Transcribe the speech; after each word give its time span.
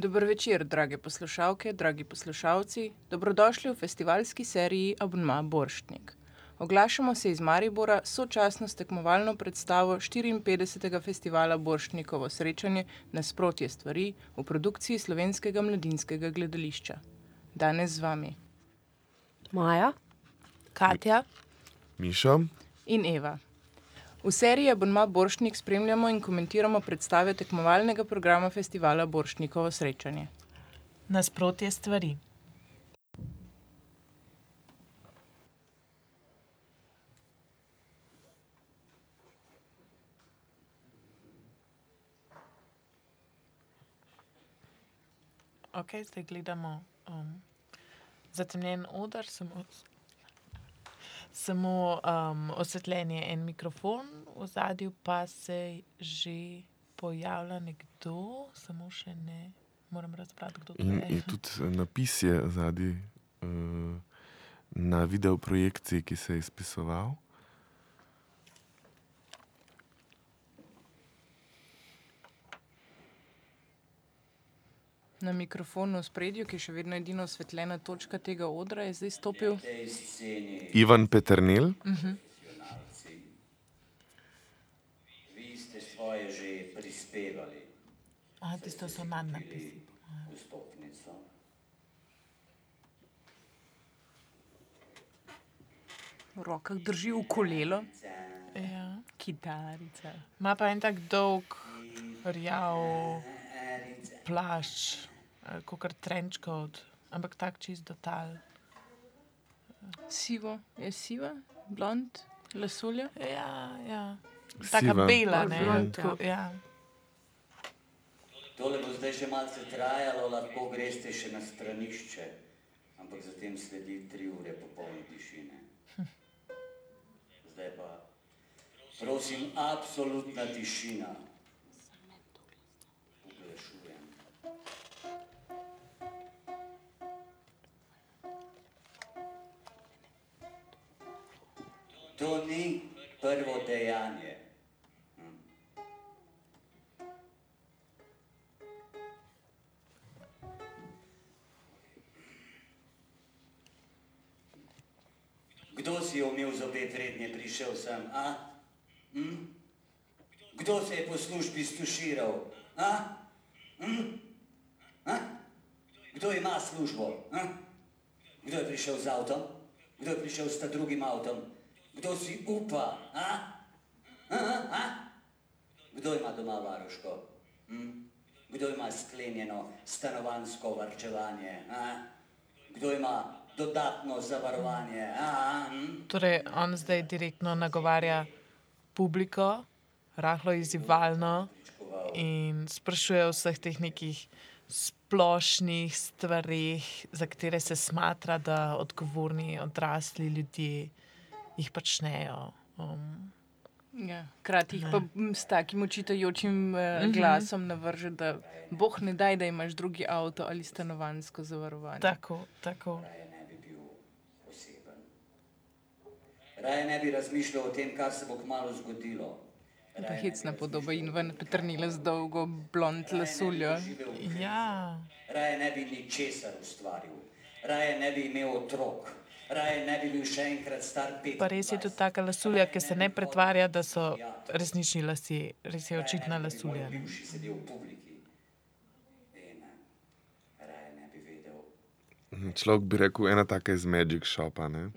Dobro 0.00 0.26
večer, 0.26 0.64
drage 0.64 0.98
poslušalke, 0.98 1.72
dragi 1.72 2.04
poslušalci. 2.04 2.92
Dobrodošli 3.10 3.70
v 3.70 3.74
festivalski 3.74 4.44
seriji 4.44 4.94
Abonma 5.00 5.42
Borštnik. 5.42 6.12
Oglašamo 6.58 7.14
se 7.14 7.30
iz 7.30 7.40
Maribora 7.40 8.00
sočasno 8.04 8.68
s 8.68 8.74
tekmovalno 8.74 9.34
predstavo 9.36 9.96
54. 9.96 11.02
festivala 11.02 11.56
Borštnikovo 11.58 12.28
srečanje 12.28 12.84
Nasprotje 13.12 13.68
stvari 13.68 14.14
v 14.36 14.44
produkciji 14.44 14.98
slovenskega 14.98 15.62
mladinskega 15.62 16.30
gledališča. 16.30 16.98
Danes 17.54 17.90
z 17.90 18.00
vami 18.00 18.34
Maja, 19.52 19.92
Katja, 20.72 21.22
Miša, 21.98 22.38
in 22.86 23.06
Eva. 23.16 23.38
V 24.22 24.30
seriji 24.32 24.70
Abonma 24.70 25.06
Borštnik 25.06 25.56
spremljamo 25.56 26.08
in 26.08 26.20
komentiramo 26.20 26.80
predstave 26.80 27.32
tekmovalnega 27.34 28.04
programa 28.04 28.50
festivala 28.50 29.06
Borštnikovo 29.06 29.70
srečanje. 29.70 30.26
nasprotje 31.08 31.70
stvari. 31.70 32.16
Ok, 45.72 45.94
zdaj 46.04 46.22
gledamo 46.22 46.84
um, 47.08 47.42
zatemnjen 48.32 48.86
oder, 48.92 49.26
samo, 49.26 49.64
samo 51.32 52.00
um, 52.00 52.50
osvetljen 52.50 53.10
je 53.10 53.32
en 53.32 53.44
mikrofon, 53.44 54.06
v 54.36 54.46
zadju 54.46 54.92
pa 55.02 55.26
se 55.26 55.80
že 55.98 56.62
pojavlja 56.96 57.60
nekdo, 57.60 58.48
samo 58.54 58.90
še 58.90 59.14
ne 59.14 59.52
moram 59.90 60.14
razbrati, 60.14 60.60
kdo 60.60 60.74
to 60.74 60.82
in, 60.82 60.92
je. 60.92 61.06
in 61.08 61.22
tudi 61.22 61.76
napis 61.76 62.22
je 62.22 62.42
zadnji 62.48 62.90
uh, 63.42 63.96
na 64.70 65.04
video 65.04 65.38
projekciji, 65.38 66.02
ki 66.02 66.16
se 66.16 66.32
je 66.34 66.38
izpisoval. 66.38 67.14
Na 75.20 75.32
mikrofonu 75.32 75.98
v 75.98 76.02
spredju, 76.02 76.46
ki 76.46 76.56
je 76.56 76.62
še 76.62 76.72
vedno 76.72 76.96
edina 76.96 77.22
osvetljena 77.22 77.76
točka 77.78 78.16
tega 78.18 78.46
odra, 78.48 78.82
je 78.82 78.94
zdaj 78.94 79.10
stopil 79.12 79.58
Ivan 80.72 81.04
Peternel, 81.06 81.74
Vi 85.30 85.56
ste 85.56 85.80
svoje 85.82 86.30
že 86.30 86.48
prispevali 86.72 87.60
A, 88.40 88.56
tisto 88.56 88.88
so 88.88 89.04
manj 89.04 89.28
napisi. 89.30 89.76
vstopnico. 90.30 91.12
v 96.30 96.42
rokah, 96.42 96.76
drži 96.78 97.12
ukulelo, 97.12 97.84
Ja. 98.54 98.96
kitarica. 99.18 100.10
Ima 100.40 100.54
pa 100.54 100.68
en 100.68 100.80
tak 100.80 100.96
dolg, 101.02 101.44
rjav 102.24 103.20
plašč, 104.24 105.09
kot 105.64 105.94
trenčkot, 106.00 106.82
ampak 107.10 107.34
tak 107.36 107.58
čist 107.58 107.84
do 107.88 107.94
tal. 108.00 108.38
Sivo, 110.08 110.58
je 110.78 110.92
siva, 110.92 111.34
blond, 111.68 112.20
lasulja. 112.54 113.08
Ja, 113.16 113.78
ja. 113.88 114.16
Taka 114.70 114.92
Siva. 114.92 115.06
bela, 115.06 115.44
ne? 115.44 115.64
blond, 115.64 115.94
Tako, 115.94 116.22
ja. 116.22 116.50
Tole 118.58 118.78
bo 118.82 118.92
zdaj 118.92 119.12
še 119.16 119.26
malce 119.32 119.64
trajalo, 119.72 120.28
lahko 120.28 120.68
greste 120.68 121.08
še 121.16 121.30
na 121.32 121.40
stranišče, 121.40 122.26
ampak 123.00 123.22
zatem 123.24 123.56
sledi 123.56 124.02
tri 124.12 124.28
ure 124.28 124.52
popolne 124.60 125.00
tišine. 125.08 125.56
Zdaj 127.54 127.70
pa, 127.78 127.88
prosim, 129.00 129.48
absolutna 129.56 130.44
tišina. 130.52 131.08
To 142.20 142.44
ni 142.44 142.84
prvo 143.20 143.64
dejanje. 143.64 144.36
Kdo 155.72 156.00
si 156.04 156.20
je 156.20 156.24
umil 156.28 156.52
zobe, 156.52 156.92
preden 156.92 157.24
je 157.24 157.32
prišel 157.32 157.72
sem? 157.72 158.04
A? 158.12 158.52
Hm? 159.16 159.48
Kdo 160.60 160.84
se 160.84 160.94
je 161.00 161.08
po 161.08 161.16
službi 161.16 161.64
stuširal? 161.64 162.52
A? 162.76 163.16
Hm? 163.80 164.20
A? 165.08 165.40
Kdo 166.12 166.36
ima 166.36 166.60
službo? 166.60 167.24
A? 167.32 167.48
Kdo 168.44 168.56
je 168.60 168.68
prišel 168.68 169.00
z 169.00 169.08
avtom? 169.08 169.40
Kdo 169.96 170.10
je 170.10 170.20
prišel 170.20 170.48
s 170.52 170.60
ta 170.60 170.68
drugim 170.68 171.00
avtom? 171.00 171.49
Kdo 172.00 172.16
si 172.16 172.40
upa? 172.48 172.96
A? 173.12 173.28
A? 174.32 174.40
A? 174.72 174.82
Kdo 175.92 176.16
ima 176.16 176.32
doma 176.32 176.56
varuško? 176.64 177.12
Hm? 177.68 178.08
Kdo 178.48 178.68
ima 178.68 178.88
sklenjeno 178.88 179.68
stanovansko 179.84 180.70
varčevanje? 180.80 181.60
A? 181.68 182.00
Kdo 182.72 182.92
ima 182.92 183.24
dodatno 183.56 184.20
zavarovanje? 184.20 185.12
A? 185.20 185.64
Hm? 185.68 186.08
Torej, 186.08 186.40
on 186.56 186.76
zdaj 186.76 187.02
direktno 187.02 187.54
nagovarja 187.54 188.24
publiko, 188.94 189.64
rahlo 190.16 190.52
izzivalno 190.52 191.48
in 192.14 192.64
sprašuje 192.68 193.26
o 193.26 193.34
vseh 193.36 193.60
teh 193.60 193.80
nekih 193.80 194.24
splošnih 194.68 195.96
stvarih, 195.96 197.06
za 197.12 197.26
katere 197.26 197.60
se 197.60 197.76
smatra, 197.76 198.38
da 198.38 198.76
odgovorni 198.80 199.60
odrasli 199.60 200.26
ljudje 200.26 200.88
jih 201.60 201.70
počnejo. 201.70 202.52
Um, 202.78 203.28
Ja, 203.92 204.22
Hkrati 204.40 204.76
jih 204.78 204.84
pa 204.92 205.00
s 205.34 205.44
takim 205.44 205.82
učitajočim 205.82 206.74
uh, 206.74 206.80
glasom 207.12 207.66
navrže, 207.66 208.10
da 208.10 208.28
boh 208.70 208.94
ne 209.02 209.12
daj, 209.12 209.36
da 209.36 209.48
imaš 209.50 209.72
drugi 209.74 210.06
avto 210.08 210.46
ali 210.46 210.64
stanovansko 210.64 211.44
zavarovanje. 211.44 212.00
tako, 212.00 212.38
tako. 212.60 213.00
Raje 213.02 213.26
ne 213.30 213.42
bi 213.48 213.58
bil 213.58 213.78
poseben. 214.46 215.00
Raje 216.62 216.84
ne 216.86 216.98
bi 216.98 217.10
razmišljal 217.10 217.64
o 217.66 217.72
tem, 217.74 217.90
kar 217.96 218.12
se 218.12 218.26
bo 218.28 218.38
kmalo 218.38 218.72
zgodilo. 218.72 219.32
Pa 220.06 220.14
hecna 220.22 220.52
podoba 220.52 220.92
in 220.94 221.10
ven 221.10 221.34
petrnila 221.38 221.90
z 221.90 221.98
dolgo 222.00 222.46
blond 222.46 223.10
lasuljo. 223.12 223.74
Ja, 224.40 225.00
Raje 225.28 225.58
ne 225.58 225.72
bi 225.74 225.84
ničesar 225.84 226.52
ustvaril, 226.62 227.18
raje 227.66 227.98
ne 227.98 228.12
bi 228.12 228.30
imel 228.30 228.54
otrok, 228.56 229.10
raje 229.50 229.86
ne 229.86 229.98
bi 230.02 230.10
bil 230.12 230.26
še 230.26 230.46
enkrat 230.54 230.84
star 230.84 231.16
pet. 231.22 231.38
pa 231.38 231.48
res 231.50 231.72
je 231.72 231.78
tudi 231.78 231.96
taka 231.96 232.22
lasulja, 232.22 232.66
ki 232.66 232.80
se 232.80 232.96
ne 232.96 233.10
pretvarja, 233.10 233.68
da 233.68 233.82
so 233.82 234.16
resnični 234.48 235.02
lasje, 235.02 235.52
res 235.64 235.90
je 235.90 235.98
očitna 235.98 236.38
lasulja. 236.38 236.88
Človek 242.54 242.82
bi 242.86 242.96
rekel, 242.96 243.28
ena 243.28 243.44
taka 243.44 243.74
iz 243.74 243.84
Magic 243.86 244.24
Shopa. 244.24 244.68
Ne? 244.68 244.90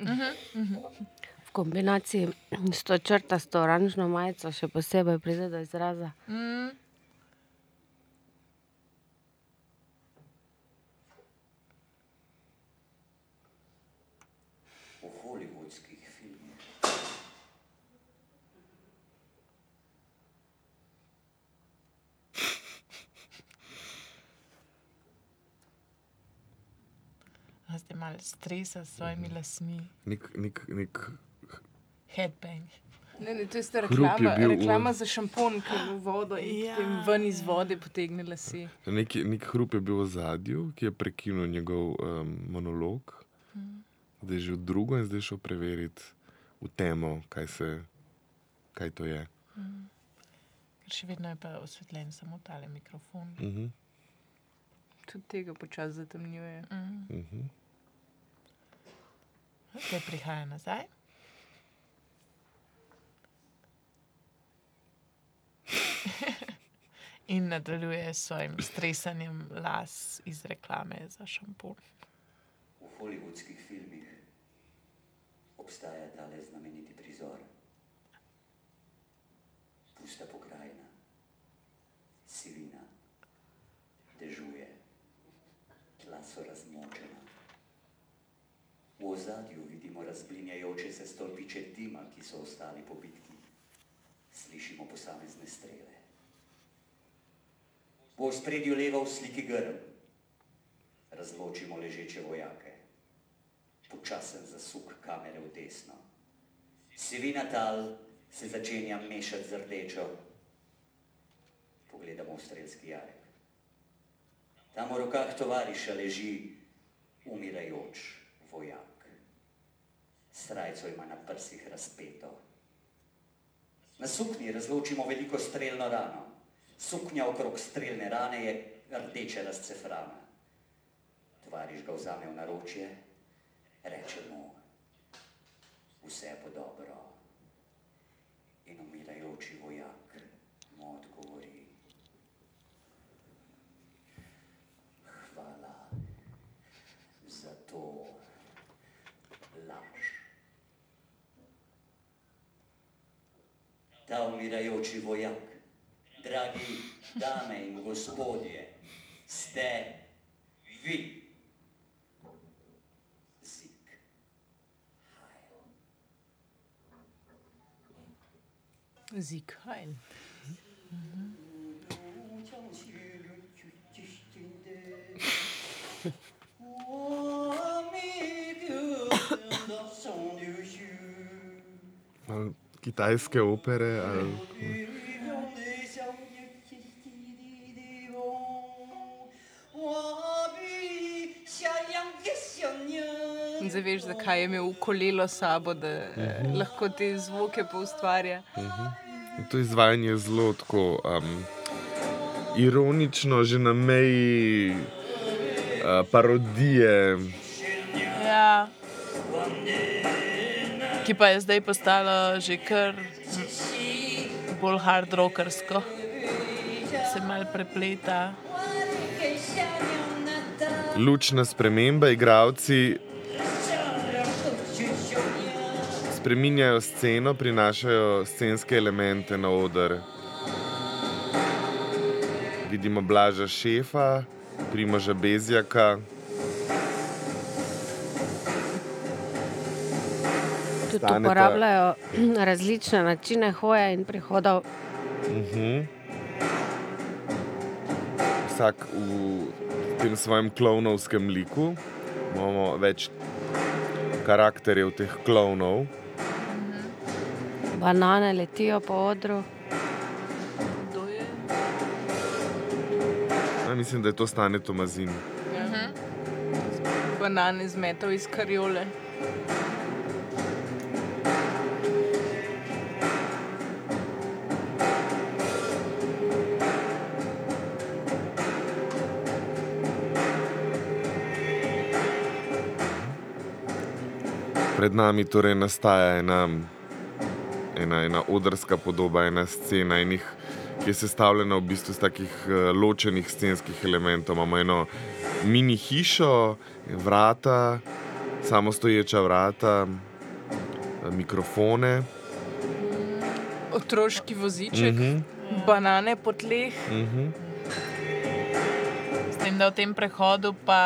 v 1.44 1.52
kombinaciji 1.52 2.30
s 2.72 2.84
to 2.84 2.98
črtasto 2.98 3.62
oranžno 3.62 4.08
majico 4.08 4.52
še 4.52 4.68
posebej 4.68 5.20
pride 5.20 5.50
do 5.50 5.60
izraza. 5.60 6.14
v 6.28 6.83
A 27.74 27.78
Zdaj 27.78 27.98
malo 27.98 28.20
stresa 28.20 28.86
s 28.86 28.96
svojimi 28.96 29.30
lasmi, 29.30 29.80
Nek, 30.06 30.30
nek, 30.38 30.62
nek 30.70 31.00
headbang. 32.08 32.70
Ne, 33.20 33.34
ne, 33.34 33.46
to 33.46 33.58
je 33.58 33.64
sta 33.64 33.82
Hrup 33.82 33.92
je 33.92 33.98
reklama, 34.00 34.36
v- 34.38 34.50
reklama 34.50 34.94
za 34.94 35.06
šampon, 35.06 35.62
ki 35.62 35.78
v 35.88 35.98
vodo 36.00 36.38
in 36.38 36.60
Ja, 36.60 36.76
ja, 36.76 37.04
ven 37.04 37.24
iz 37.24 37.42
vode 37.42 37.78
potegne 37.78 38.24
lase. 38.24 38.68
Nek, 38.86 39.16
nek 39.16 39.44
hrup 39.46 39.74
je 39.74 39.82
bil 39.82 39.96
v 39.96 40.08
zadju, 40.08 40.72
ki 40.72 40.86
je 40.86 40.92
prekinil 40.92 41.48
njegov 41.48 41.96
um, 41.96 42.34
monolog, 42.48 43.14
zdaj 44.22 44.36
je 44.36 44.42
že 44.42 44.52
v 44.52 44.60
drugo 44.60 44.98
in 44.98 45.06
zdaj 45.06 45.18
je 45.18 45.22
šel 45.24 45.38
preveriti 45.40 46.04
v 46.60 46.70
temo, 46.70 47.22
kaj, 47.30 47.48
se, 47.48 47.70
kaj 48.74 48.90
to 48.92 49.06
je. 49.06 49.22
Ker 50.80 50.92
še 50.92 51.08
vedno 51.08 51.30
je 51.30 51.38
pa 51.38 51.58
osvetljen 51.58 52.12
samo 52.12 52.40
tale 52.40 52.68
mikrofon. 52.68 53.30
Mhm. 53.40 53.66
Tudi 55.04 55.24
tega 55.28 55.54
počasi 55.54 55.94
zatemnjuje. 55.96 56.64
Mhm. 57.12 57.63
Zdaj 59.74 60.02
prihaja 60.08 60.46
nazaj. 60.46 60.84
In 67.28 67.48
nadaljuje 67.48 68.14
s 68.14 68.24
svojim 68.24 68.58
stresanjem 68.60 69.50
las 69.52 70.22
iz 70.26 70.46
reklame 70.46 70.96
za 71.10 71.26
šampon. 71.26 71.76
V 72.80 72.86
hollywoodskih 73.00 73.58
filmih 73.68 74.14
obstaja 75.58 76.12
tale 76.16 76.44
znameniti 76.50 76.94
prizor. 76.94 77.40
Pusta 79.98 80.26
pokrajina, 80.32 80.88
sivina, 82.28 82.84
dežuje, 84.20 84.68
tla 86.04 86.24
so 86.24 86.44
razmočena. 86.44 86.63
V 89.04 89.12
ozadju 89.12 89.64
vidimo 89.70 90.04
razblinjajoče 90.04 90.94
se 90.94 91.06
stolpiče 91.08 91.62
dima, 91.76 92.00
ki 92.16 92.24
so 92.24 92.38
ostali 92.38 92.82
po 92.88 92.96
bitki. 92.96 93.34
Slišimo 94.32 94.86
posamezne 94.86 95.48
strele. 95.48 95.98
V 98.18 98.30
spredju 98.32 98.76
leva 98.76 99.02
v 99.04 99.10
sliki 99.12 99.44
grm. 99.44 99.76
Razločimo 101.12 101.78
ležeče 101.78 102.24
vojake. 102.24 102.72
Počasen 103.92 104.48
zasuk 104.48 104.96
kamere 105.02 105.40
v 105.40 105.52
desno. 105.52 106.00
Sivina 106.96 107.44
tal 107.52 107.98
se 108.32 108.48
začenja 108.48 109.02
mešati 109.10 109.50
z 109.50 109.60
rdečo. 109.66 110.08
Pogledamo 111.92 112.38
v 112.38 112.46
strelski 112.46 112.96
jarek. 112.96 113.20
Tam 114.74 114.96
v 114.96 115.04
rokah 115.04 115.36
tovariša 115.36 115.94
leži 115.94 116.56
umirajoč 117.28 118.00
vojak. 118.52 118.93
Srajco 120.48 120.88
ima 120.88 121.06
na 121.06 121.16
prsih 121.28 121.68
razpeto. 121.68 122.32
Na 123.98 124.08
suknji 124.08 124.52
razločimo 124.52 125.08
veliko 125.08 125.40
strelno 125.40 125.90
rano. 125.90 126.26
Suknja 126.80 127.28
okrog 127.28 127.60
strelne 127.60 128.10
rane 128.10 128.46
je 128.46 128.82
rdeče 128.92 129.44
razcefrana. 129.44 130.20
Tovariš 131.46 131.86
ga 131.86 131.94
vzame 131.94 132.28
v 132.28 132.36
naročje, 132.36 132.90
reče 133.84 134.22
mu, 134.30 134.52
vse 136.06 136.36
bo 136.44 136.50
dobro. 136.50 136.98
In 138.66 138.80
umirajoči 138.80 139.60
vojak 139.64 140.03
Ta 154.14 154.28
umirajoči 154.28 155.00
vojak, 155.00 155.42
dragi 156.24 156.78
dame 157.16 157.68
in 157.68 157.84
gospodje, 157.84 158.74
ste 159.28 159.94
vi. 160.86 161.24
Zik. 163.44 163.72
Heil. 165.18 165.58
Zik 169.22 169.58
heil. 169.66 169.96
Ali 182.28 182.63
kitajske 182.84 183.42
opere, 183.42 184.00
ali 184.00 184.94
zdaj 193.74 193.82
veš, 193.82 194.02
zakaj 194.02 194.40
je 194.40 194.46
imel 194.46 194.74
kolelo 194.80 195.28
sabo, 195.28 195.74
da 195.74 195.88
eh, 195.88 196.44
lahko 196.56 196.90
te 196.90 197.18
zvoke 197.18 197.64
poustvarja. 197.72 198.42
In 199.38 199.46
To 199.52 199.58
izvajanje 199.58 200.08
je 200.08 200.18
zelo 200.18 200.54
tako 200.54 201.02
um, 201.04 201.46
ironično, 202.58 203.44
že 203.44 203.60
na 203.60 203.74
meji 203.74 204.72
uh, 204.72 206.08
parodije. 206.12 207.18
Ja. 208.26 208.68
Ki 211.04 211.14
pa 211.14 211.28
je 211.28 211.40
zdaj 211.44 211.62
postalo 211.62 212.40
že 212.40 212.58
kar 212.58 212.96
bolj 214.62 214.80
hard 214.80 215.14
rockersko, 215.14 215.82
se 217.14 217.20
malo 217.28 217.46
prepleta. 217.54 218.34
Lučna 220.96 221.46
sprememba, 221.46 222.10
igravci 222.10 222.98
spreminjajo 226.24 226.82
sceno, 226.82 227.34
prinašajo 227.34 228.26
scenske 228.26 228.78
elemente 228.78 229.38
na 229.38 229.50
oder. 229.50 229.98
Vidimo 232.72 233.02
Blaža 233.02 233.48
Šefa, 233.48 234.24
Primoža 234.72 235.14
Bezjaka, 235.14 235.98
Tudi 240.94 241.06
Staneta. 241.06 241.30
uporabljajo 241.30 241.94
različne 242.50 243.04
načine 243.04 243.52
hoje 243.52 243.94
in 243.94 244.06
prihodov. 244.06 244.64
vsak 248.54 248.86
v 248.94 249.50
tem 249.98 250.14
svojem 250.14 250.54
klovnovskem 250.54 251.26
liku. 251.30 251.74
Imamo 252.38 252.78
več 252.78 253.10
karakterjev 254.26 254.94
teh 254.94 255.10
klovnov. 255.26 255.90
Banane 257.82 258.34
letijo 258.34 258.80
po 258.80 258.94
odru. 259.10 259.42
Ja, 263.68 263.76
mislim, 263.76 264.02
da 264.06 264.10
je 264.10 264.16
to 264.16 264.28
stane 264.28 264.60
Tomazin. 264.60 265.10
Banane 267.20 267.68
zmetal 267.68 268.12
iz 268.12 268.28
kariole. 268.28 268.86
Pred 284.84 284.96
nami 284.96 285.24
torej 285.24 285.56
nastaja 285.56 286.20
ena, 286.20 286.44
ena, 287.74 288.04
ena 288.04 288.20
odrska 288.28 288.76
podoba, 288.76 289.24
ena 289.24 289.46
scena, 289.48 289.96
enih, 289.96 290.20
ki 290.84 290.90
je 290.90 290.96
sestavljena 290.96 291.56
v 291.56 291.62
bistvu 291.62 291.92
iz 291.92 292.00
takih 292.00 292.28
eh, 292.44 292.52
ločenih 292.74 293.24
scenskih 293.24 293.80
elementov. 293.84 294.36
Imamo 294.36 294.58
eno 294.58 294.86
mini 295.46 295.78
hišo, 295.78 296.58
vrata, 296.98 297.80
samostoječa 298.44 299.22
vrata, 299.22 299.88
eh, 299.88 301.12
mikrofone. 301.12 302.04
Otroški 303.74 304.36
voziček, 304.36 304.94
Mhm. 304.94 305.18
banane 305.66 306.16
po 306.16 306.34
tleh. 306.34 306.74
Mhm. 306.92 307.28
S 309.32 309.38
tem, 309.38 309.58
da 309.58 309.68
v 309.68 309.74
tem 309.74 309.94
prehodu 309.94 310.54
pa 310.66 310.82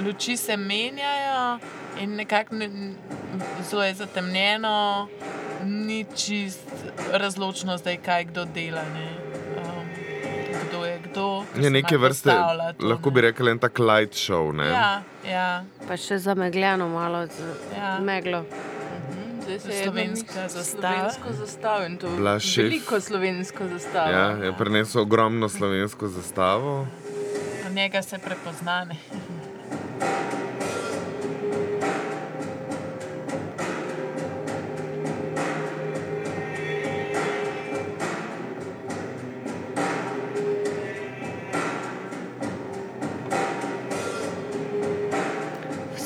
luči 0.00 0.36
se 0.38 0.56
menjajo 0.56 1.58
in 2.00 2.16
nekako 2.16 2.54
ne- 2.54 2.96
zelo 3.70 3.84
je 3.84 3.94
zatemnjeno, 3.94 5.08
ni 5.64 6.04
čist 6.16 6.68
razločno 7.12 7.76
zdaj, 7.78 7.96
kaj 7.96 8.24
kdo 8.24 8.44
dela. 8.44 8.82
Ne? 8.94 9.08
Um, 9.56 9.88
kdo 10.68 10.84
je 10.84 10.98
kdo. 11.04 11.44
Je 11.56 11.62
se 11.62 11.70
neke 11.70 11.96
vrste, 11.96 12.30
to, 12.30 12.86
lahko 12.86 13.10
ne. 13.10 13.14
bi 13.14 13.20
rekli, 13.20 13.50
en 13.50 13.58
tak 13.58 13.78
light 13.78 14.14
show. 14.14 14.52
Ne? 14.54 14.66
Ja, 14.66 15.02
ja. 15.30 15.64
Pa 15.88 15.96
še 15.96 16.18
zamegljeno 16.18 16.88
malo 16.88 17.26
z 17.26 17.54
Ja. 17.76 17.98
meglo. 18.00 18.44
Zdaj 19.42 19.58
se 19.58 19.68
je 19.68 19.84
Slovenska 19.84 20.48
zastava. 20.48 21.10
Slovensko 21.10 21.32
zastavo 21.32 21.84
veliko 22.56 23.00
slovensko 23.00 23.68
zastavo. 23.68 24.10
Ja, 24.10 24.26
je 24.44 24.52
prinesel 24.52 25.02
ogromno 25.02 25.48
slovensko 25.48 26.08
zastavo. 26.08 26.86
Na 27.64 27.70
njega 27.70 28.02
se 28.02 28.18
prepoznane. 28.18 28.96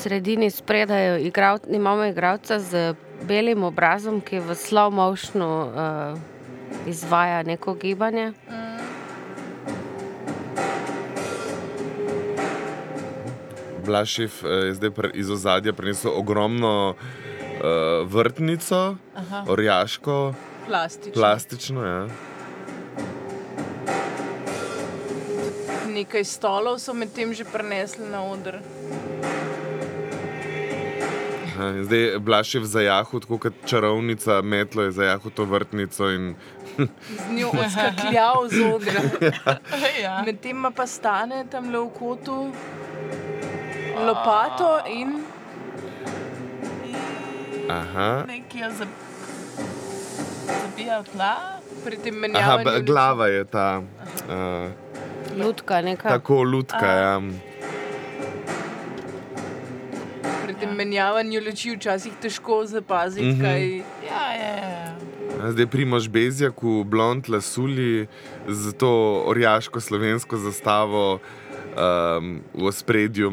Sredini 0.07 0.51
spredaj 0.51 1.21
igrav, 1.21 1.59
imamo 1.69 2.05
igralca 2.05 2.59
z 2.59 2.93
belim 3.27 3.63
obrazom, 3.63 4.21
ki 4.21 4.39
v 4.39 4.55
slow 4.55 4.87
motionu 4.91 5.67
uh, 5.67 6.87
izvaja 6.87 7.43
neko 7.43 7.73
gibanje. 7.73 8.31
Blašev 13.85 14.31
je 14.43 14.73
zdaj 14.73 14.91
iz 15.13 15.29
ozadja 15.29 15.73
prinesel 15.73 16.11
ogromno 16.15 16.95
uh, 16.95 18.07
vrtnico, 18.07 18.95
Aha. 19.15 19.43
orjaško, 19.47 20.33
Plastično. 20.67 21.21
plastično. 21.21 21.85
Ja. 21.85 22.07
Nekaj 25.87 26.23
stolov 26.23 26.79
so 26.79 26.93
medtem 26.93 27.33
že 27.33 27.43
prenesli 27.43 28.07
na 28.07 28.23
oder. 28.23 28.63
Aha, 31.57 31.81
Zdaj 31.81 31.99
je 31.99 32.19
Blašev 32.19 32.63
zajahu, 32.63 33.19
tako 33.19 33.37
kot 33.39 33.53
čarovnica, 33.65 34.41
metlo 34.43 34.83
je 34.83 34.91
zajahu 34.93 35.29
to 35.31 35.45
vrtnico. 35.45 36.09
In, 36.09 36.35
Z 37.09 37.31
njo 37.31 37.49
odskakljal 37.49 38.45
z 38.47 38.61
odra. 38.67 39.01
ja. 40.03 40.21
Medtem 40.21 40.51
ima 40.51 40.69
pa 40.71 40.85
stane 40.85 41.45
tam 41.47 41.69
le 41.69 41.79
v 41.79 41.89
kotu 41.89 42.51
lopato 43.97 44.69
in 44.87 45.17
aha, 47.67 48.23
Nekaj 48.23 48.61
je 48.61 48.71
zab... 48.73 48.87
zabijal 50.61 51.03
tla. 51.05 51.33
pri 51.83 51.97
tem 51.97 52.13
aha, 52.13 52.21
menjavanju. 52.21 52.63
ba- 52.63 52.71
luči- 52.71 52.85
glava 52.85 53.27
je 53.27 53.43
ta. 53.45 53.81
Uh, 54.27 54.69
Lutka, 55.37 55.81
neka. 55.81 56.09
tako 56.09 56.43
lutka. 56.43 56.85
Ja. 56.87 57.21
Pri 60.57 60.65
tem 60.65 60.73
menjavanju 60.73 61.37
luči 61.45 61.75
včasih 61.75 62.13
težko 62.17 62.65
zapaziti, 62.65 63.25
mm 63.25 63.33
-hmm. 63.33 63.41
kaj 63.41 63.77
Ja, 64.09 64.33
ja, 64.33 64.53
ja. 64.57 64.95
Ja, 65.37 65.51
Zdaj 65.51 65.67
primož 65.67 66.07
Bezjak 66.09 66.63
v 66.63 66.83
blond 66.83 67.29
lasuli 67.29 68.07
z 68.47 68.73
to 68.73 69.23
orjaško 69.25 69.79
slovensko 69.79 70.37
zastavo 70.37 71.19
um, 71.77 72.41
v 72.53 72.71
spredju, 72.71 73.31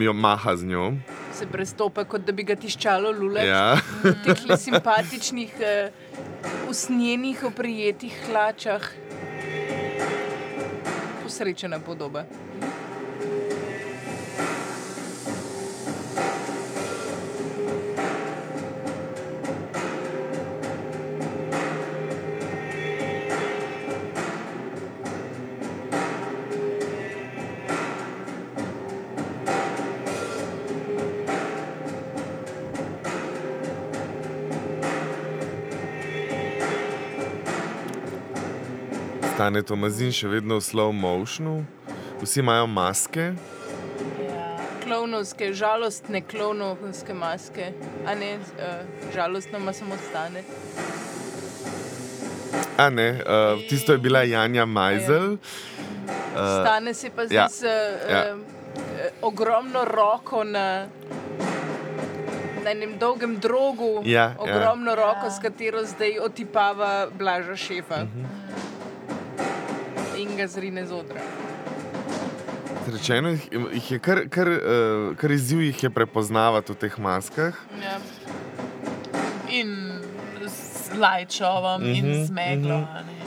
jo 0.00 0.12
maha 0.12 0.56
z 0.56 0.64
njo. 0.64 0.92
se 1.32 1.46
prestopa, 1.46 2.04
kot 2.04 2.26
da 2.26 2.32
bi 2.32 2.42
ga 2.42 2.56
tiščalo 2.56 3.12
lule. 3.12 3.46
Ja. 3.46 3.78
V 4.02 4.14
teh 4.24 4.58
simpatičnih, 4.58 5.54
uh, 5.60 6.70
usnjenih, 6.70 7.44
oprijetih 7.44 8.12
hlačah. 8.26 8.82
Posrečena 11.22 11.78
podoba. 11.78 12.24
Stane 39.44 39.60
Tomazin 39.60 40.08
še 40.08 40.24
vedno 40.32 40.56
v 40.56 40.64
slow 40.64 40.88
motionu, 40.88 41.66
vsi 42.16 42.40
imajo 42.40 42.64
maske. 42.64 43.24
ja. 44.24 44.56
Klovnovske, 44.80 45.50
žalostne 45.52 46.22
klovnovske 46.24 47.12
maske, 47.12 47.66
a 48.08 48.14
ne, 48.16 48.38
uh, 48.40 48.80
žalostno 49.12 49.60
ima 49.60 49.74
samo 49.76 49.98
stane. 50.00 50.40
A 52.80 52.88
ne, 52.88 53.20
uh, 53.20 53.60
tisto 53.68 53.92
je 53.92 53.98
bila 54.00 54.22
Janja 54.24 54.64
Majzel. 54.64 55.36
Uh, 55.36 56.64
Stane 56.64 56.94
se 56.94 57.12
pa 57.12 57.26
zdaj 57.28 57.36
ja, 57.36 57.44
ja, 57.44 57.48
z 57.52 57.60
uh, 57.68 58.10
ja. 58.10 58.18
ja. 58.24 58.36
ogromno 59.20 59.84
roko 59.84 60.40
na, 60.44 60.88
na 62.64 62.70
enem 62.72 62.96
dolgem 62.96 63.36
drogu, 63.36 64.00
Ja, 64.08 64.32
ja. 64.32 64.36
ogromno 64.40 64.96
ja. 64.96 65.04
roko, 65.04 65.28
s 65.28 65.36
katero 65.36 65.84
zdaj 65.84 66.16
otipava 66.24 67.10
Blaža 67.12 67.56
šefa. 67.56 68.08
Uh 68.08 68.08
Mhm. 68.08 68.24
-huh. 68.24 68.40
In 70.34 70.38
ga 70.38 70.46
zrine 70.50 70.82
z 70.86 70.92
odra. 70.92 71.20
Rečeno 72.90 73.28
jih, 73.30 73.42
jih 73.72 73.90
je 73.92 73.98
kar, 73.98 74.28
kar, 74.28 74.48
uh, 74.50 74.58
kar 75.16 75.30
izziv 75.30 75.60
jih 75.62 75.82
je 75.84 75.90
prepoznavati 75.90 76.72
v 76.72 76.76
teh 76.76 76.98
maskah. 76.98 77.54
Ja. 77.78 77.98
In 79.48 80.00
z 80.42 80.90
lajčovom, 80.98 81.80
mm 81.80 81.86
-hmm, 81.86 81.98
in 81.98 82.04
Mhm, 82.10 82.24
z 82.26 82.30
meglo. 82.30 82.74
a 82.74 82.78
ne, 83.06 83.12
ja. 83.14 83.20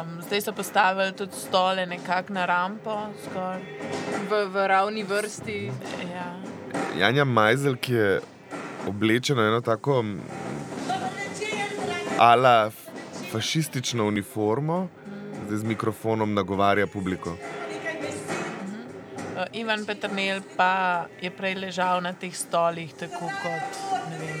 Um, 0.00 0.22
zdaj 0.22 0.40
so 0.40 0.52
postavili 0.52 1.12
tudi 1.12 1.36
stole 1.36 1.86
nekako 1.86 2.32
na 2.32 2.46
rampo. 2.46 3.00
Skor. 3.24 3.56
V, 4.30 4.48
v 4.48 4.66
ravni 4.68 5.02
vrsti. 5.04 5.70
Ja. 6.14 6.34
Janja 6.98 7.24
Majzel, 7.24 7.76
ki 7.76 7.92
je 7.92 8.20
oblečena 8.88 9.42
v 9.42 9.46
eno 9.46 9.60
tako 9.60 10.02
mm, 10.02 10.20
ala 12.18 12.70
fašistično 13.34 14.06
uniformo, 14.06 14.88
zdaj 15.46 15.58
z 15.58 15.64
mikrofonom 15.64 16.34
nagovarja 16.34 16.86
publiko. 16.86 17.30
Uh, 17.30 17.38
Ivan 19.52 19.86
Petrnel 19.86 20.40
pa 20.56 21.06
je 21.22 21.30
prej 21.30 21.54
ležal 21.54 22.02
na 22.02 22.12
teh 22.12 22.36
stolih, 22.36 22.94
tako 22.94 23.26
kot 23.42 23.80
ne 24.10 24.18
vem, 24.20 24.38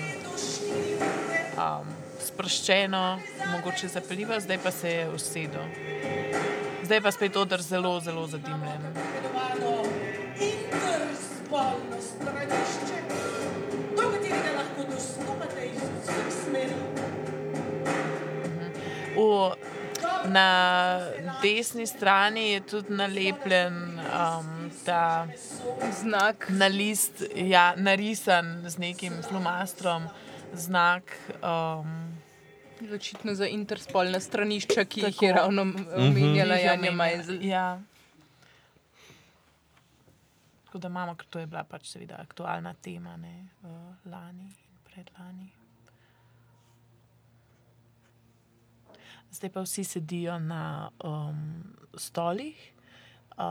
um, 1.58 1.90
sproščeno, 2.22 3.18
mogoče 3.56 3.88
zapeljivo, 3.88 4.38
zdaj 4.40 4.58
pa 4.62 4.70
se 4.70 4.90
je 4.90 5.10
usedel. 5.10 5.66
Zdaj 6.84 7.00
pa 7.00 7.10
spet 7.10 7.36
odr 7.36 7.62
zelo, 7.62 8.00
zelo 8.00 8.26
zadimljen. 8.26 8.86
interspolno 10.38 11.98
stranišče, 12.00 13.23
V, 19.14 19.54
na 20.28 20.48
desni 21.42 21.86
strani 21.86 22.50
je 22.52 22.60
tudi 22.60 22.94
nalepljen 22.94 24.00
um, 24.00 24.70
ta 24.84 25.26
Znak. 26.00 26.46
na 26.48 26.66
list, 26.66 27.22
ja, 27.34 27.74
narisan 27.76 28.62
z 28.68 28.78
nekim 28.78 29.22
flomastrom, 29.22 30.08
znak. 30.52 31.02
Um, 31.42 32.14
Očitno 32.94 33.34
za 33.34 33.46
interspolna 33.46 34.20
stranišča, 34.20 34.84
ki 34.84 35.00
jih 35.00 35.14
Tako. 35.14 35.24
je 35.24 35.32
ravno 35.32 35.62
omenjala 35.96 36.54
jih 36.54 36.64
je 36.64 36.66
Janja. 36.66 36.90
Majzel. 36.90 37.42
Ja. 37.42 37.80
Tako 40.64 40.78
da 40.78 40.88
imamo, 40.88 41.14
ker 41.14 41.26
to 41.30 41.38
je 41.38 41.46
bila 41.46 41.64
pač 41.64 41.86
seveda 41.86 42.18
aktualna 42.20 42.74
tema 42.74 43.16
ne, 43.16 43.48
uh, 43.62 43.70
lani 44.10 44.44
in 44.44 44.78
predlani. 44.90 45.53
Zdaj 49.44 49.52
pa 49.52 49.60
vsi 49.60 49.84
sedijo 49.84 50.38
na 50.38 50.90
um, 51.04 51.64
stolih, 52.00 52.72
uh, 53.36 53.44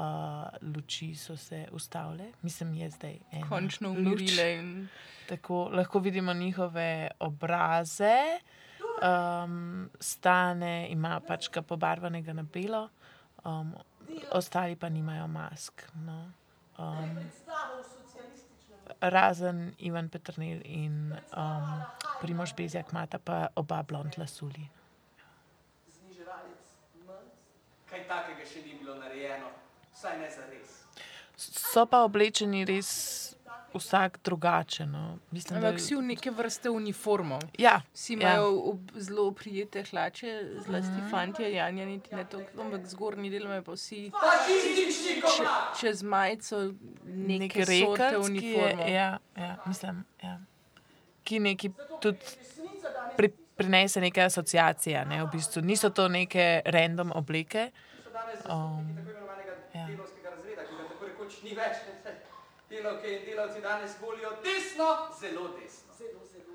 luči 0.73 1.15
so 1.15 1.37
se 1.37 1.67
ustavile, 1.71 2.31
mislim, 2.41 2.73
je 2.73 2.89
zdaj 2.89 3.19
ena 3.31 3.49
Končno 3.49 3.91
umirile. 3.91 4.53
In... 4.53 4.87
Tako 5.29 5.69
lahko 5.69 5.99
vidimo 5.99 6.33
njihove 6.33 7.11
obraze. 7.19 8.17
Um, 9.05 9.89
stane 9.99 10.87
ima 10.89 11.19
pač 11.19 11.51
ga 11.53 11.61
pobarvanega 11.61 12.33
na 12.33 12.43
belo, 12.43 12.89
um, 13.45 13.75
ostali 14.31 14.75
pa 14.75 14.89
nimajo 14.89 15.27
mask. 15.27 15.83
No. 15.93 16.31
Um, 16.77 17.17
razen 19.01 19.75
Ivan 19.77 20.09
Petrnil 20.09 20.61
in 20.65 21.13
um, 21.37 21.81
Primož 22.21 22.53
Bezjak 22.57 22.89
imata 22.91 23.19
pa 23.19 23.47
oba 23.55 23.83
blond 23.83 24.17
lasuli. 24.17 24.69
Kaj 28.03 28.09
takega 28.09 28.45
še 28.49 28.61
ni 28.65 28.73
bilo 28.75 28.95
narejeno, 28.99 29.47
vsaj 29.95 30.17
ne 30.19 30.29
za 30.31 30.43
res. 30.51 30.79
So 31.39 31.85
pa 31.87 32.03
oblečeni 32.03 32.65
res 32.67 32.89
vsak 33.73 34.19
drugače. 34.23 34.85
No. 34.85 35.17
Mislim, 35.31 35.57
Ampak 35.57 35.79
si 35.79 35.95
v 35.95 36.01
neke 36.01 36.31
vrste 36.31 36.69
uniformo. 36.69 37.39
ja, 37.57 37.81
Vsi 37.93 38.13
ja. 38.13 38.19
imajo 38.19 38.49
ob, 38.73 38.91
zelo 38.95 39.31
prijete 39.31 39.83
hlače, 39.83 40.59
zlasti 40.67 41.01
mm. 41.01 41.09
fantje, 41.09 41.53
Janja 41.53 41.85
niti 41.85 42.15
ne 42.15 42.25
toliko, 42.25 42.61
ampak 42.61 42.85
zgornji 42.91 43.29
del 43.29 43.47
imajo 43.47 43.63
pa 43.63 43.77
vsi 43.77 44.11
če, 45.23 45.47
čez 45.79 46.03
majico 46.03 46.59
neke, 47.05 47.63
nek 47.63 47.69
neke 47.69 48.17
uniformo. 48.17 48.83
je, 48.83 48.93
ja, 48.93 49.17
ja, 49.37 49.55
mislim, 49.65 50.03
ja. 50.23 50.37
ki 51.23 51.39
neki 51.39 51.71
tudi 52.01 52.19
pri, 53.17 53.31
prinese 53.55 54.01
neke 54.01 54.21
asociacije. 54.23 55.05
Ne, 55.05 55.23
v 55.23 55.29
bistvu. 55.31 55.61
Niso 55.61 55.89
to 55.89 56.07
neke 56.07 56.61
random 56.65 57.11
oblike. 57.15 57.71
Um, 58.49 58.87
ja. 59.73 59.87
Ni 61.43 61.55
več. 61.55 61.75
Delavke 62.73 63.09
in 63.11 63.25
delavci 63.25 63.61
danes 63.61 63.91
volijo 64.01 64.29
desno, 64.43 64.87
zelo 65.19 65.49
desno. 65.59 65.93
Zelo, 65.97 66.21
zelo. 66.33 66.53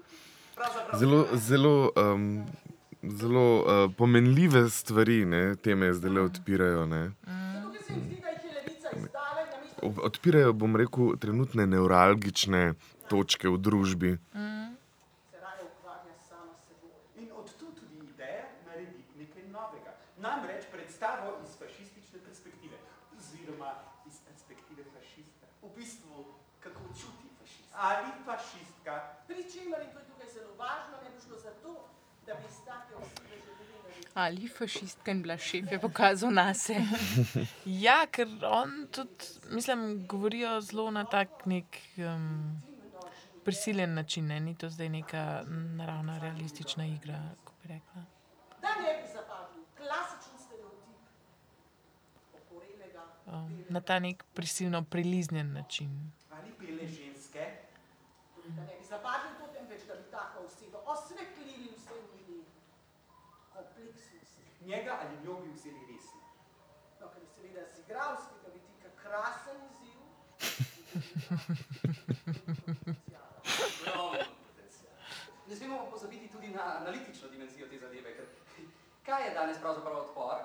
Zelo, 0.98 1.26
zelo, 1.36 2.14
um, 2.14 2.46
zelo 3.02 3.44
uh, 3.60 3.90
pomenljive 3.96 4.70
stvari, 4.70 5.24
ne, 5.24 5.56
teme 5.56 5.92
zdaj 5.92 6.10
le 6.10 6.20
odpirajo. 6.20 6.86
Ne. 6.86 7.02
Odpirajo, 10.02 10.52
bom 10.52 10.76
rekel, 10.76 11.14
trenutne 11.22 11.66
nevralgične 11.66 12.72
točke 13.08 13.48
v 13.48 13.58
družbi. 13.58 14.10
se 15.30 15.38
raje 15.40 15.62
ukvarja 15.70 16.14
sama 16.28 16.54
s 16.58 16.66
seboj. 16.68 16.90
In 17.16 17.30
od 17.32 17.46
tu 17.58 17.66
tudi 17.78 17.96
ideja 18.10 18.44
narediti 18.66 19.14
nekaj 19.18 19.44
novega. 19.54 19.94
Namreč 20.18 20.66
predstavo 20.72 21.38
iz 21.46 21.54
fašistične 21.62 22.18
perspektive, 22.26 22.76
oziroma 23.14 23.70
iz 24.10 24.18
perspektive 24.26 24.82
fašista. 24.94 25.46
v 25.62 25.70
bistvu, 25.76 26.24
kako 26.60 26.80
čuti 27.00 27.28
fašist. 27.38 27.67
Ali 27.80 28.10
fašistka. 28.24 29.02
Pri 29.26 29.44
čemer, 29.52 29.82
in 29.82 29.92
to 29.92 29.98
je 29.98 30.04
tukaj 30.04 30.28
zelo 30.34 30.54
važno, 30.58 30.96
ne 31.02 31.10
bi 31.10 31.20
šlo 31.26 31.36
za 31.38 31.50
to, 31.62 31.88
da 32.26 32.34
bi 32.34 32.44
iz 32.48 32.56
take 32.66 32.94
osebe 32.94 33.36
želeli. 33.68 34.06
Ali 34.14 34.48
fašistka 34.48 35.10
in 35.10 35.22
bila 35.22 35.36
šef 35.38 35.72
je 35.72 35.78
pokazal 35.80 36.30
na 36.30 36.54
se. 36.54 36.74
Ja, 37.84 38.06
ker 38.06 38.28
on 38.42 38.88
tudi, 38.90 39.24
mislim, 39.50 40.06
govorijo 40.06 40.60
zelo 40.60 40.90
na 40.90 41.04
tak 41.04 41.46
nek 41.46 41.78
um, 41.96 42.62
prisiljen 43.44 43.94
način. 43.94 44.26
Ne? 44.26 44.40
Ni 44.40 44.54
to 44.54 44.70
zdaj 44.70 44.88
neka 44.88 45.44
naravna, 45.76 46.18
realistična 46.18 46.86
igra, 46.86 47.20
kako 47.44 47.52
bi 47.62 47.68
rekla. 47.68 48.02
Da 48.62 48.68
ne 48.82 49.02
bi 49.02 49.08
zapadli 49.12 49.62
klasičen 49.76 50.38
stereotip 50.46 50.98
okorelega, 52.34 53.04
Um, 53.26 53.64
na 53.68 53.80
ta 53.80 53.98
nek 53.98 54.24
prisilno 54.34 54.84
priliznjen 54.84 55.52
način. 55.52 56.12
Ali 56.30 56.52
bele 56.58 57.07
bi 59.02 59.28
v 59.32 59.38
to, 59.38 59.46
temveč 59.54 59.82
da 59.86 59.94
bi 59.94 60.10
tako 60.10 60.44
osebo 60.46 60.82
osvetlili 60.86 61.72
vse 61.76 61.94
njeni 62.12 62.44
kompleksnosti. 63.52 64.42
Njega 64.60 64.98
ali 65.00 65.24
njo 65.24 65.34
bi 65.40 65.50
vzeli 65.52 65.82
resno. 65.92 66.20
No, 67.00 67.08
ker 67.12 67.22
je 67.22 67.28
seveda 67.28 67.60
z 67.74 67.78
igralskega 67.78 68.48
vidika 68.54 68.88
krasen 69.02 69.58
izziv. 69.70 69.98
Ne 75.46 75.56
smemo 75.56 75.78
pa 75.78 75.90
pozabiti 75.90 76.28
tudi 76.28 76.48
na 76.48 76.76
analitično 76.80 77.28
dimenzijo 77.28 77.68
te 77.68 77.78
zadeve, 77.78 78.14
ker 78.16 78.26
kaj 79.04 79.28
je 79.28 79.34
danes 79.34 79.58
pravzaprav 79.60 79.96
odpor? 79.96 80.36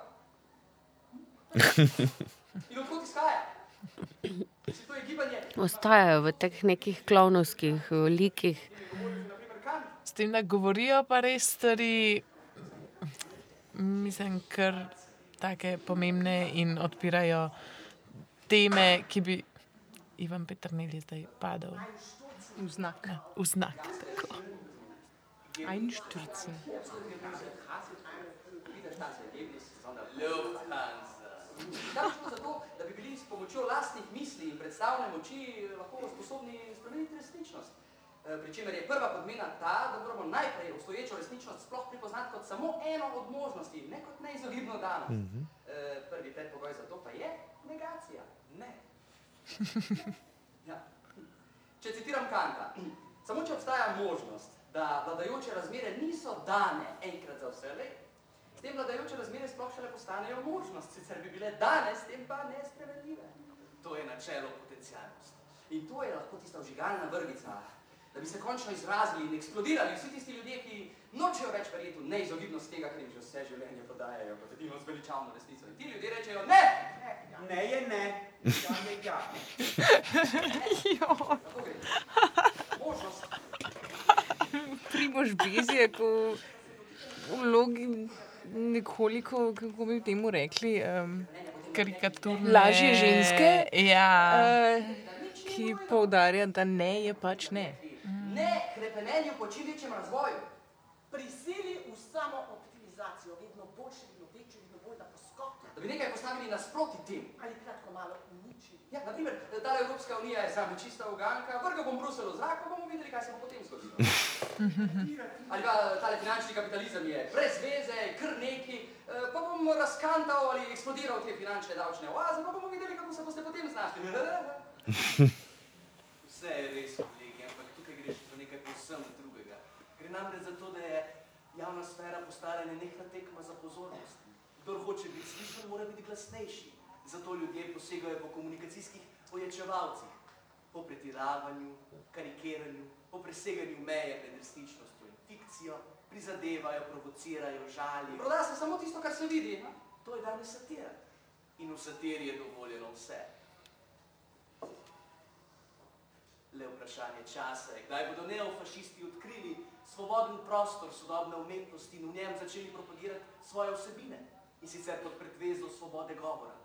In 2.69 2.79
odkot 2.79 3.03
izhaja? 3.03 3.45
Se 3.91 4.13
to 4.13 4.27
je 4.27 4.33
gibanje, 4.33 4.52
Ostajajo 5.58 6.22
v 6.24 6.32
teh 6.39 6.63
nekih 6.63 7.03
klovnovskih 7.05 7.91
eh, 7.91 8.08
likih. 8.10 8.60
S 10.03 10.12
tem, 10.15 10.32
da 10.32 10.41
govorijo 10.41 11.03
pa 11.08 11.20
res 11.24 11.48
stvari, 11.55 12.22
mislim, 13.79 14.41
kar 14.48 14.75
take 15.39 15.77
pomembne 15.86 16.51
in 16.60 16.77
odpirajo 16.79 17.50
teme, 18.48 19.03
ki 19.08 19.22
bi 19.22 19.38
Ivan 20.24 20.46
Petrnil 20.46 20.91
zdaj 21.01 21.25
padel 21.39 21.75
V 22.58 22.70
znak. 22.70 23.08
v 23.36 23.46
znak. 23.46 23.79
Tako. 24.15 24.36
Einstürzen. 25.67 26.55
Lufthansa. 30.20 31.13
Pomočjo 33.33 33.65
lastnih 33.67 34.05
misli 34.13 34.49
in 34.49 34.57
predstavne 34.57 35.07
moči 35.17 35.69
lahko 35.77 36.09
sposobni 36.15 36.59
spremeniti 36.79 37.15
resničnost. 37.17 37.72
Eh, 38.25 38.37
Pri 38.41 38.53
čemer 38.55 38.74
je 38.74 38.87
prva 38.87 39.09
podmena 39.15 39.48
ta, 39.59 39.91
da 39.91 40.00
moramo 40.03 40.24
najprej 40.37 40.72
obstoječo 40.72 41.17
resničnost 41.17 41.65
sploh 41.65 41.85
prepoznati 41.89 42.31
kot 42.33 42.46
samo 42.48 42.81
eno 42.85 43.05
od 43.19 43.31
možnosti, 43.31 43.87
ne 43.91 44.00
kot 44.05 44.19
neizogibno 44.19 44.77
danost. 44.77 45.11
Eh, 45.67 46.01
Prvi 46.09 46.33
predpogoj 46.33 46.74
za 46.74 46.83
to 46.89 47.01
pa 47.03 47.09
je 47.09 47.29
negacija. 47.69 48.22
Ne. 48.57 48.72
Ja. 50.67 50.77
Če 51.81 51.91
citiram 51.91 52.25
Kanta, 52.29 52.74
samo 53.27 53.43
če 53.43 53.53
obstaja 53.53 53.96
možnost, 53.98 54.50
da 54.74 55.03
vladajoče 55.07 55.51
razmere 55.55 55.98
niso 56.01 56.35
dane 56.46 56.85
enkrat 57.01 57.39
za 57.39 57.50
vselej, 57.50 57.89
s 58.63 58.65
tem 58.65 58.75
vladajoče 58.75 59.15
razmere 59.19 59.47
sploh 59.47 59.75
šele 59.75 59.91
postanejo 59.91 60.37
možnost, 60.45 60.93
sicer 60.95 61.17
bi 61.23 61.29
bile 61.29 61.49
danes, 61.59 61.99
tem 62.07 62.21
pa 62.27 62.37
nespremenljive. 62.43 63.27
To 63.83 63.95
je 63.95 64.05
načelo 64.05 64.49
potencialnosti. 64.59 65.39
In 65.69 65.87
to 65.87 66.03
je 66.03 66.15
lahko 66.15 66.37
tista 66.37 66.59
vžigalna 66.59 67.09
vrvica, 67.11 67.51
da 68.13 68.19
bi 68.19 68.25
se 68.25 68.39
končno 68.41 68.71
izrazili 68.71 69.27
in 69.27 69.35
eksplodirali 69.35 69.95
vsi 69.95 70.09
tisti 70.15 70.31
ljudje, 70.31 70.61
ki 70.63 70.95
nočejo 71.11 71.51
več 71.51 71.67
verjeti 71.73 71.99
v 71.99 72.07
neizogibnost 72.07 72.71
tega, 72.71 72.89
kar 72.89 72.99
jim 72.99 73.11
že 73.11 73.19
vse 73.19 73.45
življenje 73.51 73.83
podajajo 73.87 74.39
kot 74.41 74.55
edino 74.55 74.79
zveličavno 74.79 75.35
resnico. 75.35 75.67
In 75.67 75.75
ti 75.77 75.91
ljudje 75.91 76.15
rečejo 76.15 76.45
ne! 76.45 76.63
Ne 77.49 77.65
je 77.65 77.87
ne, 77.87 78.03
ja 78.43 78.75
je 78.89 78.99
ja. 79.03 79.19
Tako 80.99 81.61
gre. 81.61 81.75
Možnost 82.79 83.25
Primož 84.91 85.33
Bezjak 85.33 85.99
v 85.99 86.37
vlogi 87.29 88.07
nekoliko, 88.53 89.53
kako 89.56 89.86
bi 89.86 90.01
temu 90.01 90.32
rekli, 90.32 90.82
um, 90.84 91.25
Karikaturne. 91.75 92.51
Lažje 92.51 92.94
ženske? 92.96 93.68
Ja. 93.74 94.36
uh, 94.77 95.14
ki 95.56 95.75
poudarja, 95.90 96.46
da 96.46 96.64
ne 96.64 96.94
je 97.03 97.14
pač 97.14 97.50
ne. 97.51 97.68
ne 98.34 98.51
krepenenju 98.75 99.34
po 99.40 99.48
čim 99.48 99.68
večjem 99.72 99.94
razvoju. 99.94 100.40
Prisili 101.12 101.77
v 101.86 101.96
samooptimizacijo, 102.12 103.38
vedno 103.42 103.68
boljše, 103.77 104.06
vedno 104.12 104.27
večje, 104.34 104.62
vedno 104.62 104.77
bolj 104.86 104.98
da 104.98 105.06
poskoki. 105.14 105.68
Da 105.75 105.82
bi 105.82 105.88
nekaj 105.88 106.12
postavili 106.12 106.50
nasproti 106.51 106.98
tem. 107.08 107.25
Ali 107.42 107.53
kratko 107.64 107.94
malo. 107.94 108.16
Ja, 108.94 109.00
naprimer, 109.06 109.34
ta 109.64 109.77
Evropska 109.82 110.18
unija 110.20 110.42
je 110.42 110.53
zame 110.53 110.75
čista 110.84 111.10
uganka, 111.10 111.62
vrga 111.64 111.84
bom 111.84 111.98
Bruselj 111.98 112.25
v 112.25 112.36
zrak, 112.38 112.58
pa 112.64 112.70
bomo 112.70 112.86
videli, 112.86 113.12
kaj 113.12 113.24
se 113.25 113.32
bo 113.32 113.40
potem 113.46 113.64
zgodilo. 113.68 113.96
Ali 115.51 115.64
pa 115.64 115.74
tale 116.01 116.20
finančni 116.20 116.53
kapitalizem 116.53 117.08
je 117.10 117.29
brez 117.34 117.56
veze, 117.64 117.98
kar 118.20 118.38
neki, 118.40 118.77
eh, 118.84 119.25
pa 119.34 119.40
bom 119.40 119.70
razkantal 119.79 120.50
ali 120.51 120.70
eksplodiral 120.72 121.25
te 121.25 121.34
finančne 121.38 121.75
davčne 121.75 122.10
oaze, 122.10 122.44
pa 122.46 122.51
bomo 122.51 122.70
videli, 122.70 122.98
kako 122.98 123.14
se 123.14 123.24
boste 123.24 123.44
potem 123.44 123.70
znašli. 123.70 124.01
Vse 126.29 126.53
je 126.58 126.70
res, 126.75 126.96
kolegi, 127.01 127.42
ampak 127.50 127.74
tukaj 127.77 127.98
gre 127.98 128.14
še 128.14 128.29
za 128.29 128.38
nekaj 128.44 128.62
povsem 128.68 129.01
drugega. 129.18 129.58
Gre 129.98 130.14
namreč 130.14 130.46
za 130.46 130.53
to, 130.62 130.70
da 130.77 130.86
je 130.86 131.01
javna 131.58 131.84
sfera 131.84 132.22
postala 132.25 132.70
nenehna 132.70 133.10
tekma 133.10 133.42
za 133.42 133.58
pozornost. 133.66 134.22
Kdor 134.62 134.86
hoče 134.86 135.10
biti 135.18 135.27
slišan, 135.34 135.70
mora 135.70 135.90
biti 135.90 136.06
glasnejši. 136.06 136.82
Zato 137.05 137.35
ljudje 137.35 137.74
posegajo 137.74 138.20
po 138.20 138.27
komunikacijskih 138.27 139.01
poječevalcih, 139.31 140.09
po 140.74 140.81
pretiravanju, 140.81 141.75
karikiranju, 142.11 142.85
po 143.11 143.20
preseganju 143.20 143.77
meje 143.79 144.22
med 144.24 144.37
resničnostjo 144.37 145.07
in 145.07 145.16
fikcijo, 145.27 145.77
prizadevajo, 146.09 146.81
provocirajo, 146.92 147.70
žalijo. 147.70 148.18
Proda 148.18 148.44
se 148.44 148.55
samo 148.55 148.77
tisto, 148.77 149.01
kar 149.01 149.13
se 149.13 149.27
vidi. 149.27 149.59
No? 149.63 149.70
To 150.05 150.16
je 150.16 150.22
danes 150.22 150.51
satira. 150.51 150.89
In 151.57 151.74
v 151.74 151.77
satiri 151.77 152.27
je 152.27 152.37
dovoljeno 152.39 152.92
vse. 152.92 153.20
Le 156.53 156.68
vprašanje 156.68 157.24
časa 157.33 157.72
je, 157.75 157.83
kdaj 157.87 158.07
bodo 158.07 158.27
neofašisti 158.27 159.03
odkrili 159.03 159.57
svoboden 159.94 160.37
prostor 160.46 160.94
sodobne 160.94 161.35
umetnosti 161.35 161.98
in 161.98 162.09
v 162.09 162.16
njem 162.16 162.33
začeli 162.42 162.74
propagirati 162.74 163.25
svoje 163.50 163.72
vsebine. 163.72 164.20
In 164.61 164.68
sicer 164.70 165.03
pod 165.03 165.18
pretvezo 165.20 165.70
svobode 165.70 166.16
govora. 166.16 166.62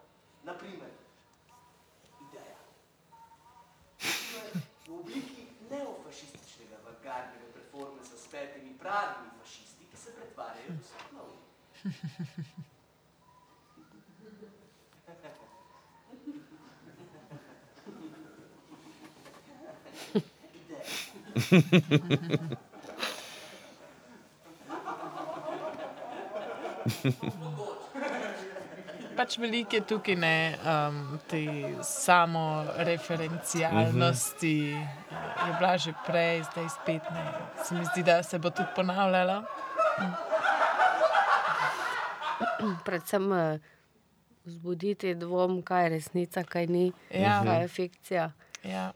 Naprimer, 0.49 0.89
ideja. 2.25 2.57
V 4.87 4.91
obliki 5.01 5.45
neofašističnega 5.71 6.77
avantgardnega 6.81 7.49
performansa 7.53 8.17
s 8.17 8.27
petimi 8.33 8.73
pravimi 8.81 9.29
fašisti, 9.43 9.85
ki 9.91 9.97
se 9.97 10.11
pretvarjajo, 10.17 10.73
da 10.73 10.83
so 10.89 10.97
novi. 11.13 11.39
Ideja. 20.55 20.85
Pač 29.19 29.35
veliko 29.39 29.75
je 29.75 29.81
tukaj 29.83 30.15
ne, 30.15 30.55
um, 30.63 31.19
te 31.27 31.43
samoreferencialnosti, 31.83 34.79
je 35.43 35.53
bila 35.59 35.75
že 35.77 35.91
prej, 36.07 36.43
zdaj 36.47 36.69
spet 36.71 37.03
ne. 37.11 37.25
Se 37.65 37.75
mi 37.75 37.85
zdi, 37.85 38.03
da 38.03 38.23
se 38.23 38.39
bo 38.39 38.51
tudi 38.51 38.69
ponavljala. 38.77 39.43
Predvsem 42.85 43.33
eh, 43.33 43.59
vzbuditi 44.45 45.15
dvom, 45.15 45.63
kaj 45.63 45.85
je 45.85 45.89
resnica, 45.89 46.45
kaj 46.45 46.67
ni, 46.67 46.93
Ja. 47.11 47.43
kaj 47.45 47.63
je 47.63 47.69
fikcija. 47.69 48.31
Ja. 48.63 48.93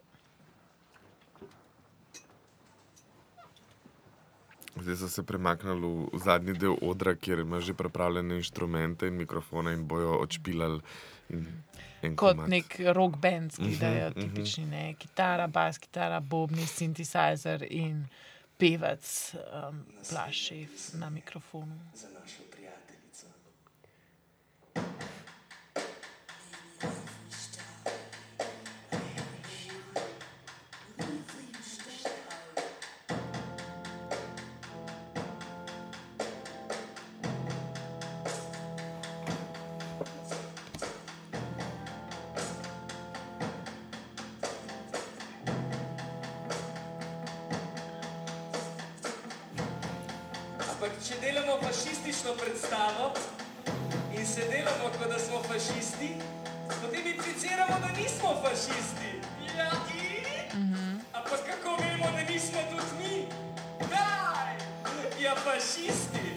Zdaj 4.82 4.96
so 4.96 5.08
se 5.08 5.22
premaknili 5.22 5.80
v, 5.80 6.08
v 6.12 6.18
zadnji 6.18 6.54
del 6.54 6.76
odra, 6.82 7.14
kjer 7.14 7.38
ima 7.38 7.60
že 7.60 7.74
pripravljene 7.74 8.36
inštrumente 8.36 9.06
in 9.06 9.14
mikrofone 9.16 9.72
in 9.72 9.86
bojo 9.86 10.18
odšpilali. 10.18 10.80
In, 11.30 11.46
en 12.02 12.16
Kot 12.16 12.36
komad. 12.36 12.48
nek 12.50 12.76
rock 12.92 13.16
band, 13.16 13.54
ki 13.56 13.76
dajo 13.76 14.10
Mhm, 14.10 14.18
mhm. 14.18 14.20
tipični, 14.20 14.66
ne, 14.66 14.94
kitara, 14.94 15.46
bas, 15.46 15.78
kitara, 15.78 16.20
bobni, 16.20 16.66
synthesizer 16.66 17.62
in 17.70 18.04
pevec, 18.58 19.34
um, 19.34 19.78
plaši 20.10 20.66
na 20.94 21.10
mikrofonu. 21.10 21.78
Predstavo 52.82 53.12
in 54.14 54.26
se 54.26 54.48
delamo, 54.48 54.90
kot 54.98 55.08
da 55.08 55.18
smo 55.18 55.42
fašisti, 55.42 56.16
potem 56.82 57.06
impliciramo, 57.06 57.76
da 57.80 57.88
nismo 58.00 58.42
fašisti. 58.42 59.10
Ja, 59.58 59.70
in? 59.94 61.00
Ampak 61.12 61.40
kako 61.46 61.76
vemo, 61.82 62.06
da 62.16 62.32
nismo 62.32 62.58
tudi 62.70 62.92
mi? 62.98 63.26
Kaj? 63.78 64.54
Ja, 65.20 65.34
fašisti. 65.34 66.36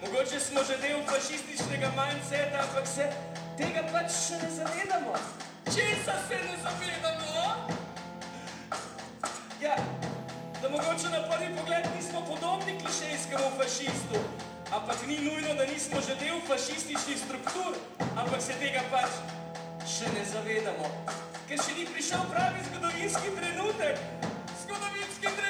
Mogoče 0.00 0.40
smo 0.40 0.60
že 0.64 0.76
del 0.78 1.02
fašističnega 1.06 1.92
mindseta, 1.96 2.58
ampak 2.62 2.86
se 2.86 3.12
tega 3.56 3.82
pač 3.92 4.10
še 4.10 4.36
ne 4.42 4.50
zavedamo. 4.50 5.14
Česa 5.64 6.14
se 6.28 6.36
ne 6.46 6.56
zavedamo? 6.62 7.46
Ja, 9.60 9.76
da 10.62 10.68
mogoče 10.68 11.08
na 11.10 11.20
prvi 11.28 11.48
pogled 11.56 11.84
nismo 11.96 12.20
podobni 12.30 12.72
klišejskemu 12.80 13.48
fašistu, 13.58 14.16
ampak 14.76 14.98
ni 15.08 15.16
nujno, 15.26 15.54
da 15.54 15.64
nismo 15.66 16.00
že 16.06 16.14
del 16.22 16.38
fašističnih 16.46 17.18
struktur, 17.24 17.72
ampak 18.20 18.40
se 18.42 18.54
tega 18.62 18.82
pač 18.90 19.10
še 19.94 20.06
ne 20.14 20.24
zavedamo. 20.32 20.86
Ker 21.48 21.58
še 21.64 21.72
ni 21.78 21.84
prišel 21.92 22.22
pravi 22.30 22.60
zgodovinski 22.68 23.28
trenutek. 23.38 23.96
Zgodovinski 24.62 25.26
trenutek 25.26 25.41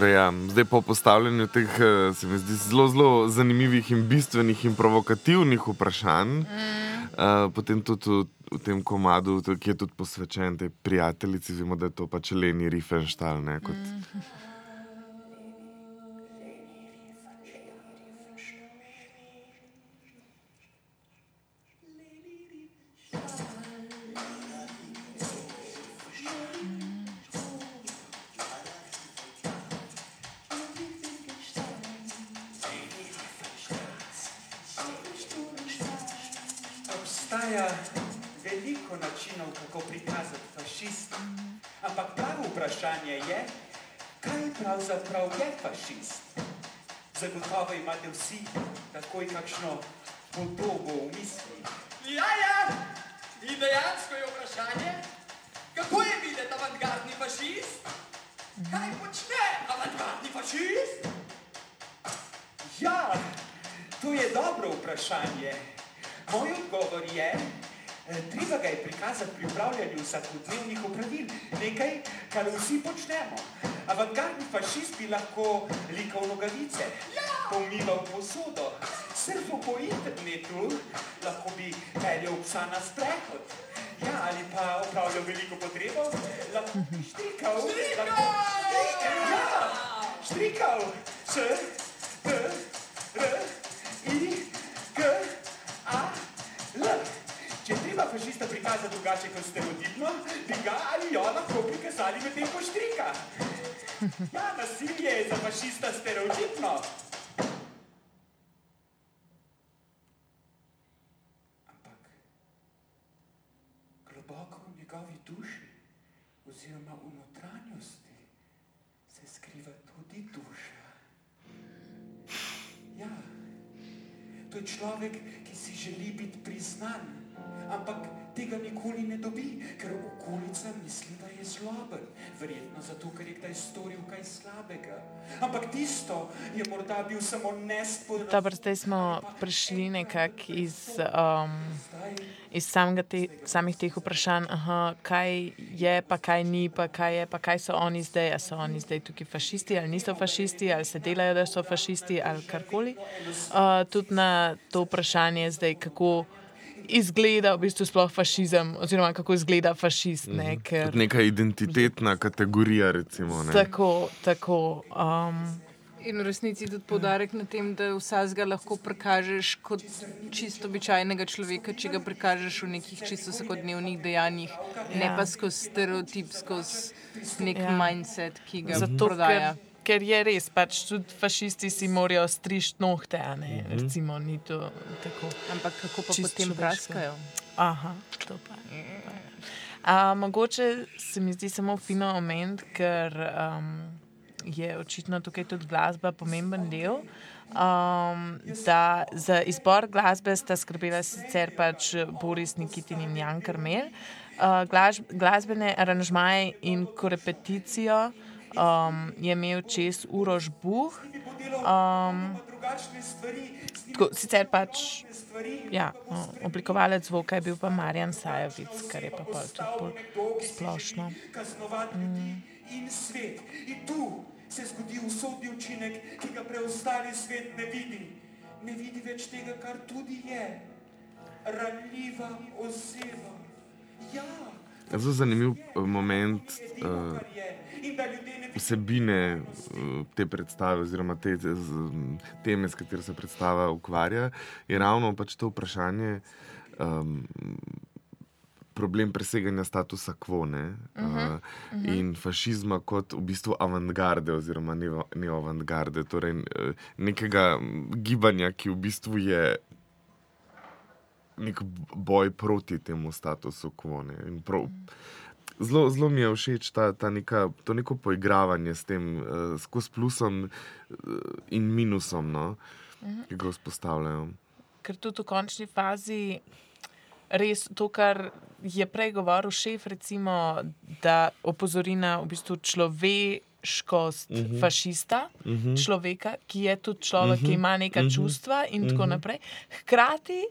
Torej, 0.00 0.14
ja, 0.14 0.32
zdaj 0.48 0.64
po 0.64 0.80
postavljanju 0.80 1.46
teh, 1.46 1.68
eh, 1.80 2.14
se 2.14 2.26
mi 2.26 2.38
zdi, 2.38 2.54
zelo, 2.54 2.88
zelo 2.88 3.28
zanimivih 3.28 3.90
in 3.90 4.06
bistvenih 4.08 4.64
in 4.64 4.74
provokativnih 4.74 5.60
vprašanj, 5.68 6.28
mm. 6.28 6.46
uh, 7.12 7.52
potem 7.52 7.82
tudi 7.84 8.08
v, 8.08 8.24
v 8.52 8.60
tem 8.64 8.80
komadu, 8.82 9.42
ki 9.44 9.70
je 9.70 9.76
tudi 9.76 9.92
posvečen 9.96 10.56
tej 10.56 10.70
prijateljici, 10.70 11.52
vemo, 11.52 11.76
da 11.76 11.90
je 11.90 11.98
to 12.00 12.06
pač 12.08 12.32
Leni 12.32 12.70
Riefenstahl. 12.72 13.44
Ne, 13.44 13.58
kot, 13.60 13.76
mm. 13.76 14.39
Pravzaprav 45.10 45.40
je 45.40 45.52
fašist? 45.62 46.22
Zagotovo 47.20 47.74
imate 47.74 48.08
vsi 48.10 48.38
takoj 48.92 49.26
kakšno 49.28 49.78
podobo 50.32 50.92
v 50.92 51.06
mislih. 51.06 51.66
Ja, 52.06 52.30
ja, 52.42 52.68
in 53.42 53.60
dejansko 53.60 54.14
je 54.14 54.26
vprašanje, 54.26 54.92
kako 55.74 56.02
je 56.02 56.14
videti 56.22 56.52
avantgardni 56.52 57.12
fašist? 57.18 57.80
Kaj 58.70 58.90
počne 59.02 59.44
avantgardni 59.68 60.30
fašist? 60.32 61.02
Ja, 62.80 63.12
to 64.02 64.12
je 64.12 64.30
dobro 64.34 64.70
vprašanje. 64.70 65.54
Moj 66.32 66.52
odgovor 66.52 67.04
je, 67.14 67.34
treba 68.30 68.56
ga 68.62 68.68
je 68.68 68.82
prikazati 68.82 69.30
pri 69.36 69.46
upravljanju 69.46 70.02
vsakodnevnih 70.02 70.84
opravil, 70.84 71.26
nekaj, 71.60 71.92
kar 72.32 72.46
vsi 72.56 72.80
počnemo. 72.82 73.36
Avantgardni 73.86 74.44
fašist 74.52 74.98
bi 74.98 75.08
lahko 75.08 75.68
likal 75.96 76.26
nogavice, 76.28 76.84
pomival 77.50 78.04
posodo, 78.12 78.72
surfal 79.14 79.60
po 79.66 79.78
internetu, 79.80 80.70
lahko 81.24 81.50
bi 81.56 81.74
peljal 82.02 82.36
psa 82.44 82.66
na 82.72 82.80
sprehod. 82.80 83.44
Ja, 84.02 84.14
ali 84.30 84.44
pa 84.54 84.82
upravljal 84.88 85.22
veliko 85.26 85.56
potrebo, 85.56 86.06
lahko 86.54 86.78
bi 86.90 87.02
štrikal. 87.10 87.56
Lahko... 87.98 88.22
Ja, 89.30 89.72
štrikal. 90.24 90.80
S, 91.26 91.34
T, 92.22 92.30
R, 93.14 93.38
I, 94.06 94.44
K, 94.94 95.02
A, 95.86 96.08
L. 96.74 97.09
Treba 98.00 98.18
fašista 98.18 98.46
prikazati 98.46 98.94
drugače 98.94 99.28
kot 99.34 99.44
stereotipno, 99.44 100.06
bi 100.48 100.54
ga 100.64 100.76
ali 100.92 101.14
jo 101.14 101.22
lahko 101.22 101.62
prikazali 101.62 102.20
medtem 102.24 102.46
ko 102.52 102.60
štrika. 102.60 103.08
Ja, 104.32 104.56
nasilje 104.56 105.10
je 105.10 105.28
za 105.28 105.36
fašista 105.36 105.92
stereotipno. 105.92 106.82
Ampak 111.66 112.00
globoko 114.12 114.60
v 114.66 114.78
njegovi 114.78 115.16
duši 115.26 115.68
oziroma 116.46 116.94
v 117.04 117.14
notranjosti 117.18 118.16
se 119.08 119.22
skriva 119.34 119.72
tudi 119.92 120.22
duša. 120.22 120.80
Ja, 122.98 123.12
to 124.50 124.58
je 124.58 124.66
človek, 124.66 125.12
ki 125.44 125.56
si 125.56 125.74
želi 125.74 126.12
biti 126.12 126.38
priznan, 126.44 127.20
ampak 127.70 128.20
tega 128.34 128.58
nikoli 128.58 129.02
ne 129.02 129.18
dobi, 129.18 129.60
ker 129.80 129.92
okolica 129.94 130.72
misli, 130.82 131.16
da 131.20 131.28
je 131.38 131.44
zloben. 131.44 132.04
Verjetno 132.40 132.82
zato, 132.82 133.10
ker 133.16 133.26
je 133.28 133.34
kdaj 133.34 133.54
storil 133.54 134.00
kaj 134.08 134.22
slabega. 134.24 134.98
Ampak 135.40 135.70
tisto 135.72 136.30
je 136.56 136.64
morda 136.70 137.02
bil 137.08 137.20
samo 137.20 137.52
nespodobno. 137.52 138.30
Dobro, 138.32 138.56
zdaj 138.56 138.76
smo 138.76 139.20
prišli 139.40 139.90
nekako 139.90 140.44
iz, 140.48 140.98
um, 140.98 141.58
iz 142.50 142.72
te, 143.08 143.26
samih 143.44 143.76
teh 143.76 143.96
vprašanj, 143.96 144.48
aha, 144.50 144.94
kaj 145.02 145.52
je, 145.58 146.02
pa 146.02 146.18
kaj 146.18 146.44
ni, 146.44 146.68
pa 146.68 146.88
kaj 146.88 147.18
je, 147.18 147.26
pa 147.26 147.38
kaj 147.38 147.58
so 147.58 147.76
oni 147.76 148.02
zdaj. 148.02 148.30
Ali 148.30 148.40
so 148.40 148.56
oni 148.56 148.80
zdaj 148.80 149.00
tukaj 149.00 149.26
fašisti, 149.26 149.78
ali 149.78 149.88
niso 149.88 150.14
fašisti, 150.14 150.72
ali 150.72 150.84
se 150.84 150.98
delajo, 150.98 151.34
da 151.34 151.46
so 151.46 151.62
fašisti, 151.62 152.22
ali 152.22 152.42
karkoli. 152.42 152.96
Uh, 152.96 153.84
tudi 153.90 154.14
na 154.14 154.56
to 154.70 154.82
vprašanje 154.82 155.50
zdaj, 155.50 155.74
kako 155.74 156.24
izgleda 156.92 157.54
v 157.54 157.60
bistvu 157.60 157.86
sploh 157.86 158.10
fašizem, 158.10 158.76
oziroma 158.76 159.12
kako 159.12 159.34
izgleda 159.34 159.74
fašist. 159.74 160.26
Ne, 160.28 160.56
Kot 160.56 160.64
ker, 160.64 160.94
neka 160.96 161.22
identitetna 161.22 162.16
kategorija, 162.16 162.90
recimo. 162.92 163.42
Ne? 163.42 163.52
tako, 163.52 163.90
tako. 164.24 164.60
Um, 164.90 165.60
In 166.00 166.16
v 166.16 166.22
resnici 166.22 166.64
tudi 166.64 166.80
podarek 166.80 167.32
na 167.32 167.44
tem, 167.44 167.74
da 167.74 167.90
vsakega 167.92 168.46
lahko 168.46 168.76
prikažeš 168.76 169.58
kot 169.60 169.82
čisto 170.30 170.64
običajnega 170.64 171.26
človeka, 171.26 171.74
če 171.74 171.88
ga 171.88 172.00
prikažeš 172.00 172.62
v 172.62 172.68
nekih 172.70 173.02
čisto 173.02 173.30
vsakodnevnih 173.30 173.98
dejanjih, 174.00 174.48
ne 174.94 175.04
Ja. 175.04 175.12
pa 175.12 175.26
skozi 175.26 175.68
stereotip, 175.68 176.32
skozi 176.32 176.96
nek 177.40 177.58
Ja. 177.58 177.70
mindset, 177.70 178.40
ki 178.46 178.62
ga 178.62 178.78
Zato, 178.78 178.96
prodaja. 178.96 179.52
ker, 179.54 179.69
ker 179.84 180.02
je 180.02 180.22
res, 180.26 180.48
pač 180.52 180.84
tudi 180.88 181.16
fašisti 181.20 181.70
si 181.72 181.88
morajo 181.88 182.26
strišti 182.28 182.82
nohte, 182.82 183.18
a 183.18 183.34
ne, 183.40 183.64
recimo, 183.70 184.18
ni 184.18 184.38
to 184.44 184.58
tako. 185.04 185.30
Ampak 185.54 185.80
kako 185.82 186.06
pa 186.06 186.16
Čisto 186.16 186.28
potem 186.28 186.54
praskajo? 186.56 187.14
Aha, 187.56 187.94
to 188.26 188.38
pa 188.46 188.54
pa 188.54 188.74
je. 188.74 189.00
A, 189.82 190.14
mogoče 190.14 190.86
se 190.98 191.20
mi 191.20 191.32
zdi 191.32 191.48
samo 191.48 191.76
fino 191.76 192.12
omeniti, 192.16 192.64
ker 192.76 193.16
um, 193.16 193.72
je 194.44 194.78
očitno 194.78 195.20
tukaj 195.20 195.44
tudi 195.44 195.66
glasba 195.66 196.12
pomemben 196.12 196.68
del. 196.70 197.00
Um, 197.50 198.38
da 198.64 199.04
za 199.12 199.40
izbor 199.42 199.88
glasbe 199.90 200.36
sta 200.36 200.56
skrbela 200.56 201.02
sicer 201.02 201.50
pač 201.56 201.94
Boris 202.20 202.56
Nikitin 202.56 203.00
in 203.00 203.16
Jan 203.16 203.40
Karmel. 203.40 203.90
Uh, 204.40 204.62
glasbene 205.12 205.74
aranžmaje 205.76 206.52
in 206.62 206.86
korepeticijo 206.96 208.10
um, 208.56 209.12
je 209.18 209.32
imel 209.32 209.62
čez 209.62 210.06
Uroš 210.08 210.50
Buh. 210.62 210.94
Um, 211.60 212.38
tako, 213.92 214.10
sicer 214.14 214.48
pač 214.50 215.04
Ja, 215.70 215.92
no, 216.10 216.26
oblikovalec 216.42 217.06
zvoka 217.06 217.34
je 217.34 217.40
bil 217.40 217.56
pa 217.56 217.70
Marjan 217.70 218.12
Sajovic, 218.12 218.82
kar 218.90 219.04
je 219.04 219.10
pa 219.10 219.24
pol 219.24 219.46
tudi 219.54 219.70
bolj 219.78 219.94
splošno. 220.42 221.10
svet. 222.90 223.40
In 223.66 223.86
tu 223.86 224.24
se 224.48 224.66
zgodi 224.66 224.98
usodni 225.06 225.50
učinek, 225.50 226.18
ki 226.20 226.32
ga 226.34 226.44
preostali 226.44 227.14
svet 227.14 227.56
ne 227.56 227.64
vidi. 227.64 228.00
Ne 228.62 228.72
vidi 228.72 229.00
več 229.06 229.30
tega, 229.30 229.54
kar 229.62 229.78
tudi 229.86 230.22
je. 230.26 230.60
Ranljiva 231.46 232.30
oseba. 232.58 233.34
Ja, 234.12 234.26
Zelo 234.98 235.12
zanimiv 235.12 235.50
eh, 235.50 235.80
moment 235.86 236.42
uh, 236.82 237.18
vsebine 238.54 239.40
uh, 239.40 240.06
te 240.14 240.26
predstave, 240.26 240.82
oziroma 240.82 241.14
te 241.14 241.36
z, 241.36 241.54
z, 241.54 241.84
teme, 242.44 242.68
s 242.68 242.74
katero 242.74 243.02
se 243.02 243.14
predstava 243.14 243.70
ukvarja, 243.70 244.30
je 244.68 244.78
ravno 244.78 245.14
pač 245.16 245.36
to 245.36 245.52
vprašanje. 245.52 246.20
Um, 246.78 247.26
Problem 248.74 249.10
preseganja 249.12 249.64
statusa 249.64 250.14
quo 250.14 250.38
uh 250.38 250.46
-huh, 250.46 250.72
uh 250.96 251.02
-huh. 251.02 251.98
in 251.98 252.14
fašizma 252.14 252.80
kot 252.80 253.12
v 253.12 253.20
bistvu 253.20 253.54
avantgarde, 253.60 254.32
oziroma 254.32 254.74
neoavantgarde, 255.14 256.04
torej 256.04 256.30
eh, 256.30 256.72
nekega 256.96 257.58
gibanja, 257.96 258.52
ki 258.52 258.70
v 258.70 258.76
bistvu 258.76 259.18
je 259.18 259.56
nek 261.40 261.62
boj 261.94 262.30
proti 262.30 262.78
temu 262.78 263.12
statusu 263.12 263.72
quo. 263.76 264.04
Prav- 264.44 264.68
Zelo, 265.60 265.90
zelo 265.92 266.08
mi 266.08 266.20
je 266.20 266.28
všeč 266.32 266.70
ta, 266.72 266.92
ta 266.96 267.10
neka, 267.12 267.50
to 267.64 267.74
neko 267.76 267.94
poigravanje 268.00 268.74
s 268.74 268.84
tem, 268.88 269.20
uh, 269.20 269.60
skozi 269.60 269.90
plusom 269.92 270.46
uh, 270.46 270.48
in 271.52 271.68
minusom, 271.68 272.30
no, 272.32 272.56
ki 273.28 273.36
ga 273.36 273.52
vzpostavljajo. 273.52 274.22
Ker 274.80 274.96
tudi 274.96 275.20
v 275.20 275.28
končni 275.28 275.66
fazi 275.68 276.40
res 277.30 277.68
to, 277.74 277.88
kar 277.88 278.30
je 278.62 278.86
prej 278.86 279.12
govoril 279.12 279.52
šef, 279.54 279.86
recimo, 279.86 280.62
da 281.02 281.30
opozori 281.42 281.94
na 281.96 282.18
v 282.20 282.32
bistvu 282.34 282.56
človeškost 282.56 284.30
uh 284.30 284.36
-huh. 284.36 284.60
fašista, 284.60 285.28
uh 285.44 285.52
-huh. 285.52 285.84
človeka, 285.84 286.34
ki 286.46 286.60
je 286.60 286.76
tudi 286.76 287.00
človek, 287.00 287.38
uh 287.38 287.42
-huh. 287.42 287.46
ki 287.46 287.52
ima 287.52 287.76
neka 287.76 288.00
uh 288.00 288.06
-huh. 288.06 288.14
čustva 288.14 288.66
in 288.66 288.82
uh 288.82 288.88
-huh. 288.88 288.90
tako 288.90 289.06
naprej. 289.06 289.38
Hkrati. 289.80 290.46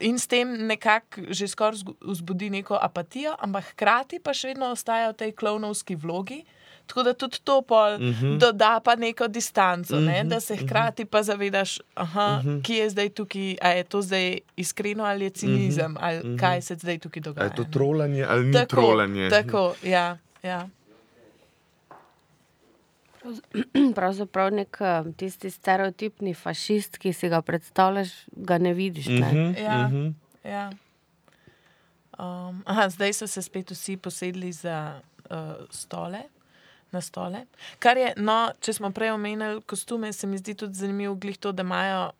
In 0.00 0.18
s 0.18 0.26
tem 0.26 0.66
nekako 0.66 1.20
že 1.30 1.48
skoraj 1.48 1.84
vzbudi 2.00 2.50
neko 2.50 2.78
apatijo, 2.82 3.36
ampak 3.38 3.64
hkrati 3.74 4.18
pa 4.18 4.34
še 4.34 4.54
vedno 4.54 4.72
ostaja 4.72 5.10
v 5.10 5.16
tej 5.16 5.32
klovnovski 5.32 5.96
vlogi. 5.96 6.44
Tako 6.86 7.02
da 7.02 7.12
tudi 7.16 7.38
to 7.44 7.62
pol 7.62 7.96
uh 7.96 8.00
-huh. 8.00 8.38
doda 8.38 8.80
pa 8.84 8.96
neko 8.96 9.28
distanco, 9.28 9.96
uh 9.96 10.02
-huh. 10.02 10.06
ne? 10.06 10.24
da 10.24 10.40
se 10.40 10.56
hkrati 10.56 11.04
pa 11.04 11.22
zavedaš, 11.22 11.80
aha, 11.94 12.40
uh 12.40 12.44
-huh. 12.44 12.62
ki 12.62 12.74
je 12.74 12.90
zdaj 12.90 13.08
tukaj, 13.08 13.56
a 13.60 13.68
je 13.68 13.84
to 13.84 14.02
zdaj 14.02 14.38
iskreno 14.56 15.04
ali 15.04 15.24
je 15.24 15.30
cinizem, 15.30 15.92
uh 15.92 15.98
-huh. 15.98 16.04
ali 16.04 16.18
uh 16.18 16.24
-huh. 16.24 16.40
kaj 16.40 16.62
se 16.62 16.74
zdaj 16.74 16.98
tukaj 16.98 17.20
dogaja. 17.22 17.44
je 17.44 17.54
to 17.56 17.64
trolanje 17.64 18.24
ali 18.28 18.46
ni 18.46 18.52
tako, 18.52 18.76
trolanje? 18.76 19.30
Tako, 19.30 19.74
ja. 19.82 20.18
ja. 20.42 20.68
Pravzaprav 23.98 24.52
nek 24.52 24.78
eh, 24.80 25.10
tisti 25.16 25.50
stereotipni 25.50 26.34
fašist, 26.34 26.98
ki 26.98 27.12
si 27.12 27.28
ga 27.32 27.42
predstavljaš, 27.42 28.12
ga 28.36 28.58
ne 28.58 28.74
vidiš. 28.74 29.06
Ne? 29.06 29.32
Mhm, 29.32 29.54
Ja, 29.62 29.78
mhm. 29.88 30.08
ja. 30.44 30.70
Um, 32.18 32.62
aha, 32.66 32.88
zdaj 32.88 33.12
so 33.12 33.26
se 33.26 33.42
spet 33.42 33.70
vsi 33.70 33.96
posedli 33.96 34.52
za 34.52 35.00
uh, 35.30 35.66
stole. 35.70 36.22
Na 36.92 37.00
stole. 37.00 37.46
Kar 37.82 37.98
je, 37.98 38.12
no, 38.16 38.52
če 38.62 38.76
smo 38.76 38.92
prej 38.94 39.10
omenili 39.16 39.62
kostume, 39.66 40.12
se 40.12 40.28
mi 40.30 40.38
zdi 40.38 40.54
tudi 40.54 40.78
zanimivo, 40.78 41.18
to, 41.40 41.50
da 41.52 41.64
imajo 41.66 42.12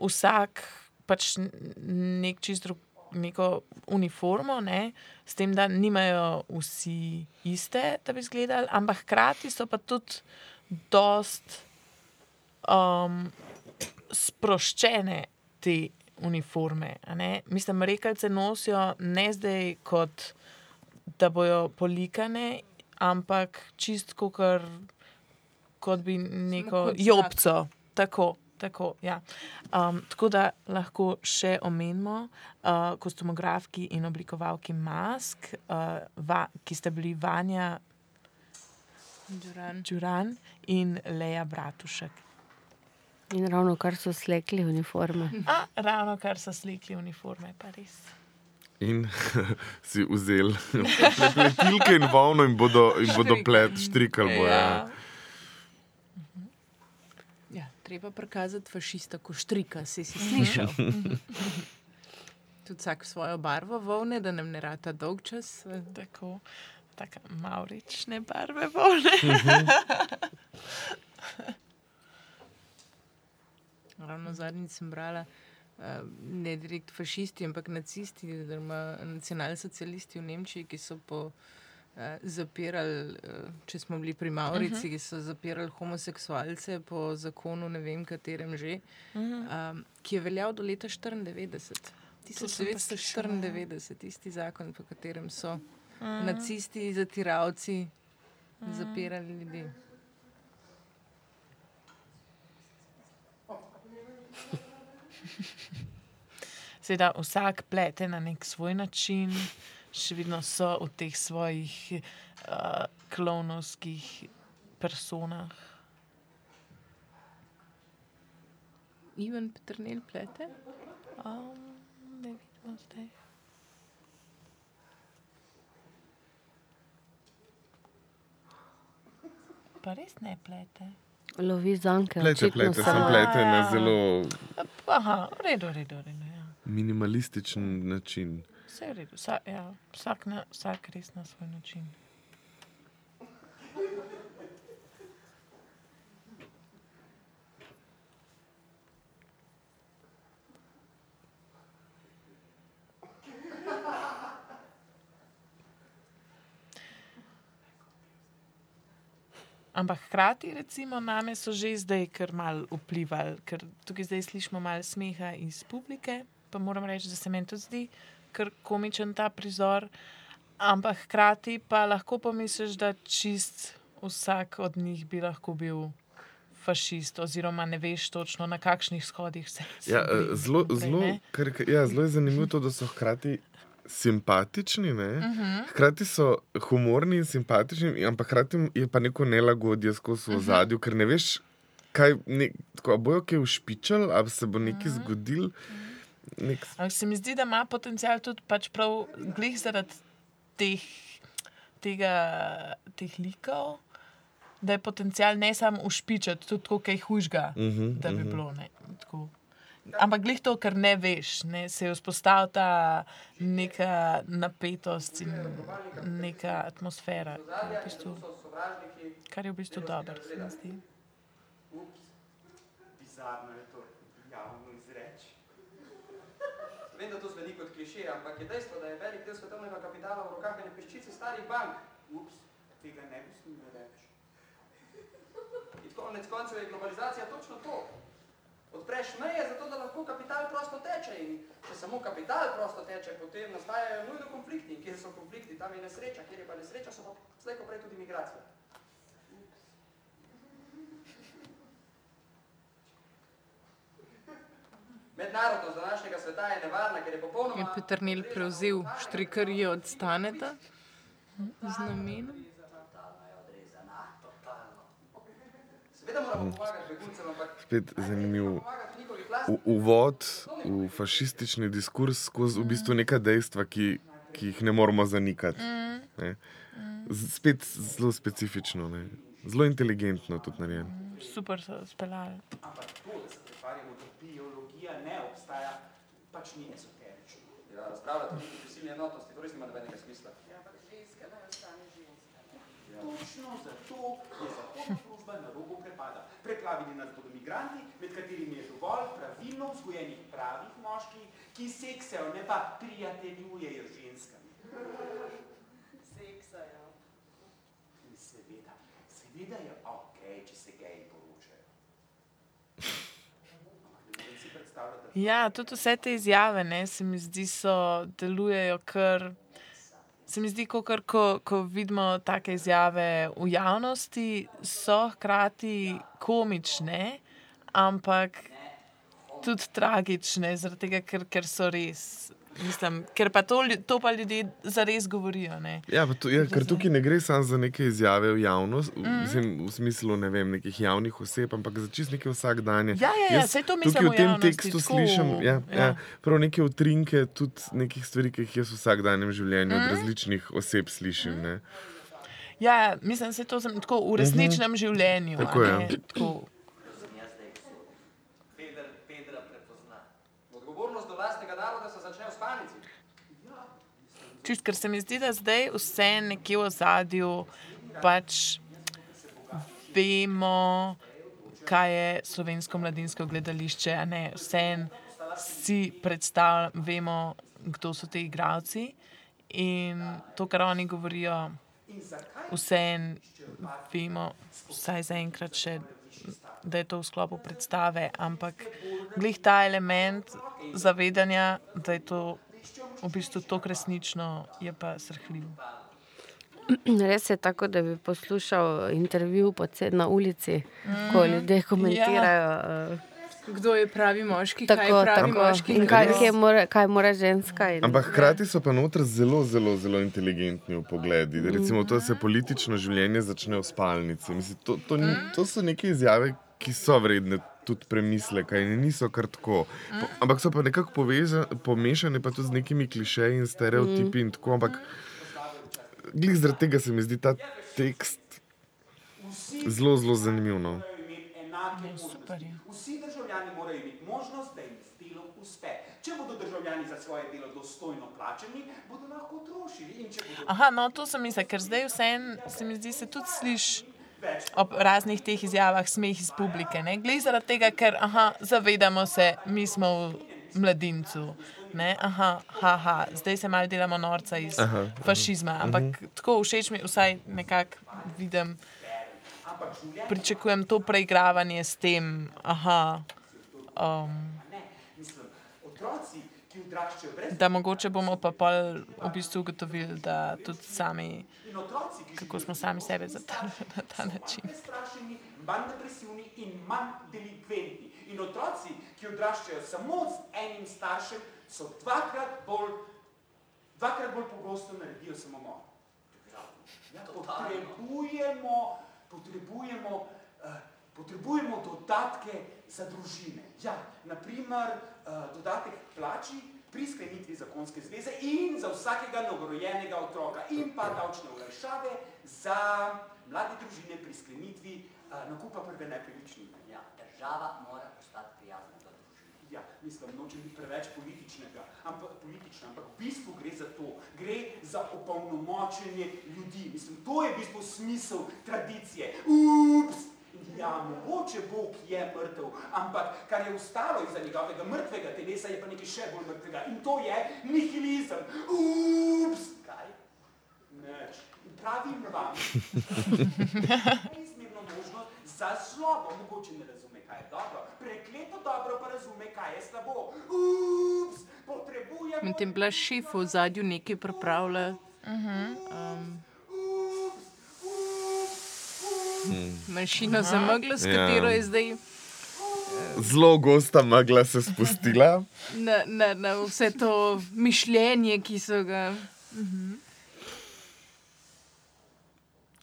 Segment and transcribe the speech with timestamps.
[0.00, 0.62] vsak
[1.08, 2.80] pač nek čist drug,
[3.12, 4.92] neko uniformo, ne,
[5.26, 10.20] s tem, da nimajo vsi iste, da bi izgledali, ampak hkrati so pa tudi
[10.92, 11.60] dost
[12.68, 13.26] um,
[14.12, 15.24] sproščene
[15.60, 15.78] te
[16.26, 16.96] uniforme.
[17.46, 20.32] Mislim, rekalce nosijo ne zdaj kot
[21.18, 22.60] da bojo polikane,
[22.98, 24.38] ampak čist kot,
[25.78, 27.66] kot bi neko jopco.
[27.94, 29.20] Tako, tako, ja.
[29.72, 36.90] um, tako da lahko še omenimo uh, kostumografki in oblikovalki mask, uh, va, ki sta
[36.94, 37.76] bili Vanja
[39.28, 39.82] Duran.
[39.82, 42.10] Đuran in Leja Bratušek.
[43.36, 45.30] In ravno kar so slekli uniforme.
[45.46, 47.98] A, ravno kar so slikli uniforme, pa res.
[48.80, 49.02] In
[49.88, 50.54] si vzel
[51.34, 54.38] pletilke in volno in bodo, in bodo plet štrikali.
[54.38, 54.88] bojo, Ja.
[57.88, 60.68] Treba prikazati fašista, ko štrika, si si slišal.
[62.64, 65.66] Tudi vsak svojo barvo volne, da nam ne rata dolg čas.
[65.66, 66.38] eh, Tako,
[66.94, 69.14] tako maurične barve volne.
[73.98, 75.24] Ravno zadnjič sem brala,
[75.78, 75.84] uh,
[76.22, 81.30] ne direkt fašisti, ampak nacisti, oziroma nacionalsocialisti v Nemčiji, ki so po.
[81.96, 84.90] Uh, zapirali, uh, če smo bili pri Maurici, uh -huh.
[84.90, 88.80] ki so zapirali homoseksualce po zakonu, ne vem katerem že,
[89.14, 89.70] uh -huh.
[89.70, 91.92] um, ki je veljal do leta 94.
[92.38, 93.40] To sem pa slišala, ja.
[93.40, 95.60] 1994, isti zakon, po katerem so uh
[96.00, 96.24] -huh.
[96.24, 97.88] nacisti, zatiravci
[98.60, 98.72] uh -huh.
[98.72, 99.64] zapirali ljudi.
[106.82, 109.32] Seveda, vsak plete na nek svoj način,
[109.92, 114.28] še vedno so v teh svojih uh, klovnovskih
[114.78, 115.52] personah.
[119.18, 120.46] Ivan Petrnil plete?
[121.24, 121.68] Um,
[122.22, 123.08] Da vidimo zdaj.
[129.82, 130.88] Pa res ne plete.
[131.38, 132.20] Lovi zanke.
[132.20, 134.24] Plete, plete, sem plete na zelo
[134.90, 136.24] Aha, v redu, v redu, v redu.
[136.34, 136.44] Ja.
[136.64, 138.42] minimalističen način.
[138.68, 139.64] Vse je v redu, vsak, ja,
[139.96, 141.88] vsak, na, vsak res na svoj način.
[159.72, 164.82] Ampak hkrati, recimo, name so že zdaj kar mal vplivali, ker tukaj zdaj slišimo malo
[164.82, 167.82] smeha iz publike, pa moram reči, da se meni tudi zdi
[168.32, 169.88] kar komičen ta prizor.
[170.58, 175.88] Ampak hkrati pa lahko pomisliš, da čist vsak od njih bi lahko bil
[176.64, 181.86] fašist, oziroma ne veš točno na kakšnih shodih se Ja, eh, zelo, zelo, kar, ja,
[181.86, 183.38] zelo je zanimivo to, da so hkrati
[183.86, 185.08] simpatični, ne?
[185.16, 185.28] Mhm.
[185.30, 185.68] uh -huh.
[185.70, 190.38] hkrati so humorni in simpatični, ampak hkrati je pa neko nelagodje skozi v Mhm.
[190.38, 191.38] ozadju, ker ne veš,
[191.92, 194.64] kaj ne, tako, bojo kaj ušpičali, ali se bo Mhm.
[194.68, 195.50] nekaj zgodil.
[196.40, 199.94] Nek, Ampak se mi zdi, da ima potencial tudi pač prav glih zaradi
[200.56, 200.84] teh,
[201.80, 202.12] tega,
[202.96, 203.78] teh likov,
[204.60, 208.14] da je potencial ne samo ušpičati, tudi tako, kaj hujšga, uh Mhm, -huh, da bi
[208.14, 208.30] uh -huh.
[208.30, 208.52] bilo.
[208.52, 208.68] Ne,
[209.00, 209.28] tako.
[209.98, 213.04] Ampak glih to, kar ne veš, ne, se je vzpostavila ta
[213.38, 215.32] neka napetost in
[216.04, 218.16] neka atmosfera, kar je v bistvu,
[219.30, 220.72] kar je v bistvu dobro, se mi zdi.
[223.00, 223.64] Bizarno je
[226.98, 230.24] Vem, da to zveni kot kliše, ampak je dejstvo, da je velik del svetovnega kapitala
[230.24, 231.78] v rokah ene peščice starih bank.
[232.10, 232.40] Ups,
[232.82, 234.08] tega ne bi smel reči.
[235.84, 237.78] In konec koncev je globalizacija točno to.
[238.72, 241.14] Odpreš meje, zato da lahko kapital prosto teče.
[241.22, 244.74] In če samo kapital prosto teče, potem nastajajo nujno konflikti.
[244.74, 246.26] In kjer so konflikti, tam je nesreča.
[246.28, 248.57] Kjer je pa nesreča, so pa slej ko prej tudi migracije.
[255.18, 257.60] Mednarodnost današnjega sveta je nevarna, ker je popolnoma...
[257.60, 260.54] Je Peternil prevzel štrikarije od Staneta
[261.62, 262.44] z namenom.
[266.14, 266.52] Moramo
[267.28, 268.60] ampak spet zanimiv
[269.64, 270.24] uvod
[270.64, 273.98] v fašistični diskurs skozi v bistvu neka dejstva, ki,
[274.32, 275.60] ki jih ne moremo zanikati.
[276.18, 276.34] Ne?
[277.10, 279.04] Z- Spet zelo specifično, ne?
[279.44, 280.90] zelo inteligentno tudi narejeno.
[281.34, 282.40] Super so speljali.
[282.62, 285.72] Ampak to, da se pretvarjamo, da biologija ne obstaja,
[286.32, 287.48] pač ni ezoterično.
[287.74, 290.30] Ja, razpravljati o prisilni enotnosti, to res nima nobenega smisla.
[290.90, 292.38] Ženska naj ostane ženska.
[293.02, 293.98] Točno zato
[294.42, 296.26] je zahodna družba na robu prepada.
[296.42, 302.46] Preplavili nas bodo migranti, med katerimi je dovolj pravilno vzgojenih pravih moških, ki seksajo, ne
[302.46, 304.48] pa prijateljujejo ženskami.
[306.14, 306.84] Seksajo.
[308.08, 308.74] In seveda,
[309.20, 310.18] seveda je ok,
[310.48, 311.66] če se geji poročajo.
[313.52, 317.42] Ampak ne morem si predstavljati, da Ja, tudi vse te izjave, ne, se mi zdi,
[317.50, 317.72] so
[318.20, 319.24] delujejo kar.
[320.28, 327.18] Se mi zdi, kakor, ko, ko vidimo take izjave v javnosti, so hkrati komične,
[327.72, 328.38] ampak
[329.42, 332.04] tudi tragične, zaradi tega, ker, ker so res.
[332.60, 335.60] Mislim, ker pa to, to pa ljudje zares govorijo.
[335.60, 335.82] Ne.
[335.88, 339.04] Ja, to, ja, ker tukaj ne gre samo za neke izjave v javnost, Mhm.
[339.04, 342.96] v, mislim, v smislu ne vem, nekih javnih oseb, ampak za čist neke vsakdanje.
[342.96, 345.42] Ja, ja, ja, saj to tukaj mislim v v tem javnosti, tekstu tako, slišim ja,
[345.42, 345.56] ja.
[345.70, 345.84] ja.
[345.84, 345.88] Ja,
[346.20, 349.84] prav neke utrinke tudi nekih stvari, ki jih jaz v vsakdanjem življenju Mhm.
[349.84, 351.38] od različnih oseb slišim.
[351.38, 351.60] Ne.
[352.58, 355.36] Ja, mislim, da je to tako v resničnem življenju.
[355.36, 355.72] a Tako je.
[355.78, 356.30] ne, tako.
[358.56, 359.98] Peder, Pedra prepozna.
[360.52, 362.74] Odgovornost do lastnega naroda se začne v spalnici.
[364.48, 367.32] Čist, ker se mi zdi, da zdaj vse nekje v zadju
[368.00, 368.56] pač
[369.92, 370.96] vemo,
[371.68, 373.98] kaj je slovensko mladinsko gledališče.
[374.38, 374.62] Vse
[375.36, 377.18] si predstavljamo, vemo,
[377.60, 378.86] kdo so ti igravci.
[379.60, 380.00] In
[380.32, 381.50] to, kar oni govorijo,
[382.48, 382.82] vse
[383.92, 384.30] vemo,
[384.72, 385.78] vsaj zaenkrat še,
[386.64, 388.64] da je to v sklopu predstave, ampak
[389.20, 390.32] glih ta element
[390.72, 392.38] zavedanja, da je to
[393.02, 395.44] v bistvu to resnično, je pa srhljiv.
[397.00, 399.54] Res je tako, da bi poslušal intervju
[399.90, 400.62] na ulici,
[401.12, 402.50] ko ljudje komentirajo.
[402.92, 402.98] eh,
[403.46, 405.44] Kdo je pravi moški, kaj Tako, je pravi tako.
[405.44, 407.72] moški, In kaj, kje mora, kaj mora ženska.
[407.72, 411.40] In, Ampak hkrati so pa noter zelo, zelo, zelo inteligentni v pogledi.
[411.40, 414.34] Recimo, to, da se politično življenje začne v spalnici.
[414.34, 417.38] Mislim, to, to, ni, to so neke izjave, ki so vredne
[417.68, 419.64] tudi premisleka in niso kar tako.
[419.92, 424.32] Po, ampak so pa nekako poveza, pomešane pa tudi z nekimi klišeji in stereotipi in
[424.34, 424.56] tako.
[424.58, 424.78] Ampak
[426.14, 427.36] glih zaradi tega se mi zdi ta
[427.76, 428.40] tekst
[429.66, 430.58] zelo, zelo zanimiv.
[430.58, 430.80] No.
[431.48, 432.68] enake super možnosti.
[432.70, 435.68] Vsi državljani morajo imeti možnost, da jim z delom uspe.
[436.02, 439.92] Če bodo državljani za svoje delo dostojno plačani, bodo lahko trošili.
[439.92, 443.06] In če bodo Aha, no, to sem mislil, ker zdaj vseeno se mi zdi, se
[443.06, 443.97] tudi sliši
[444.56, 446.82] ob raznih teh izjavah smeh iz publike.
[446.82, 446.96] ne.
[446.96, 450.14] Glej zaradi tega, ker aha, zavedamo se, mi smo v
[450.54, 451.34] mladincu.
[451.72, 451.96] Ne?
[452.00, 455.58] Aha, haha, zdaj se malo delamo norca iz aha, fašizma.
[455.62, 457.78] Ampak tako všeč mi, vsaj nekako
[458.18, 458.56] vidim,
[460.08, 462.30] pričakujem to preigravanje s tem.
[462.42, 463.02] Aha,
[463.76, 464.38] um,
[467.30, 471.24] da mogoče bomo pa pol v bistvu ugotovili, da tudi sami,
[472.18, 474.44] kako smo sami sebe zatrli na ta način.
[475.46, 477.92] manj depresivni in manj delikventni.
[478.06, 478.68] In otroci,
[479.00, 482.72] ki odraščajo samo z enim staršem, so dvakrat bolj,
[483.78, 485.60] dvakrat bolj pogosto naredijo samomor.
[486.94, 488.78] Ja, potrebujemo,
[489.10, 489.96] potrebujemo,
[490.44, 490.54] uh,
[490.96, 493.42] potrebujemo dodatke za družine.
[493.62, 494.72] Ja, naprimer,
[495.06, 500.88] uh, dodatek k plači pri sklenitvi zakonske zveze in za vsakega novorojenega otroka in pa
[500.88, 501.90] davčne olajšave
[502.24, 502.58] za
[503.30, 506.58] mlade družine pri sklenitvi uh, nakupa prve nepremičnine.
[506.70, 509.32] Ja, država mora postati prijazna do družine.
[509.50, 513.96] Ja, mislim, nočem biti preveč političnega, ampak, politična, ampak v bistvu gre za to.
[514.18, 516.70] Gre za opolnomočenje ljudi.
[516.72, 519.14] Mislim, to je v bistvu smisel tradicije.
[519.24, 520.17] Ups!
[520.58, 525.66] Ja, mogoče Bog je mrtev, ampak kar je ostalo iza njegovega mrtvega telesa, je pa
[525.66, 526.64] nekaj še bolj mrtvega.
[526.66, 528.24] In to je nihilizem.
[528.50, 529.44] Ups!
[529.66, 529.86] Kaj?
[530.82, 531.22] Neč.
[531.62, 532.34] Pravim vam.
[534.16, 536.16] Neizmerno možnost za zlobo.
[536.22, 537.62] Mogoče ne razume, kaj je dobro.
[537.78, 540.12] Prekleto dobro pa razume, kaj je slabo.
[540.26, 541.22] Ups!
[541.46, 542.22] Potrebujemo...
[542.22, 544.74] Medtem bila šef v zadju nekaj pripravlja.
[545.06, 546.18] Um,
[549.68, 550.92] Manjšino za meglo, s Ja.
[550.92, 551.76] katero je zdaj
[553.00, 555.24] Zelo gosta megla se spustila.
[555.54, 556.90] na, na, na vse to
[557.32, 558.94] mišljenje, ki so ga.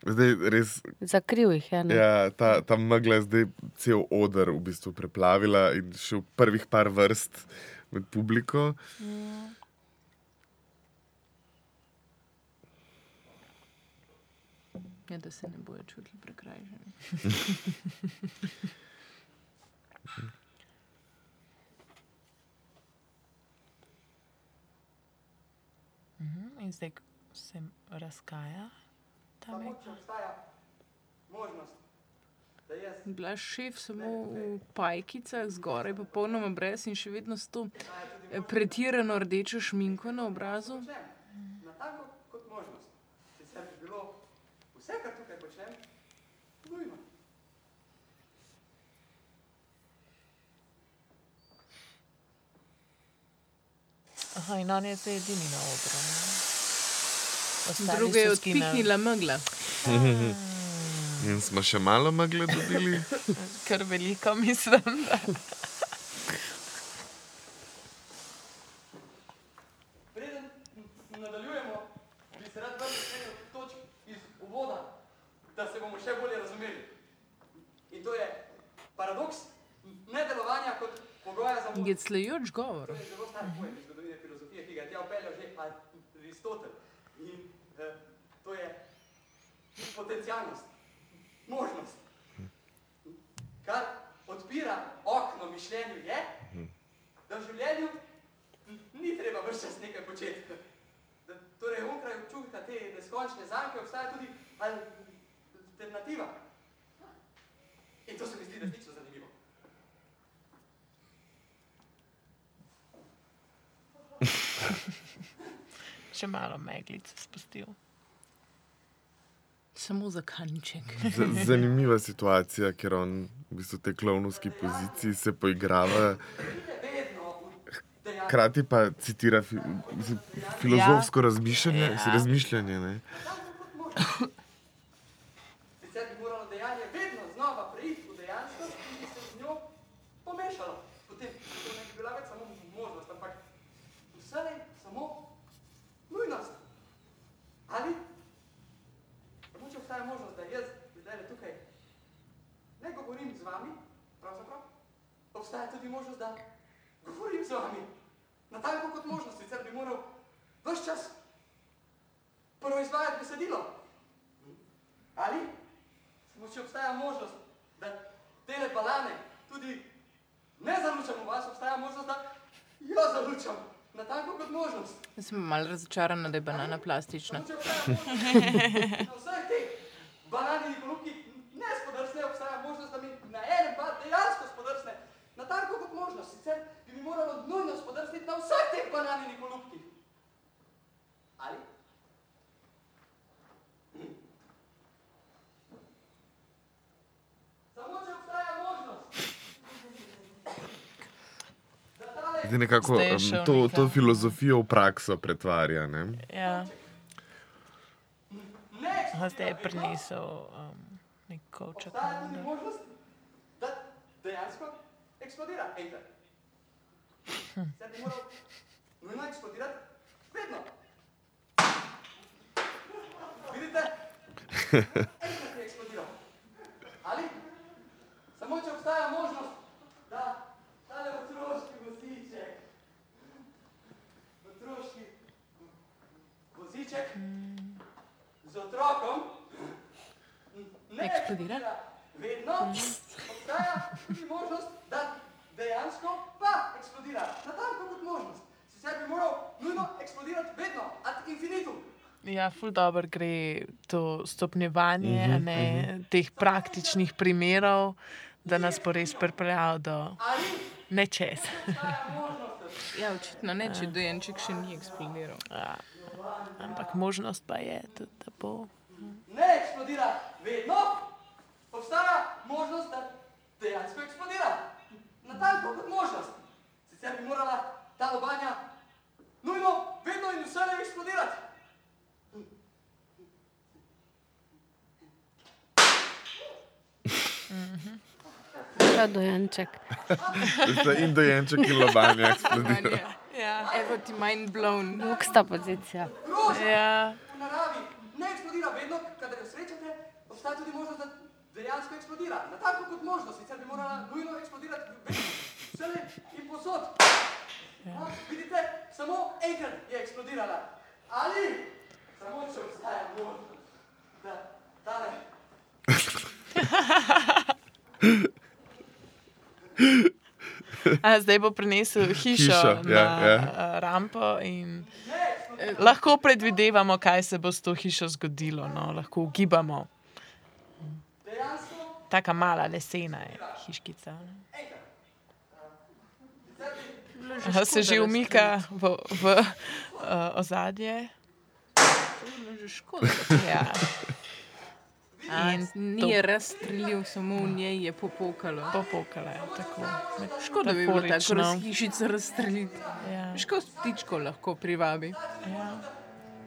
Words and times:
Zdaj 0.03 0.35
res 0.45 0.81
Zakril 1.01 1.51
jih 1.51 1.71
je. 1.71 1.83
ne. 1.83 1.95
Ja, 1.95 2.29
ta, 2.29 2.61
ta 2.61 2.77
megla 2.77 3.15
je 3.15 3.21
zdaj 3.21 3.45
cel 3.75 4.03
odr 4.11 4.51
v 4.51 4.59
bistvu 4.61 4.93
preplavila 4.93 5.73
in 5.73 5.89
še 5.93 6.15
v 6.15 6.23
prvih 6.35 6.67
par 6.67 6.89
vrst 6.89 7.33
med 7.91 8.05
publiko. 8.05 8.75
Ja, 15.09 15.17
da 15.17 15.31
se 15.31 15.47
ne 15.47 15.57
bojo 15.57 15.83
čutili 15.83 16.19
prekrajšani. 16.21 16.91
In 26.65 26.71
zdaj 26.71 26.91
se 27.33 27.61
razkaja 27.89 28.69
ta 29.39 29.57
mek. 29.57 29.75
Če 29.83 29.89
obstaja 29.91 30.29
možnost, 31.29 31.73
da 32.67 32.73
jaz 32.73 32.95
Bila 33.05 33.29
je 33.29 33.37
šef 33.37 33.77
samo 33.79 34.11
v 34.31 34.59
pajkicah, 34.73 35.49
zgoraj 35.49 35.93
pa 35.99 36.03
polnoma 36.17 36.49
brez 36.49 36.87
in 36.87 36.97
še 36.97 37.13
vedno 37.13 37.37
s 37.37 37.47
to 37.47 37.67
pretirano 38.49 39.19
rdečo 39.19 39.61
šminko 39.61 40.11
na 40.11 40.25
obrazu. 40.25 40.79
počnem, 40.79 41.05
na 41.65 41.73
tako 41.77 42.07
kot 42.31 42.49
možnost. 42.49 42.89
Sicer 43.37 43.67
bi 43.69 43.85
bilo 43.85 44.01
vse, 44.79 44.97
kar 45.03 45.13
tukaj 45.19 45.39
počnem, 45.39 45.77
nujno. 46.71 46.97
Aha, 54.35 54.57
in 54.59 54.71
on 54.71 54.85
je 54.85 54.95
zdaj 54.95 55.15
edini 55.17 55.47
na 55.51 55.57
odru. 55.57 55.99
Ostali 57.69 57.97
Druga 57.97 58.19
je 58.19 58.31
odpihnila 58.31 58.97
megla. 58.97 59.39
In 61.25 61.41
smo 61.41 61.63
še 61.63 61.79
malo 61.79 62.11
megle 62.11 62.45
dobili. 62.45 62.99
Kar 63.67 63.83
veliko 63.83 64.35
mislim. 64.35 64.81
Da. 65.09 65.19
Preden 70.13 70.49
nadaljujemo, 71.09 71.81
bi 72.39 72.45
se 72.53 72.59
rad 72.61 72.75
vrnil 72.81 73.01
k 73.01 73.15
eni 73.15 73.31
od 73.31 73.39
točk 73.53 73.75
iz 74.07 74.21
uvoda, 74.41 74.77
da 75.55 75.65
se 75.71 75.79
bomo 75.79 75.97
še 76.05 76.19
bolje 76.21 76.37
razumeli. 76.43 76.83
In 77.91 78.03
to 78.03 78.13
je 78.13 78.27
paradoks 78.95 79.35
nedelovanja 80.13 80.75
kot 80.79 80.99
pogoja 81.23 81.55
za 81.55 81.69
govor. 82.53 82.87
To 82.87 82.93
je 82.93 83.05
zelo 83.09 83.27
star 83.31 83.45
pojem 83.59 83.73
iz 83.77 83.83
zgodovine 83.85 84.17
filozofije, 84.21 84.67
ki 84.67 84.73
ga 84.73 84.81
je 84.81 84.89
tja 84.89 85.01
upeljal 85.01 85.33
že 85.41 85.44
Aristotel. 85.57 86.71
In 87.19 87.51
eh, 87.79 87.93
to 88.43 88.53
je 88.53 88.85
potencialnost, 89.95 90.63
možnost. 91.47 91.97
Kar 93.65 93.83
odpira 94.27 94.85
okno 95.05 95.51
mišljenju 95.51 95.95
je, 95.95 96.17
da 97.29 97.37
v 97.37 97.45
življenju 97.47 97.89
ni 98.93 99.17
treba 99.17 99.41
vse 99.47 99.67
čas 99.67 99.79
nekaj 99.81 100.05
početi. 100.05 100.57
Da, 101.27 101.33
torej, 101.59 101.83
onkraj 101.89 102.19
občutka 102.21 102.61
te 102.65 102.79
neskončne 102.95 103.47
zanke 103.49 103.79
obstaja 103.79 104.11
tudi 104.13 104.27
alternativa. 104.59 106.27
In 108.07 108.17
to 108.17 108.27
se 108.27 108.37
mi 108.37 108.45
zdi 108.45 108.59
resnično 108.59 108.93
zanimivo. 108.93 109.27
Še 116.15 116.27
malo 116.31 116.57
meglice 116.57 117.15
spustil. 117.19 117.67
Samo 119.75 120.09
za 120.09 120.21
kanček. 120.23 120.87
Zanimiva 121.49 121.99
situacija, 121.99 122.71
ker 122.79 122.95
on 122.95 123.25
v 123.55 123.63
bistvu 123.63 123.77
v 123.77 123.81
tej 123.81 123.93
klovnovski 123.95 124.49
poziciji 124.49 125.13
se 125.13 125.33
poigrava, 125.33 126.15
hkrati 128.25 128.63
pa 128.63 128.91
citira 128.91 129.41
fi, 129.41 129.55
mislim, 129.95 130.19
filozofsko 130.61 131.21
razmišljanje. 131.21 131.79
Ja. 131.79 132.13
razmišljanje 132.13 132.79
ne. 132.79 132.99
Sicer 135.81 136.03
bi 136.09 136.23
moralo 136.23 136.45
dejanje 136.49 136.85
vedno 136.93 137.21
znova 137.35 137.71
preiti 137.73 138.09
v 138.09 138.17
dejanskost 138.17 138.73
in 139.01 139.07
se 139.07 139.21
z 139.31 139.39
njo 139.39 139.57
pomešalo. 140.23 140.83
Potem 141.07 141.29
to 141.63 141.69
ne 141.77 141.83
bi 141.87 141.97
bila 141.97 142.11
več 142.17 142.25
samo 142.29 142.43
možnost, 142.75 143.11
ampak 143.11 143.31
vselej 144.19 144.59
samo 144.83 145.31
nujnost. 146.09 146.51
Ali 147.67 147.95
mogoče 149.53 149.77
obstaja 149.77 150.05
možnost, 150.05 150.35
da 150.37 150.43
jaz 150.43 150.65
zdaj 151.01 151.29
tukaj 151.29 151.53
ne 152.83 152.91
govorim 152.91 153.15
govorim 153.25 153.39
z 153.39 153.43
vami, 153.43 153.71
pravzaprav 154.21 154.61
obstaja 155.33 155.71
tudi 155.85 155.93
možnost, 155.93 156.19
da 156.19 156.35
govorim 157.05 157.45
z 157.45 157.51
vami. 157.51 157.81
Natanko 158.49 158.91
kot 158.91 159.05
možnost, 159.05 159.37
sicer 159.37 159.59
bi 159.63 159.71
moral 159.71 159.97
vse 160.65 160.85
čas 160.85 161.09
prvo 162.59 162.79
izvajati 162.79 163.19
besedilo. 163.19 163.59
Ali, 165.15 165.39
samo 166.33 166.47
če 166.53 166.61
obstaja 166.61 166.93
možnost, 166.93 167.33
da 167.79 167.87
tele 168.45 168.69
balane 168.73 169.15
tudi 169.49 169.85
ne 170.59 170.75
zalučam 170.81 171.15
v 171.23 171.27
vas, 171.27 171.45
obstaja 171.47 171.77
možnost, 171.77 172.07
da 172.07 172.15
jo 172.79 173.01
zalučam. 173.13 173.55
Natanko 173.93 174.37
kot 174.37 174.49
možnost. 174.49 175.07
Jaz 175.15 175.27
sem 175.27 175.39
malo 175.39 175.67
razočarana, 175.67 176.29
da 176.29 176.37
je 176.37 176.41
banana 176.41 176.77
plastična. 176.77 177.45
Če 177.47 177.55
obstaja 177.55 177.83
možnost, 177.87 179.07
na 179.07 179.15
vseh 179.15 179.47
teh 179.47 179.65
bananinih 180.31 180.81
golubkih 180.81 181.15
ne 181.53 181.75
spodrsne, 181.81 182.25
obstaja 182.25 182.61
možnost, 182.63 182.91
da 182.91 183.01
mi 183.01 183.07
na 183.31 183.39
enem 183.59 183.75
pa 183.77 183.93
dejansko 184.03 184.49
spodrsne. 184.53 184.95
Natanko 185.35 185.79
kot 185.79 185.93
možnost, 185.93 186.37
sicer 186.37 186.59
bi 186.85 186.93
mi 186.93 186.94
moralo 187.05 187.33
nujno 187.47 187.77
spodrsniti 187.77 188.25
na 188.25 188.35
vseh 188.41 188.65
teh 188.71 188.91
bananinih 188.91 189.39
golubkih. 189.39 189.81
Ali? 191.37 191.57
Samo 197.75 197.99
če 198.05 198.13
obstaja 198.13 198.53
možnost. 198.63 199.25
Zdaj 202.47 202.59
nekako 202.59 202.95
Zdaj 202.95 203.19
šel 203.19 203.45
to, 203.45 203.53
nekam. 203.53 203.75
to 203.75 203.89
filozofijo 203.89 204.59
v 204.59 204.67
prakso 204.67 205.17
pretvarja. 205.17 205.87
Ne? 205.87 206.03
Ja. 206.33 206.65
Aha, 209.15 209.29
zdaj 209.29 209.47
je 209.47 209.55
prinesel 209.63 210.25
um, 210.25 210.99
nek 211.27 211.41
kovček. 211.51 211.93
obstaja 211.93 212.27
tudi 212.27 212.41
možnost, 212.43 212.79
da 213.59 213.67
dejansko 214.23 214.73
eksplodira 215.19 215.69
enkrat. 215.77 216.14
Zdaj 217.55 217.89
bi 217.89 218.01
moral 218.01 218.19
nujno 219.01 219.27
eksplodirati 219.27 219.77
vedno. 220.33 220.57
Vidite? 223.53 223.81
Enkrat 225.21 225.57
je 225.57 225.63
eksplodiral. 225.63 226.05
Ali? 227.03 227.23
Samo 228.39 228.61
če 228.61 228.71
obstaja 228.71 229.07
možnost, 229.09 229.53
da 230.09 230.23
tale 230.87 231.11
otroški 231.19 231.73
voziček, 231.85 232.59
otroški 234.49 235.05
voziček 236.57 237.07
z 238.51 238.57
otrokom 238.57 239.23
ne 240.91 241.05
Eksplodira? 241.05 241.59
vedno, 242.17 242.53
obstaja 243.29 243.89
tudi 244.07 244.25
možnost, 244.25 244.67
da 244.89 245.15
dejansko 245.57 246.07
pa 246.39 246.53
eksplodira. 246.79 247.25
Natanko 247.45 247.89
kot 247.89 248.03
možnost. 248.03 248.43
Sicer 248.73 248.91
bi 249.01 249.07
moral 249.07 249.33
nujno 249.59 249.87
eksplodirati 250.01 250.49
vedno, 250.57 250.83
ad 251.03 251.27
infinitum. 251.27 251.75
Ja, 252.23 252.51
ful 252.51 252.71
dobro 252.71 253.07
gre 253.11 253.65
to 253.87 254.27
stopnjevanje 254.27 255.25
uh 255.27 255.33
-huh, 255.33 255.43
ne, 255.43 255.99
teh 256.09 256.31
praktičnih 256.31 257.13
primerov, 257.13 257.93
da 258.43 258.57
nas 258.57 258.79
bo 258.83 258.91
res 258.91 259.13
pripeljal 259.13 259.77
do 259.79 259.91
Ali 260.19 260.47
nečesa. 260.89 261.49
Ja, 263.01 263.13
očitno 263.13 263.53
ne, 263.53 263.69
če 263.73 263.85
dojenček 263.85 264.39
še 264.39 264.53
ni 264.53 264.75
eksplodiral. 264.75 265.37
Ja. 265.51 265.75
Ampak 266.59 266.93
možnost 266.93 267.43
pa 267.47 267.55
je, 267.55 267.81
tudi, 267.95 268.11
da 268.25 268.31
bo. 268.39 268.67
ne 269.27 269.47
eksplodira 269.61 270.19
vedno, 270.43 270.75
obstaja 271.71 272.35
možnost, 272.45 272.89
da 272.91 273.11
dejansko 273.61 274.01
eksplodira. 274.01 274.74
Natanko 275.27 275.75
kot 275.75 275.89
možnost. 275.89 276.31
Sicer 276.89 277.11
bi 277.17 277.27
morala 277.27 277.57
ta 277.97 278.11
lobanja 278.13 278.55
nujno, 279.43 279.71
vedno 280.05 280.31
in 280.31 280.43
vselej 280.43 280.81
eksplodirati. 280.81 281.37
Ta 288.95 289.07
dojenček. 289.07 289.69
Zdaj 290.81 290.95
in 291.03 291.13
dojenček 291.13 291.59
in 291.69 291.79
lobanja 291.79 292.29
eksplodira. 292.29 292.97
Ja. 293.39 293.69
Evo 293.75 293.97
ti 293.97 294.13
mind 294.13 294.49
blown. 294.49 295.01
Luksta 295.09 295.43
pozicija. 295.43 296.07
Ja. 296.67 297.13
v 297.35 297.39
naravi 297.39 297.79
ne 298.17 298.25
eksplodira 298.31 298.69
vedno, 298.69 298.99
kadar 299.19 299.37
jo 299.39 299.45
srečate, 299.45 299.89
obstaja 300.29 300.55
tudi 300.55 300.71
možnost, 300.71 300.99
da 300.99 301.05
dejansko 301.61 301.95
eksplodira. 302.15 302.39
Natanko 302.51 302.89
kot 302.89 303.03
možnost, 303.03 303.39
sicer 303.39 303.57
bi 303.57 303.65
morala 303.65 304.07
nujno 304.15 304.39
eksplodirati 304.39 304.91
vedno, 305.05 305.21
vselej 305.73 306.01
in 306.37 306.49
posod. 306.49 306.81
Ja. 307.85 308.07
Vidite, 308.29 308.55
samo 308.97 309.33
enkrat 309.43 309.73
je 309.91 310.01
eksplodirala. 310.01 310.59
Ali 311.09 311.65
samo 312.19 312.41
če 312.53 312.59
obstaja 312.61 313.07
možnost, 313.17 313.69
da 314.23 314.33
tale 314.83 315.07
A, 321.01 321.19
zdaj 321.19 321.39
bo 321.39 321.51
prinesel 321.51 322.13
hišo, 322.13 322.43
Hišo, 322.45 322.81
na 322.83 322.91
ja, 322.91 323.25
ja. 323.25 323.79
rampo 323.79 324.39
in 324.41 324.85
eh, 325.59 325.73
lahko 325.79 326.17
predvidevamo, 326.17 326.97
kaj 326.97 327.23
se 327.23 327.37
bo 327.37 327.51
s 327.51 327.61
to 327.61 327.73
hišo 327.73 328.07
zgodilo. 328.07 328.67
No? 328.67 328.91
Lahko 328.91 329.21
ugibamo. 329.21 329.87
Taka 332.15 332.33
mala 332.33 332.67
lesena 332.71 333.17
je 333.17 333.35
hiškica. 333.65 334.11
ne. 334.11 334.33
Aha, 337.47 337.65
se 337.65 337.83
že 337.83 338.01
umika 338.01 338.63
v, 338.71 338.95
v 339.21 339.23
uh, 339.35 340.39
ozadje. 340.39 341.09
Škoda. 342.67 343.07
Ja. 343.43 343.67
A, 345.31 345.57
ni 345.75 346.11
je 346.11 346.21
razstrelil, 346.21 347.03
samo 347.03 347.35
v 347.43 347.49
njej 347.49 347.83
je 347.85 347.91
popokalo. 347.91 348.63
popokala 348.73 349.31
je 349.31 349.41
tako. 349.57 349.81
Škoda 350.45 350.73
bi 350.73 350.87
bilo 350.87 351.01
tako 351.01 351.03
Metaforično. 351.03 351.35
raz 351.35 351.61
hišico 351.61 352.07
razstreliti. 352.07 352.77
Ja. 353.11 353.37
Škoda 353.37 353.65
ptičko 353.81 354.17
lahko 354.17 354.55
privabi. 354.55 355.11
Ja. 355.51 355.81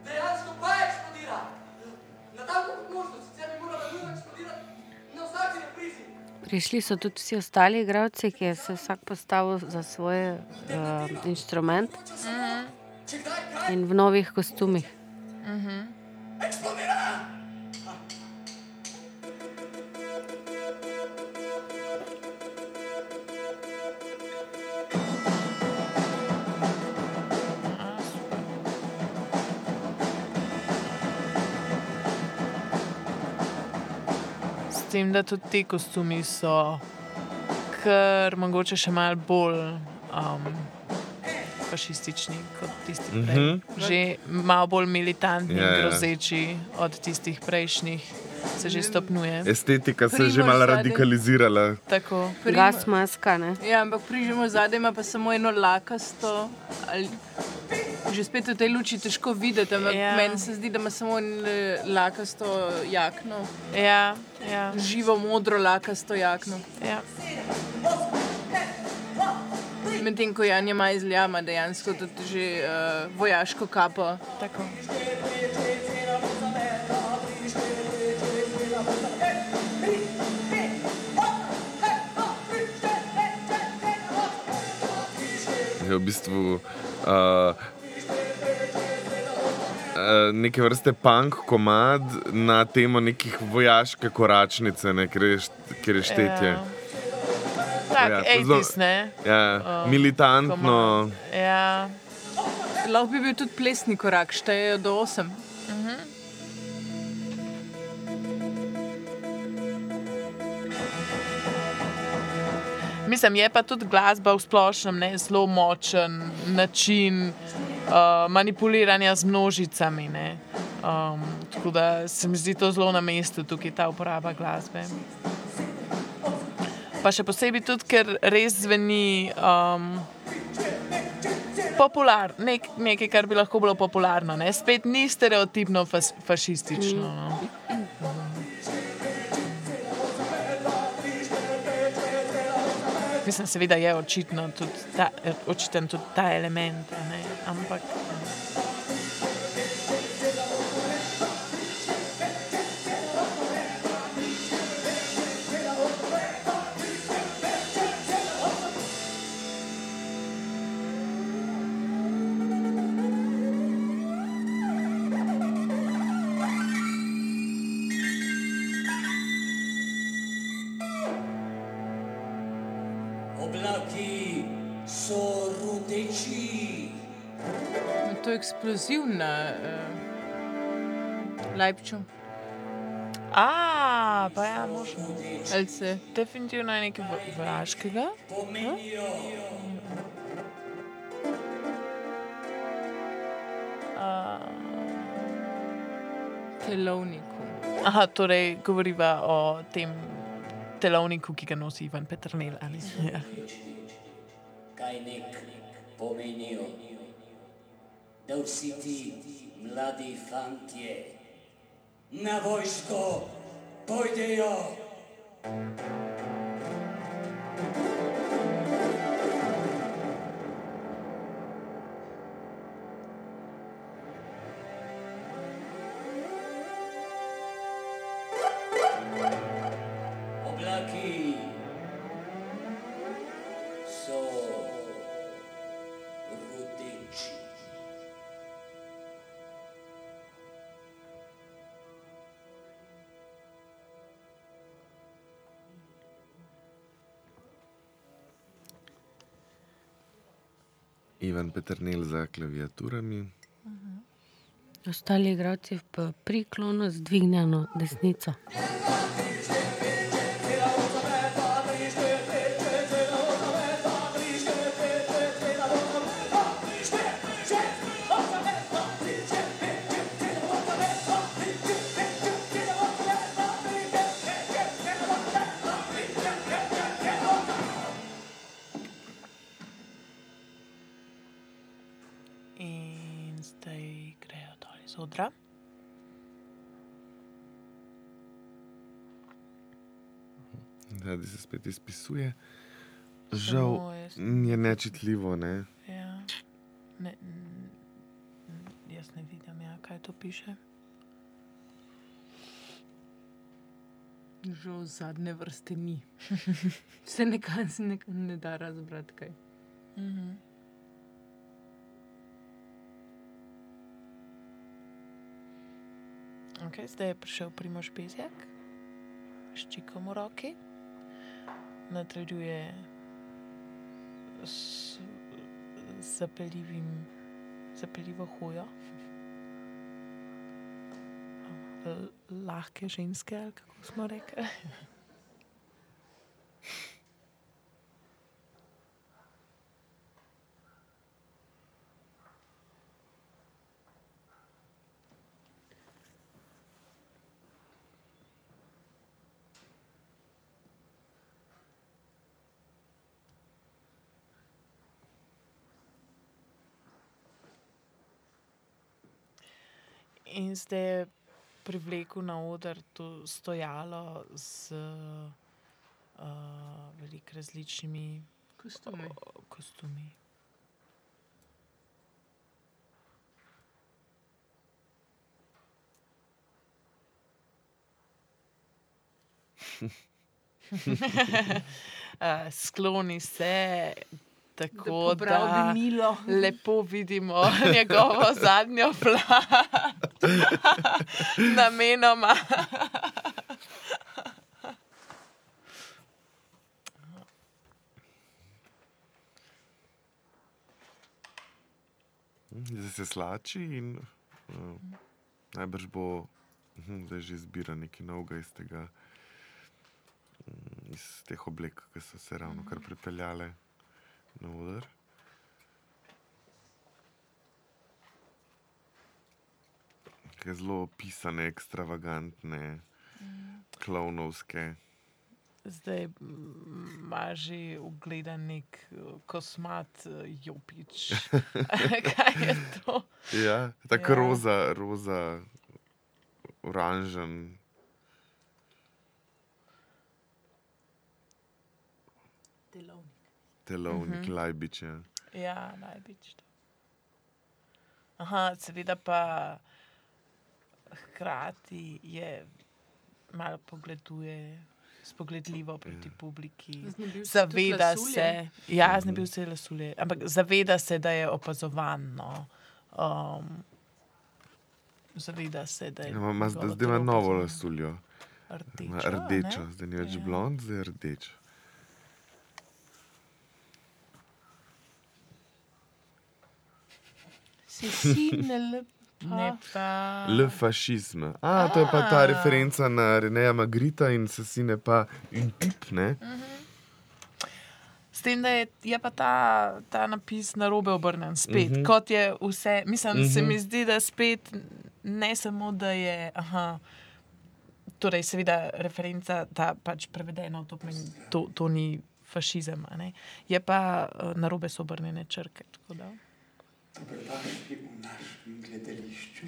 dejansko 0.05 0.51
pa 0.61 0.73
eksplodira. 0.85 1.39
Natanko 2.37 2.71
kot 2.71 2.88
Prišli 6.49 6.81
so 6.81 6.97
tudi 6.97 7.21
vsi 7.21 7.37
ostali 7.37 7.81
igravci, 7.81 8.31
ki 8.31 8.45
je 8.45 8.55
se 8.55 8.73
vsak 8.73 9.05
postavil 9.05 9.59
za 9.69 9.83
svoj 9.83 10.33
uh, 10.33 11.27
inštrument 11.29 11.93
Če 13.09 13.21
kdaj 13.21 13.45
kaj 13.53 13.73
in 13.73 13.85
v 13.89 13.97
novih 13.97 14.31
kostumih. 14.33 14.85
eksplodira. 16.45 17.38
S 34.89 34.91
tem, 34.91 35.11
da 35.13 35.21
tudi 35.23 35.41
ti 35.51 35.63
kostumi 35.63 36.23
so 36.25 36.79
kar 37.83 38.33
mogoče 38.41 38.73
še 38.73 38.89
malo 38.89 39.19
bolj 39.27 39.59
um, 40.09 40.47
fašistični 41.69 42.37
kot 42.57 42.71
tisti 42.87 43.11
prej. 43.11 43.21
Mm 43.21 43.61
-hmm. 43.61 43.85
Že 43.87 43.99
malo 44.25 44.67
bolj 44.67 44.87
militantni 44.89 45.59
Ja, 45.59 45.67
ja. 45.67 45.81
grozeči 45.81 46.57
od 46.77 46.99
tistih 46.99 47.37
prejšnjih, 47.45 48.01
se 48.57 48.69
že 48.69 48.81
stopnjuje. 48.83 49.43
Estetika 49.45 50.09
se 50.09 50.23
je 50.23 50.29
že 50.29 50.43
malo 50.43 50.65
radikalizirala. 50.65 51.75
Tako. 51.89 52.31
Gas 52.45 52.87
maska, 52.87 53.37
ne? 53.37 53.55
Ja, 53.69 53.81
ampak 53.81 54.01
prižemo 54.09 54.49
zadaj 54.49 54.77
ima 54.77 54.91
pa 54.91 55.03
samo 55.03 55.33
eno 55.33 55.51
lakasto. 55.51 56.49
Ali, 56.91 57.09
že 58.11 58.23
spet 58.23 58.47
v 58.47 58.55
tej 58.55 58.69
luči 58.69 58.97
težko 58.97 59.33
videti, 59.33 59.71
ampak 59.71 59.93
Ja. 59.93 60.15
meni 60.15 60.37
se 60.37 60.55
zdi, 60.55 60.69
da 60.69 60.79
ima 60.79 60.89
samo 60.89 61.19
eh, 61.19 61.81
lakasto 61.85 62.45
jakno, 62.85 63.45
Ja, 63.75 64.15
ja, 64.43 64.73
živo 64.77 65.17
modro 65.17 65.57
lakasto 65.57 66.15
jakno. 66.15 66.59
ja. 66.81 67.01
Medtem 69.99 70.33
ko 70.33 70.43
Janja 70.43 70.73
Majzlja 70.73 71.25
ima 71.25 71.41
dejansko 71.41 71.93
tudi 71.93 72.23
že 72.25 72.45
uh, 72.57 72.69
vojaško 73.13 73.67
kapo. 73.67 74.17
tako. 74.39 74.63
Je 85.81 85.95
v 85.95 85.99
bistvu 85.99 86.59
uh, 86.59 87.55
neke 90.33 90.61
vrste 90.61 90.93
punk 90.93 91.35
komad 91.45 92.01
na 92.27 92.65
temo 92.65 92.99
nekih 92.99 93.37
vojaške 93.43 94.09
koračnice, 94.09 94.93
ne, 94.93 95.07
ker, 95.07 95.23
je, 95.23 95.39
ker 95.83 95.95
je 95.95 96.03
štetje. 96.03 96.49
Ja. 96.49 96.63
Tak, 97.89 98.09
Ja, 98.09 98.17
ja, 98.17 98.21
to 98.21 98.43
zelo- 98.43 98.59
80s, 98.59 98.77
ne? 98.77 99.11
Ja, 99.25 99.41
Um, 99.83 99.89
militantno. 99.91 101.09
Ja. 101.33 101.89
Lahko 102.87 103.07
bi 103.07 103.19
bil 103.19 103.33
tudi 103.35 103.51
plesni 103.51 103.97
korak, 103.97 104.31
štejejo 104.31 104.77
do 104.79 104.93
8. 104.95 105.29
Mislim, 113.07 113.35
je 113.35 113.49
pa 113.49 113.63
tudi 113.63 113.85
glasba 113.85 114.33
v 114.33 114.39
splošnem 114.39 114.99
ne, 114.99 115.17
zelo 115.17 115.47
močen 115.47 116.21
način 116.47 117.31
uh, 117.89 118.31
manipuliranja 118.31 119.15
z 119.15 119.23
množicami. 119.25 120.09
Ne. 120.09 120.37
Um, 120.83 121.21
tako 121.53 121.71
da 121.71 122.07
se 122.07 122.27
mi 122.27 122.37
zdi 122.37 122.53
to 122.53 122.71
zelo 122.71 122.91
na 122.91 123.01
mestu, 123.01 123.43
tukaj 123.43 123.71
ta 123.71 123.89
uporaba 123.89 124.33
glasbe. 124.33 124.85
Pa 127.03 127.11
še 127.15 127.23
posebej 127.23 127.63
tudi, 127.63 127.87
ker 127.87 128.17
res 128.21 128.61
zveni 128.63 129.31
um, 129.35 129.95
popular, 131.79 132.33
nek, 132.43 132.67
nekaj, 132.77 133.07
kar 133.11 133.27
bi 133.27 133.37
lahko 133.39 133.59
bilo 133.63 133.75
popularno. 133.79 134.35
Ne. 134.39 134.51
Spet 134.53 134.85
ni 134.85 135.07
stereotipno 135.09 135.85
fas, 135.87 136.11
fašistično. 136.27 137.07
No. 137.07 137.68
Mislim, 143.29 143.47
seveda 143.47 143.75
je 143.75 143.95
očitno 143.95 144.49
tudi 144.57 144.71
ta, 144.97 145.09
očiten 145.47 145.87
tudi 145.87 146.03
ta 146.15 146.33
element, 146.33 146.91
ne, 147.09 147.21
ampak. 147.45 147.81
Eksplozivna 178.59 179.53
uh, 179.55 179.57
Leipču. 181.57 181.95
A, 183.33 184.29
pa 184.35 184.45
ja, 184.45 184.67
možno. 184.67 185.07
Ali 185.53 185.67
se 185.67 185.97
Definitivno 186.15 186.75
je 186.75 186.81
nekaj 186.81 187.05
vo- 187.05 187.37
vojaškega. 187.37 188.07
Pomenijo 188.29 189.03
telovniku. 196.65 197.39
Aha, 197.85 198.07
torej 198.07 198.57
govoriva 198.65 199.21
o 199.23 199.37
tem 199.73 199.89
telovniku, 200.79 201.33
ki 201.33 201.45
ga 201.45 201.55
nosi 201.55 201.85
Ivan 201.85 202.05
Petrnel. 202.05 202.53
a 202.61 202.69
ne? 202.69 202.79
Ja. 203.03 203.21
kaj 204.75 204.99
nek 205.01 205.35
pomenijo. 205.97 206.88
Da 208.29 208.35
vsi 208.35 208.73
ti 208.81 209.13
mladi 209.61 210.17
fantje 210.29 211.05
na 212.11 212.39
vojsko 212.45 213.29
pojdejo. 213.87 214.53
Oblaki 217.59 218.08
Ivan 251.39 251.51
Petrnel 251.51 252.03
za 252.03 252.27
klaviaturami. 252.27 253.31
Ostali 254.87 255.31
igralci 255.31 255.79
v 255.95 256.11
priklonu 256.23 256.89
z 256.91 256.99
dvignjeno 256.99 257.67
desnico. 257.79 258.33
Zdaj 283.49 284.13
grejo 284.21 284.53
dol 284.61 284.77
iz 284.85 284.95
odra. 284.97 285.31
Zdaj 290.91 291.17
se 291.23 291.37
spet 291.37 291.67
izpisuje. 291.67 292.33
Žal 293.31 293.93
je 294.47 294.57
nečitljivo. 294.57 295.35
Ne? 295.35 295.65
Ja. 295.87 296.21
Ne, 296.99 297.15
jaz 298.89 299.15
ne 299.15 299.23
vidim, 299.23 299.61
ja, 299.61 299.77
kaj 299.81 299.99
to 299.99 300.13
piše. 300.13 300.55
Žal 304.43 304.85
zadnje 304.85 305.33
vrste 305.33 305.75
ni. 305.75 306.01
Se 307.05 307.25
nekaj 307.25 307.67
se 307.67 307.83
nekaj 307.83 308.13
ne 308.13 308.37
da 308.37 308.57
razbrati 308.57 309.13
kaj. 309.13 309.31
Mhm. 309.97 310.48
Okay, 316.67 316.87
zdaj 316.87 317.07
je 317.07 317.15
prišel 317.15 317.49
Primož 317.55 317.87
Bezjak, 317.95 318.35
s 319.55 319.63
čikom 319.71 320.11
v 320.11 320.13
roki, 320.13 320.51
nadaljuje 321.87 322.75
s 324.43 324.99
zapeljivim, 326.03 327.05
zapeljivo 327.79 328.27
hojo. 328.39 328.67
Lahke 332.29 332.89
ženske, 332.89 333.37
ali 333.37 333.51
kako 333.51 333.83
smo 333.83 334.07
rekli. 334.07 334.43
In 360.39 360.55
zdaj 360.55 360.79
je 360.81 361.07
privlekel 361.63 362.21
na 362.23 362.37
oder 362.39 362.77
to 362.93 363.27
stojalo 363.27 364.25
z 364.35 364.71
uh, 364.71 365.31
veliko 367.01 367.35
različnimi 367.35 368.21
Kostumi. 368.57 369.03
o- 369.03 369.41
kostumi. 369.49 370.11
uh, 379.81 379.89
skloni 382.51 383.19
se, 383.19 383.93
Tako 384.59 385.15
da, 385.15 385.71
Milo. 385.73 386.17
lepo 386.41 386.81
vidimo 386.81 387.43
njegovo 387.75 388.33
zadnjo 388.41 388.93
plat, 388.99 390.23
namenoma. 391.57 392.35
Zdaj 402.51 402.89
se 402.89 403.05
slači 403.05 403.63
in 403.63 403.97
uh, 403.97 404.55
najbrž 405.53 405.85
bo 405.87 406.25
hm, 406.75 407.05
zdaj 407.05 407.21
že 407.21 407.37
zbira 407.37 407.75
nekaj 407.75 408.05
novega 408.05 408.37
iz 408.37 408.51
tega, 408.51 408.87
mm, 410.47 410.93
iz 410.93 411.23
teh 411.23 411.47
oblek, 411.47 411.81
ki 411.93 412.01
so 412.01 412.19
se 412.19 412.37
ravno 412.37 412.65
kar 412.65 412.79
pripeljale 412.79 413.53
na 414.39 414.49
oder. 414.49 414.87
Ke 420.39 420.53
Zelo 420.55 420.87
pisane, 420.97 421.47
ekstravagantne, 421.47 422.79
klovnovske. 423.79 424.75
Zdaj 425.65 426.07
mm, 426.07 427.03
ima 427.03 427.35
že 427.35 427.77
ugledan 427.79 428.47
nek 428.47 428.79
eh, 428.91 428.95
kosmat 429.27 430.05
eh, 430.07 430.31
jopič. 430.41 431.11
Kaj 432.15 432.33
je 432.39 432.55
to? 432.79 433.03
Ja, 433.35 433.71
tako 433.89 434.11
Ja. 434.11 434.15
roza, 434.15 434.73
roza, 434.73 435.41
oranžen. 436.63 437.57
Delovnik. 442.73 443.08
Telovnik, 443.69 444.09
uh 444.09 444.21
Mhm. 444.21 444.25
-huh. 444.25 444.33
lajbič. 444.33 444.81
Ja. 444.81 444.95
Ja, 445.35 445.75
največ. 445.77 446.35
Aha, 448.17 448.55
seveda 448.55 448.95
pa 448.97 449.57
hkrati 450.93 451.99
je 452.03 452.45
malo 453.33 453.57
pogleduje. 453.59 454.65
Spogledljivo 455.03 455.77
proti 455.77 456.09
publiki, 456.11 456.73
se 456.85 456.93
tudi 456.93 457.23
zaveda 457.25 457.95
se, 457.97 458.25
ja, 458.67 458.99
znebil 459.01 459.25
se 459.25 459.41
je 459.41 459.47
lasulje, 459.47 459.93
ampak 459.97 460.17
zaveda 460.23 460.79
se, 460.79 460.99
da 460.99 461.11
je 461.11 461.29
opazovan. 461.29 462.15
No. 462.15 462.45
Um, 462.93 463.63
zaveda 465.15 465.65
se, 465.65 465.91
da 465.91 466.03
je. 466.03 466.09
Ja, 466.09 466.17
ima 466.17 466.33
njegovo 466.47 466.49
zdaj, 466.67 466.85
ima 466.85 466.99
novo 466.99 467.17
opazovano. 467.17 467.41
lasuljo. 467.41 467.97
Rdečo. 468.49 468.83
Ima 468.83 468.97
a 468.97 469.09
ne? 469.09 469.17
Rdečo, 469.17 469.71
zdaj 469.71 469.87
ni 469.87 469.95
več 469.95 470.09
Ja. 470.09 470.13
ja. 470.13 470.25
blond, 470.25 470.61
zdaj 470.61 470.77
je 470.77 470.83
rdeč. 470.83 471.31
Si 477.79 477.89
sin, 477.89 478.39
ne 478.41 478.83
Ne 479.21 479.47
pa. 479.73 480.25
Le 480.29 480.47
fašizm. 480.49 481.23
A, 481.41 481.67
to 481.67 481.79
je 481.79 481.87
pa 481.87 482.01
ta 482.09 482.17
A. 482.17 482.25
referenca 482.25 482.87
na 482.89 483.19
Reneja 483.19 483.51
Magrita 483.53 484.09
in 484.09 484.27
sesine 484.27 484.77
pa 484.77 485.05
in 485.31 485.51
pip, 485.51 485.91
ne? 485.91 486.15
S 488.11 488.21
tem, 488.21 488.41
da 488.41 488.49
je, 488.49 488.67
je 488.83 488.99
pa 488.99 489.09
ta, 489.11 489.31
ta 489.89 490.07
napis 490.07 490.55
na 490.55 490.67
robe 490.67 490.91
obrnjen 490.91 491.35
spet, 491.35 491.55
uh 491.65 491.71
Mhm. 491.71 491.75
-huh. 491.75 491.85
kot 491.85 492.09
je 492.09 492.35
vse. 492.41 492.83
Mislim, 492.85 493.13
uh 493.13 493.19
-huh. 493.19 493.33
se 493.33 493.41
Mhm. 493.41 493.47
mi 493.47 493.59
zdi, 493.59 493.85
da 493.85 493.99
spet 493.99 494.53
ne 495.03 495.35
samo, 495.35 495.71
da 495.71 495.91
je. 495.91 496.31
Aha, 496.35 496.79
torej, 497.99 498.23
seveda, 498.23 498.69
referenca, 498.73 499.45
ta 499.45 499.75
pač 499.75 500.07
prevedena, 500.07 500.63
to, 500.63 500.77
pomeni, 500.77 500.99
to, 501.29 501.49
to 501.53 501.67
ni 501.67 501.99
fašizem, 502.23 502.85
a 502.89 502.97
ne. 502.97 503.11
je 503.47 503.59
pa 503.59 503.79
uh, 504.15 504.33
na 504.33 504.47
robe 504.47 504.69
so 504.69 504.81
obrnjene 504.81 505.25
črke. 505.25 505.63
tako 505.71 505.93
da. 505.93 506.11
Dobrodošli 506.95 507.75
v 507.75 508.01
našem 508.01 508.61
gledališču. 508.61 509.45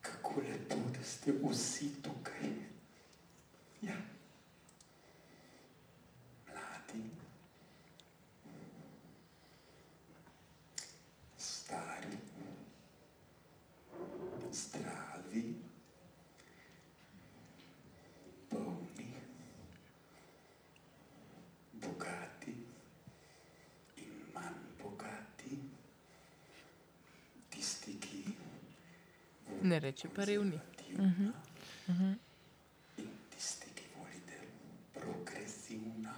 Kako 0.00 0.40
lepo, 0.40 0.76
da 0.98 1.04
ste 1.04 1.32
vsi 1.32 1.90
tukaj. 2.02 2.50
Ja. 3.82 3.96
Mladi. 6.48 7.04
Stari. 11.38 12.16
Zdravi. 14.52 15.54
Polni. 18.50 19.10
Bogati. 21.72 22.54
In 23.96 24.12
manj 24.34 24.58
bogati. 24.82 25.58
Tisti, 27.50 27.94
ki 28.00 28.24
Ne 29.62 29.78
reče 29.80 30.08
pa 30.08 30.24
revni. 30.24 30.56
aktivna. 30.56 31.32
In 32.98 33.08
tisti, 33.30 33.66
ki 33.74 33.84
volite 33.96 34.38
progresivna. 34.94 36.14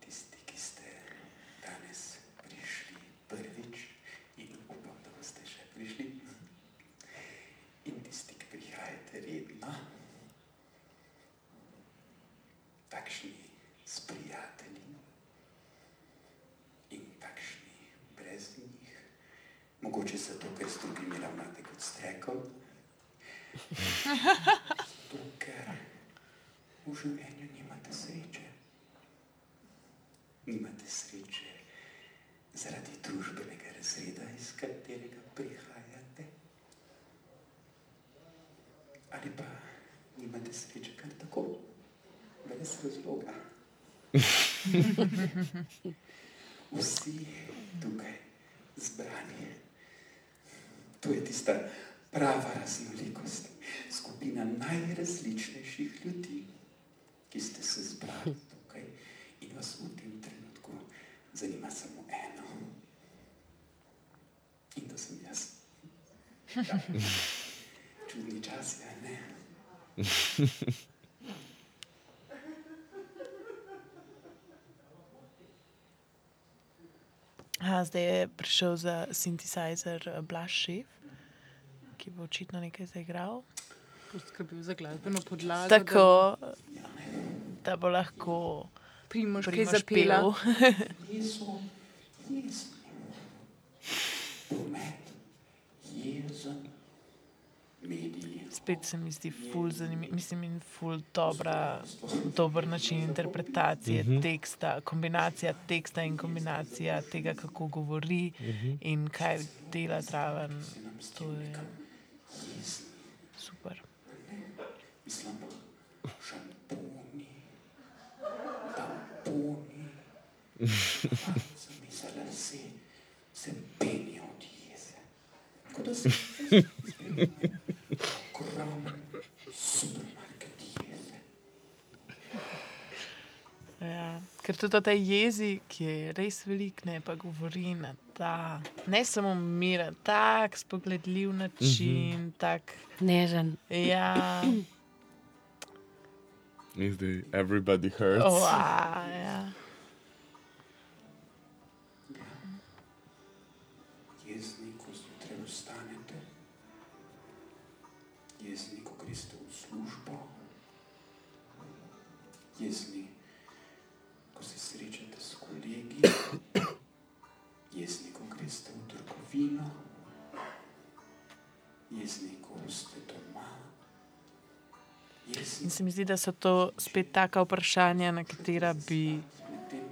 Tisti, 0.00 0.36
ki 0.46 0.58
ste 0.58 0.90
danes 1.62 2.18
prišli 2.42 2.96
prvič 3.28 3.86
in 4.36 4.56
upam, 4.68 4.96
da 5.04 5.10
boste 5.16 5.46
še 5.46 5.64
prišli. 5.74 6.08
In 7.84 8.02
tisti, 8.04 8.34
ki 8.34 8.50
prihajate 8.52 9.22
redno. 9.26 9.74
Takšni 12.90 13.32
s 13.86 14.00
prijatelji 14.06 14.98
in 16.90 17.06
takšni 17.22 17.94
brez 18.18 18.56
njih. 18.58 18.98
Mogoče 20.00 20.18
zato, 20.18 20.46
ker 20.58 20.70
s 20.70 20.78
drugimi 20.80 21.18
ravnate 21.20 21.62
kot 21.62 21.80
strekom. 21.84 22.38
Zato, 23.76 25.18
ker 25.42 25.68
v 26.86 26.94
življenju 27.02 27.48
nimate 27.52 27.92
sreče. 27.92 28.46
Nimate 30.46 30.88
sreče 30.88 31.52
zaradi 32.62 32.96
družbenega 33.04 33.74
razreda, 33.76 34.24
iz 34.40 34.48
katerega 34.62 35.20
prihajate. 35.36 36.28
Ali 39.20 39.36
pa 39.36 39.52
nimate 40.16 40.56
sreče 40.64 40.96
kar 40.96 41.12
tako, 41.26 41.44
brez 42.48 42.78
razloga. 42.86 43.36
Vsi 46.80 47.18
tukaj 47.84 48.16
zbrani. 48.80 49.59
To 51.00 51.12
je 51.12 51.24
tista 51.24 51.54
prava 52.10 52.54
raznolikost, 52.60 53.48
skupina 53.90 54.44
najrazličnejših 54.44 56.04
ljudi, 56.04 56.44
ki 57.30 57.40
ste 57.40 57.62
se 57.62 57.82
zbrali 57.82 58.34
tukaj 58.50 58.84
in 59.40 59.56
vas 59.56 59.76
v 59.80 59.88
tem 59.96 60.20
trenutku 60.22 60.72
zanima 61.34 61.70
samo 61.70 62.04
eno. 62.08 62.46
In 64.76 64.88
to 64.88 64.98
sem 64.98 65.18
jaz. 65.28 65.46
Ja. 66.56 66.64
Čudni 68.10 68.42
čas 68.42 68.76
je, 68.80 68.90
ne? 69.02 69.18
A, 77.60 77.84
zdaj 77.84 78.02
je 78.02 78.28
prišel 78.28 78.76
za 78.76 79.06
sintetizer 79.12 80.08
eh, 80.08 80.20
Blaž 80.22 80.50
Šef, 80.50 80.86
ki 82.00 82.10
bo 82.10 82.24
očitno 82.24 82.60
nekaj 82.60 82.86
zaigral. 82.86 83.42
Poskrbel 84.12 84.62
za 84.62 84.74
glasbeno 84.74 85.20
podlago. 85.20 85.68
Tako, 85.68 86.36
da 87.64 87.76
bo 87.76 87.88
lahko 87.88 88.66
Primož, 89.08 89.44
kaj 89.44 89.52
Primož 89.52 89.72
zapela. 89.76 90.18
pel. 90.18 90.32
Jezu, 91.12 91.60
jezen. 92.30 92.72
Promet, 94.48 95.12
jezen, 95.94 96.64
mediji. 97.82 98.48
Spet 98.62 98.84
se 98.84 98.96
mi 98.96 99.10
zdi 99.12 99.30
ful 99.30 99.70
zanimiv, 99.72 100.14
mislim, 100.14 100.42
in 100.44 100.60
ful 100.60 101.00
dobra, 101.14 101.82
dober 102.36 102.68
način 102.68 102.98
interpretacije 102.98 104.00
uh 104.00 104.06
-huh. 104.06 104.22
teksta, 104.22 104.80
kombinacija 104.80 105.54
teksta 105.66 106.02
in 106.02 106.16
kombinacija 106.16 107.02
tega, 107.02 107.34
kako 107.34 107.66
govori 107.66 108.32
uh 108.38 108.46
-huh. 108.46 108.78
in 108.80 109.08
kaj 109.08 109.38
dela 109.72 110.00
zraven. 110.00 110.62
To 111.18 111.24
je 111.24 111.56
super. 113.36 113.82
Sem 123.32 123.54
penijo 123.78 124.22
od 124.22 124.44
jeze. 124.70 124.94
Kot 125.72 125.86
da 125.86 125.94
sem 125.94 126.12
supermarket 129.80 130.64
jeze. 130.76 131.18
Ja, 133.80 134.08
ker 134.44 134.56
tudi 134.60 134.80
ta 134.84 134.92
jezik 134.92 135.80
je 135.80 136.12
res 136.18 136.42
velik, 136.46 136.84
ne 136.84 137.00
pa 137.04 137.14
govori 137.16 137.74
na 137.74 137.94
ta, 138.18 138.60
ne 138.86 139.04
samo 139.04 139.34
miren, 139.34 139.96
tak 140.04 140.58
spogledljiv 140.58 141.32
način, 141.32 142.20
mm 142.20 142.26
-hmm. 142.26 142.32
tak. 142.38 142.76
Nežen. 143.00 143.56
Ja, 143.70 144.42
In 146.76 146.92
zdaj 146.92 147.22
everybody 147.32 147.90
hurts. 147.98 148.24
oh, 148.24 148.44
a, 148.46 149.06
ja. 149.08 149.59
Jezni, 162.60 163.04
ko 164.34 164.42
se 164.42 164.58
srečate 164.58 165.16
s 165.18 165.34
kolegi, 165.36 166.02
jezni, 167.72 168.12
ko 168.12 168.22
greste 168.30 168.70
v 168.70 168.88
trgovino, 168.88 169.70
jezni, 171.92 172.30
ko 172.40 172.54
ste 172.68 173.00
doma. 173.02 173.44
Jezni, 175.28 175.64
In 175.64 175.70
se 175.70 175.84
mi 175.84 175.90
zdi, 175.90 176.04
da 176.04 176.16
so 176.16 176.32
to 176.32 176.54
spet 176.78 177.12
taka 177.12 177.42
vprašanja, 177.42 178.12
na 178.12 178.24
katera 178.24 178.72
bi 178.74 179.20
medtem 179.46 179.84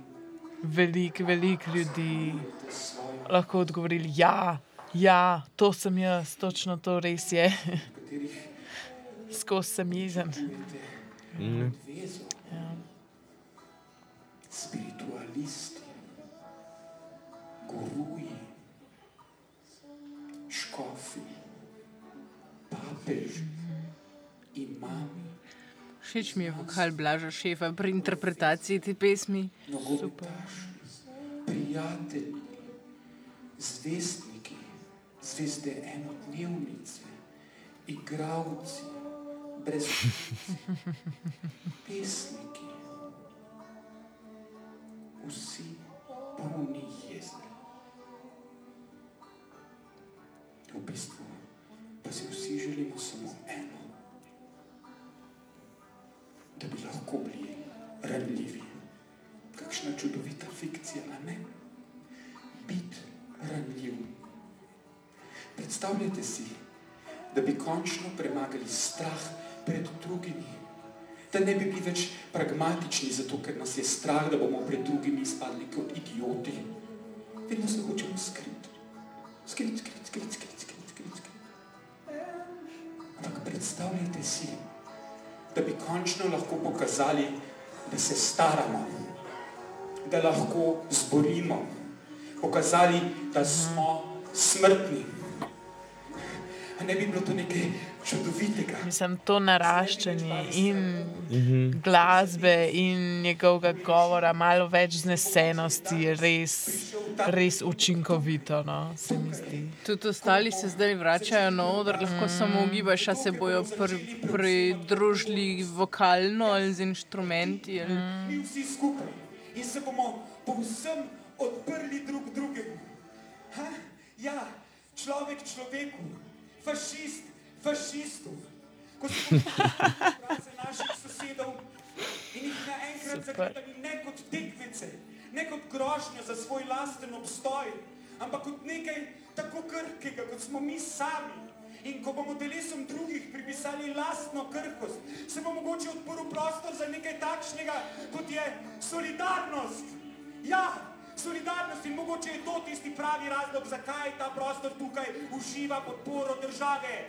veliko, 0.65 1.25
veliko 1.25 1.71
ljudi 1.71 2.33
te 2.61 2.73
svojo, 2.73 3.27
lahko 3.31 3.61
odgovorili: 3.61 4.13
ja, 4.17 4.59
ja, 4.95 5.21
to 5.57 5.73
sem 5.73 5.99
jaz, 5.99 6.37
točno 6.37 6.77
to 6.77 7.01
res 7.01 7.33
je. 7.33 7.49
v 7.49 7.81
katerih 7.95 8.39
Skozi 9.33 9.69
sem 9.71 9.93
jezen. 9.95 10.33
čujete 10.33 10.79
Mhm. 11.35 11.69
vezo. 11.87 12.23
Ja. 12.23 12.38
Spiritualisti, 14.59 15.81
guruji, 17.69 18.35
škofi, 20.49 21.21
papeži, 22.71 23.45
imami, 24.55 25.29
Všeč 26.03 26.35
mi 26.35 26.45
je 26.45 26.51
vokal 26.51 26.91
Blaža 26.91 27.31
Šefa 27.31 27.69
pri 27.77 27.91
interpretaciji 27.91 28.81
te 28.81 28.95
pesmi. 28.95 29.49
nogometaši, 29.69 30.65
prijatelji, 31.47 32.35
zvestniki, 33.59 34.57
zvezde 35.23 35.75
enodnevnice, 35.85 37.05
igravci, 37.87 38.83
brez 39.65 39.85
pesniki. 41.87 42.78
Vsi 45.29 45.65
polni 46.39 46.85
jezni. 47.05 47.49
V 50.73 50.81
bistvu 50.87 51.25
pa 52.03 52.13
si 52.13 52.27
vsi 52.31 52.59
želimo 52.59 52.99
samo 52.99 53.35
eno. 53.49 53.79
Da 56.61 56.69
bi 56.69 56.85
lahko 56.85 57.19
bili 57.19 57.57
ranljivi. 58.03 58.63
Kakšna 59.57 59.91
čudovita 59.99 60.47
fikcija, 60.61 61.03
a 61.13 61.25
ne? 61.27 61.37
Biti 62.69 62.97
ranljiv. 63.43 63.95
Predstavljajte 65.57 66.23
si, 66.23 66.45
da 67.35 67.43
bi 67.43 67.59
končno 67.59 68.09
premagali 68.17 68.69
strah 68.69 69.21
pred 69.67 69.89
drugimi. 70.03 70.58
Da 71.33 71.41
ne 71.41 71.55
bi 71.55 71.65
bili 71.69 71.83
več 71.85 72.07
pragmatični, 72.33 73.11
zato 73.13 73.41
ker 73.45 73.59
nas 73.61 73.77
je 73.77 73.85
strah, 73.85 74.31
da 74.31 74.39
bomo 74.41 74.63
pred 74.67 74.85
drugimi 74.87 75.23
izpadli 75.23 75.69
kot 75.75 75.93
idioti. 75.97 76.55
Vedno 77.49 77.69
se 77.69 77.83
hočemo 77.85 78.17
skriti. 78.19 78.73
Skriti, 79.47 79.79
skriti, 79.79 80.07
skriti, 80.07 80.33
skriti, 80.33 80.61
skriti, 80.61 80.89
skriti. 80.89 81.11
skriti. 81.17 81.29
Ampak 83.19 83.45
predstavljajte 83.45 84.23
si, 84.23 84.49
da 85.55 85.63
bi 85.63 85.77
končno 85.87 86.31
lahko 86.33 86.57
pokazali, 86.65 87.27
da 87.93 87.99
se 87.99 88.15
staramo, 88.15 88.87
da 90.11 90.23
lahko 90.23 90.77
zborimo, 90.91 91.67
pokazali, 92.41 93.01
da 93.35 93.45
smo 93.45 94.03
smrtni. 94.35 95.18
Ne 96.87 96.95
bi 96.95 97.07
bilo 97.07 97.21
to 97.21 97.35
nekaj 97.35 97.63
čudovitega? 98.07 98.77
Mislim, 98.85 99.17
to 99.25 99.39
naraščanje 99.43 100.45
in 100.55 100.79
glasbe 101.85 102.71
in 102.73 103.23
njegovega 103.23 103.73
govora, 103.87 104.33
malo 104.33 104.69
več 104.71 105.01
znesenosti 105.03 105.99
je 106.05 106.15
res, 106.15 106.55
res 107.35 107.61
učinkovito, 107.67 108.63
no. 108.63 108.95
Tudi 109.87 110.09
ostali 110.09 110.53
se 110.53 110.71
zdaj 110.71 110.95
vračajo 110.95 111.51
na 111.51 111.67
oder, 111.81 111.99
lahko 112.03 112.29
samo 112.29 112.63
ugibaš, 112.69 113.09
a 113.09 113.15
se 113.15 113.33
bojo 113.33 113.65
pr 113.65 113.97
pridružili 114.31 115.67
vokalno 115.75 116.53
ali 116.55 116.73
z 116.75 116.87
inštrumenti. 116.87 117.81
Ali... 117.83 117.99
Mi 118.29 118.39
vsi 118.45 118.65
skupaj 118.77 119.11
in 119.59 119.65
se 119.65 119.81
bomo 119.81 120.27
povsem 120.47 121.03
odprli 121.39 122.05
drug 122.07 122.31
drugemu. 122.35 122.79
Ha? 123.57 123.67
Ja, 124.19 124.47
človek 124.95 125.43
človeku, 125.43 126.03
fašist 126.65 127.29
fašistu. 127.63 128.31
Ko 129.01 129.09
smo 129.09 129.39
obraze 129.39 130.51
naših 130.65 130.93
sosedov 131.03 131.53
in 132.35 132.45
jih 132.45 132.63
naenkrat 132.67 133.25
zagledali 133.25 133.75
ne 133.83 133.93
kot 134.05 134.23
tekmece, 134.31 134.89
ne 135.33 135.45
kot 135.51 135.61
grožnjo 135.73 136.25
za 136.27 136.37
svoj 136.37 136.65
lasten 136.69 137.15
obstoj, 137.15 137.71
ampak 138.19 138.43
kot 138.43 138.65
nekaj 138.67 139.07
tako 139.35 139.63
krhkega, 139.71 140.27
kot 140.31 140.43
smo 140.43 140.61
mi 140.61 140.81
sami. 140.81 141.47
In 141.85 142.03
ko 142.03 142.13
bomo 142.13 142.35
telesom 142.35 142.87
drugih 142.91 143.29
pripisali 143.33 143.95
lastno 143.95 144.49
krhkost, 144.51 144.99
se 145.29 145.41
bo 145.41 145.53
mogoče 145.55 145.91
odprl 145.91 146.27
prostor 146.31 146.75
za 146.75 146.89
nekaj 146.91 147.21
takšnega, 147.21 147.77
kot 148.13 148.31
je 148.31 148.43
solidarnost. 148.83 149.85
Ja, 150.45 150.65
solidarnost 151.19 151.87
in 151.87 151.95
mogoče 151.95 152.31
je 152.31 152.45
to 152.45 152.63
tisti 152.67 152.95
pravi 152.97 153.29
razlog, 153.29 153.67
zakaj 153.67 154.13
ta 154.19 154.31
prostor 154.35 154.73
tukaj 154.79 155.07
uživa 155.33 155.81
podporo 155.81 156.37
države. 156.43 157.09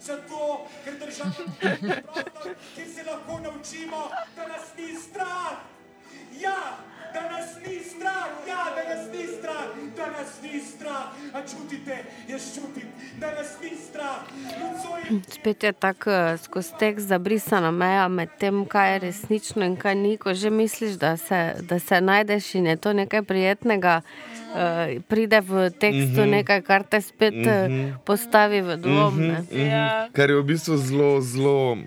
Zato, 0.00 0.66
ker 0.84 0.98
država 0.98 1.32
je 1.62 2.02
prostor, 2.02 2.54
kjer 2.74 2.88
se 2.94 3.02
lahko 3.10 3.40
naučimo, 3.40 4.10
da 4.36 4.46
nas 4.48 4.74
ni 4.76 4.94
strah. 4.94 5.58
Ja, 6.40 6.78
da 7.14 7.22
nas 7.28 7.56
ni 7.60 7.78
strah, 7.80 8.26
ja, 8.44 8.64
da 8.68 8.82
nas 8.88 9.04
ni 9.08 9.26
strah, 9.28 9.64
da 9.96 10.06
nas 10.08 10.42
ni 10.42 10.60
strah. 10.62 11.04
A 11.32 11.40
čutite, 11.42 11.96
jaz 12.28 12.54
čutim, 12.54 12.88
da 13.16 13.26
nas 13.28 13.50
ni 13.62 13.70
strah. 13.78 14.16
Nocoj 14.54 15.20
Spet 15.30 15.62
je 15.62 15.72
tako 15.72 16.10
eh, 16.10 16.36
skozi 16.38 16.72
tekst 16.78 17.06
zabrisana 17.06 17.70
meja 17.72 18.08
med 18.08 18.28
tem, 18.38 18.64
kaj 18.64 18.92
je 18.92 18.98
resnično 18.98 19.64
in 19.64 19.76
kaj 19.76 19.94
ni. 19.94 20.16
Ko 20.16 20.34
že 20.34 20.50
misliš, 20.50 20.92
da 20.92 21.16
se, 21.16 21.38
da 21.62 21.78
se 21.78 22.00
najdeš 22.00 22.54
in 22.54 22.66
je 22.66 22.76
to 22.76 22.92
nekaj 22.92 23.22
prijetnega, 23.22 24.00
uh, 24.46 24.58
pride 25.02 25.40
v 25.40 25.70
tekstu 25.72 26.26
nekaj, 26.26 26.62
kar 26.62 26.82
te 26.84 27.00
spet 27.00 27.34
uh, 27.36 27.72
postavi 28.00 28.60
v 28.62 28.76
dvom. 28.76 29.14
ne. 29.18 29.38
Ja, 29.52 30.08
Kar 30.12 30.30
je 30.30 30.36
v 30.36 30.44
bistvu 30.44 30.76
zelo, 30.76 31.20
zelo, 31.20 31.78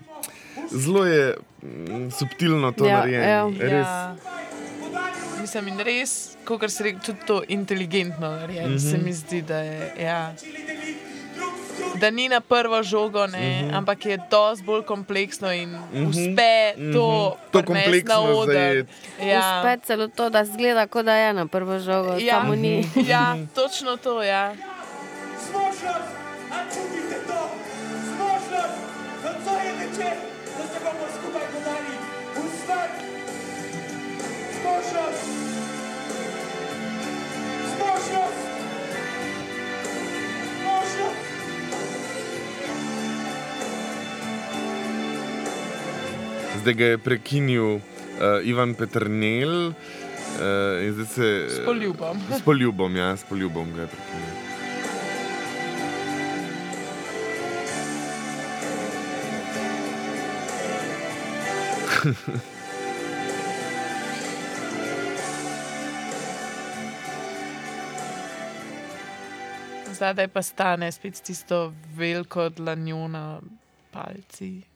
zelo 0.71 1.05
je 1.05 1.35
mm, 1.61 2.09
subtilno 2.11 2.71
to 2.71 2.85
Ja, 2.85 2.97
narejeno. 2.97 3.25
ja. 3.25 3.43
Res, 3.59 3.87
ja. 3.87 4.15
Mislim, 5.41 5.67
in 5.67 5.79
res, 5.79 6.37
kot 6.45 6.71
se 6.71 6.83
reče, 6.83 6.99
tudi 7.05 7.25
to 7.27 7.41
inteligentno 7.47 8.31
narejeno. 8.31 8.69
Mm 8.69 8.75
-hmm. 8.77 8.91
Se 8.91 8.97
mi 8.97 9.13
zdi, 9.13 9.41
da 9.41 9.57
je. 9.57 9.93
Ja. 9.99 10.33
z. 10.37 10.45
Da 11.99 12.09
ni 12.09 12.29
na 12.29 12.41
prvo 12.41 12.83
žogo, 12.83 13.27
ne, 13.27 13.61
uh 13.63 13.71
-huh. 13.71 13.77
ampak 13.77 14.05
je 14.05 14.17
dosti 14.31 14.65
bolj 14.65 14.83
kompleksno 14.83 15.53
in 15.53 15.69
-huh. 15.69 16.09
uspe 16.09 16.73
uh 16.75 16.81
-huh. 16.81 16.93
to, 16.93 17.37
To 17.51 17.63
kompleksno 17.63 18.45
zajet. 18.45 18.87
Ja. 19.21 19.39
Uspe 19.63 19.85
celo 19.85 20.07
to, 20.07 20.29
da 20.29 20.45
zgleda, 20.45 20.87
kot 20.87 21.05
da 21.05 21.15
je 21.15 21.33
na 21.33 21.47
prvo 21.47 21.79
žogo, 21.79 22.13
Ja, 22.19 22.41
samo 22.41 22.55
ni. 22.55 22.89
ja, 23.07 23.37
točno 23.55 23.97
to. 23.97 24.23
Ja. 24.23 24.55
Zmožnost, 25.47 26.11
a 26.51 26.90
Zdaj 46.61 46.73
ga 46.77 46.85
je 46.85 46.97
prekinil 47.01 47.65
uh, 47.65 47.81
Ivan 48.45 48.75
Petrnel. 48.77 49.73
Uh, 50.37 50.85
in 50.85 50.93
zdaj 50.93 51.05
se. 51.05 51.45
S 51.49 51.65
poljubom. 51.65 52.21
S 52.37 52.41
poljubom, 52.45 52.95
ja, 52.95 53.17
s 53.17 53.23
poljubom 53.23 53.73
ga 53.73 53.81
je 53.81 53.87
prekinil. 53.87 54.51
Zdaj 69.93 70.27
pa 70.27 70.41
stane 70.41 70.91
spet 70.91 71.21
tisto 71.25 71.73
veliko 71.97 72.49
dlanjo 72.49 73.07
na 73.07 73.39
palci. 73.91 74.70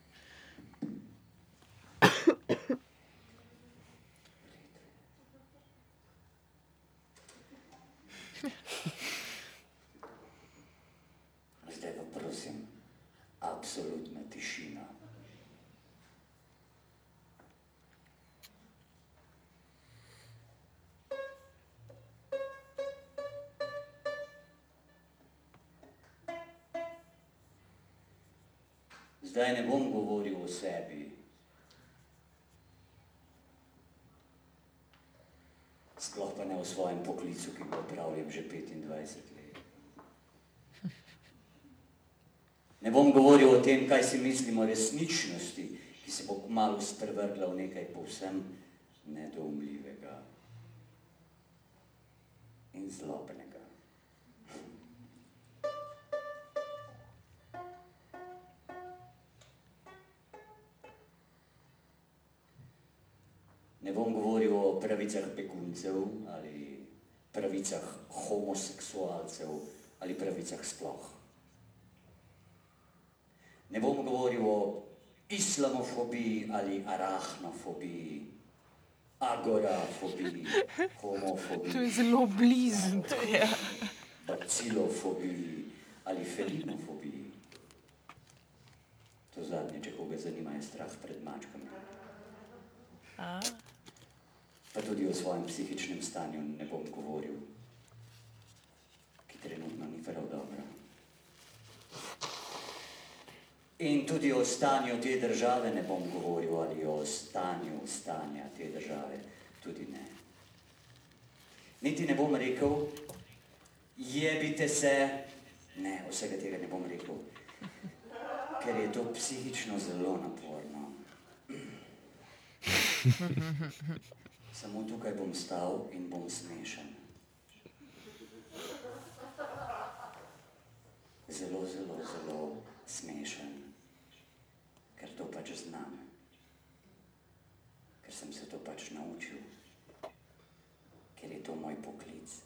Poklicu, 37.45 37.57
ki 37.57 37.69
ga 37.69 37.79
opravljam 37.79 38.31
že 38.31 38.43
25 38.43 39.35
let. 39.35 39.57
Ne 42.81 42.91
bom 42.91 43.11
govoril 43.11 43.49
o 43.49 43.61
tem, 43.61 43.87
kaj 43.87 44.03
si 44.03 44.17
mislim 44.17 44.57
o 44.57 44.65
resničnosti, 44.65 45.79
ki 46.03 46.11
se 46.11 46.23
bo 46.27 46.41
kmalo 46.47 46.81
sprevrgla 46.81 47.47
v 47.47 47.55
nekaj 47.55 47.85
povsem 47.93 48.43
nedoumljivega 49.05 50.21
in 52.73 52.89
zlobnega. 52.89 53.61
Ne 63.81 63.93
bom 63.93 64.13
govoril 64.13 64.53
o 64.53 64.79
pravicah 64.81 65.25
beguncev 65.35 66.05
ali 66.27 66.74
pravicah 67.35 67.83
homoseksualcev 68.09 69.49
ali 69.99 70.13
pravicah 70.13 70.63
sploh. 70.63 71.03
Ne 73.69 73.79
bom 73.79 74.05
govoril 74.05 74.45
o 74.45 74.83
islamofobiji 75.29 76.49
ali 76.53 76.83
arachnofobiji, 76.87 78.21
agorafobiji, 79.19 80.45
To 80.45 80.81
je 80.81 80.83
Ja. 80.83 80.89
homofobiji, 81.01 81.89
zelo 81.91 82.25
blizu. 82.27 83.01
bacilofobiji 84.27 85.65
ali 86.05 86.23
felinofobiji. 86.25 87.25
To 89.35 89.43
zadnje, 89.43 89.81
če 89.83 89.91
koga 89.97 90.17
zanima, 90.17 90.51
je 90.51 90.61
strah 90.63 90.91
pred 91.01 91.23
mačkami. 91.23 91.67
A? 93.17 93.39
Pa 94.75 94.81
tudi 94.81 95.07
o 95.07 95.13
svojem 95.13 95.47
psihičnem 95.47 96.01
stanju 96.03 96.41
ne 96.59 96.65
bom 96.67 96.83
govoril, 96.91 97.31
ki 99.27 99.37
trenutno 99.39 99.85
ni 99.87 100.03
prav 100.03 100.27
dobro. 100.27 100.59
In 103.79 104.05
tudi 104.07 104.31
o 104.31 104.45
stanju 104.45 105.01
te 105.01 105.19
države 105.19 105.71
ne 105.71 105.83
bom 105.83 106.03
govoril, 106.11 106.55
ali 106.59 106.85
o 106.85 107.05
stanju 107.05 107.87
stanja 107.87 108.43
te 108.57 108.69
države, 108.69 109.19
tudi 109.63 109.87
ne. 109.91 110.05
Niti 111.81 112.05
ne 112.07 112.15
bom 112.15 112.35
rekel, 112.35 112.75
jebite 113.97 114.67
se, 114.67 115.23
ne, 115.77 116.03
vsega 116.11 116.35
tega 116.41 116.57
ne 116.57 116.67
bom 116.67 116.83
rekel, 116.89 117.15
ker 118.63 118.75
je 118.75 118.91
to 118.91 119.13
psihično 119.13 119.79
zelo 119.79 120.17
naporno. 120.17 120.91
Samo 124.55 124.83
tukaj 124.87 125.11
bom 125.13 125.33
stal 125.35 125.89
in 125.91 126.09
bom 126.09 126.29
smešen. 126.29 126.95
Zelo, 131.27 131.65
zelo, 131.67 131.97
zelo 132.11 132.63
smešen, 132.87 133.51
ker 134.95 135.11
to 135.17 135.27
pač 135.33 135.51
znam, 135.59 135.97
ker 138.05 138.15
sem 138.15 138.31
se 138.31 138.47
to 138.47 138.61
pač 138.63 138.93
naučil, 138.95 139.43
ker 141.19 141.35
je 141.35 141.43
to 141.43 141.55
moj 141.59 141.75
poklic. 141.83 142.39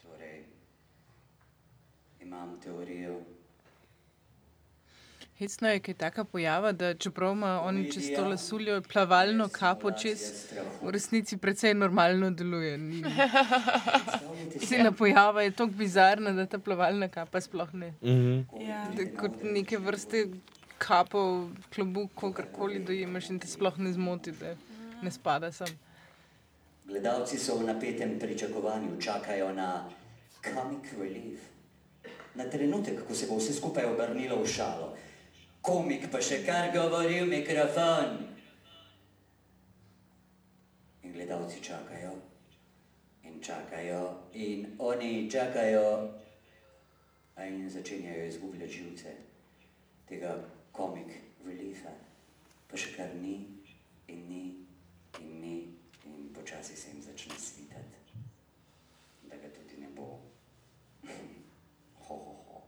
Torej, 0.00 0.44
imam 2.24 2.56
teorijo. 2.64 3.20
Hecno 5.38 5.68
je, 5.68 5.80
je 5.86 5.94
taka 5.94 6.24
pojava, 6.24 6.72
da 6.72 6.94
čeprav 6.94 7.32
ima 7.32 7.60
oni 7.62 7.92
čez 7.92 8.04
to 8.16 8.28
lasuljo 8.28 8.82
plavalno 8.92 9.48
kapo 9.48 9.90
čez, 9.90 10.20
v 10.82 10.90
resnici 10.90 11.36
precej 11.36 11.74
normalno 11.74 12.30
deluje. 12.30 12.78
Cela 14.68 14.92
pojava 14.98 15.42
je 15.42 15.50
tako 15.50 15.72
bizarna, 15.72 16.32
da 16.32 16.46
ta 16.46 16.58
plavalna 16.58 17.08
kapa 17.08 17.40
sploh 17.40 17.74
ne. 17.74 17.94
Ja. 18.60 18.86
Da 18.96 19.06
Kot 19.18 19.42
neke 19.42 19.78
vrste 19.78 20.28
kapo, 20.78 21.48
klobuk, 21.74 22.10
kakorkoli 22.20 22.78
dojemaš 22.78 23.30
in 23.30 23.40
te 23.40 23.50
sploh 23.50 23.78
ne 23.78 23.92
zmoti, 23.92 24.32
da 24.38 24.54
ne 25.02 25.10
spada 25.10 25.52
sem. 25.52 25.68
Gledalci 26.86 27.38
so 27.38 27.56
v 27.58 27.66
napetem 27.66 28.18
pričakovanju, 28.20 29.00
čakajo 29.00 29.52
na 29.52 29.88
comic 30.44 30.92
relief, 31.00 31.40
na 32.34 32.44
trenutek, 32.44 33.02
ko 33.08 33.14
se 33.14 33.26
bo 33.26 33.40
vse 33.40 33.54
skupaj 33.56 33.90
obrnilo 33.90 34.38
v 34.42 34.46
šalo. 34.46 34.94
Komik 35.64 36.10
pa 36.12 36.20
še 36.20 36.42
kar 36.44 36.66
govori 36.74 37.22
v 37.22 37.28
mikrofon. 37.30 38.18
In 41.00 41.14
gledalci 41.14 41.62
čakajo, 41.64 42.10
in 43.24 43.40
čakajo, 43.40 44.02
in 44.36 44.74
oni 44.76 45.24
čakajo, 45.32 46.12
in 47.46 47.64
začenjajo 47.70 48.26
izgubljati 48.28 48.72
živce 48.72 49.14
tega 50.04 50.36
comic 50.76 51.16
reliefa. 51.46 51.96
Pa 52.68 52.76
še 52.76 52.92
kar 52.98 53.16
ni, 53.16 53.38
in 54.12 54.20
ni, 54.28 54.44
in 55.16 55.32
ni, 55.40 55.56
in 56.04 56.28
počasi 56.36 56.76
se 56.76 56.92
jim 56.92 57.00
začne 57.08 57.40
svitati, 57.40 58.20
da 59.32 59.40
ga 59.40 59.48
tudi 59.56 59.80
ne 59.80 59.88
bo. 59.96 60.12
Ho, 62.04 62.20
ho, 62.20 62.36
ho. 62.52 62.64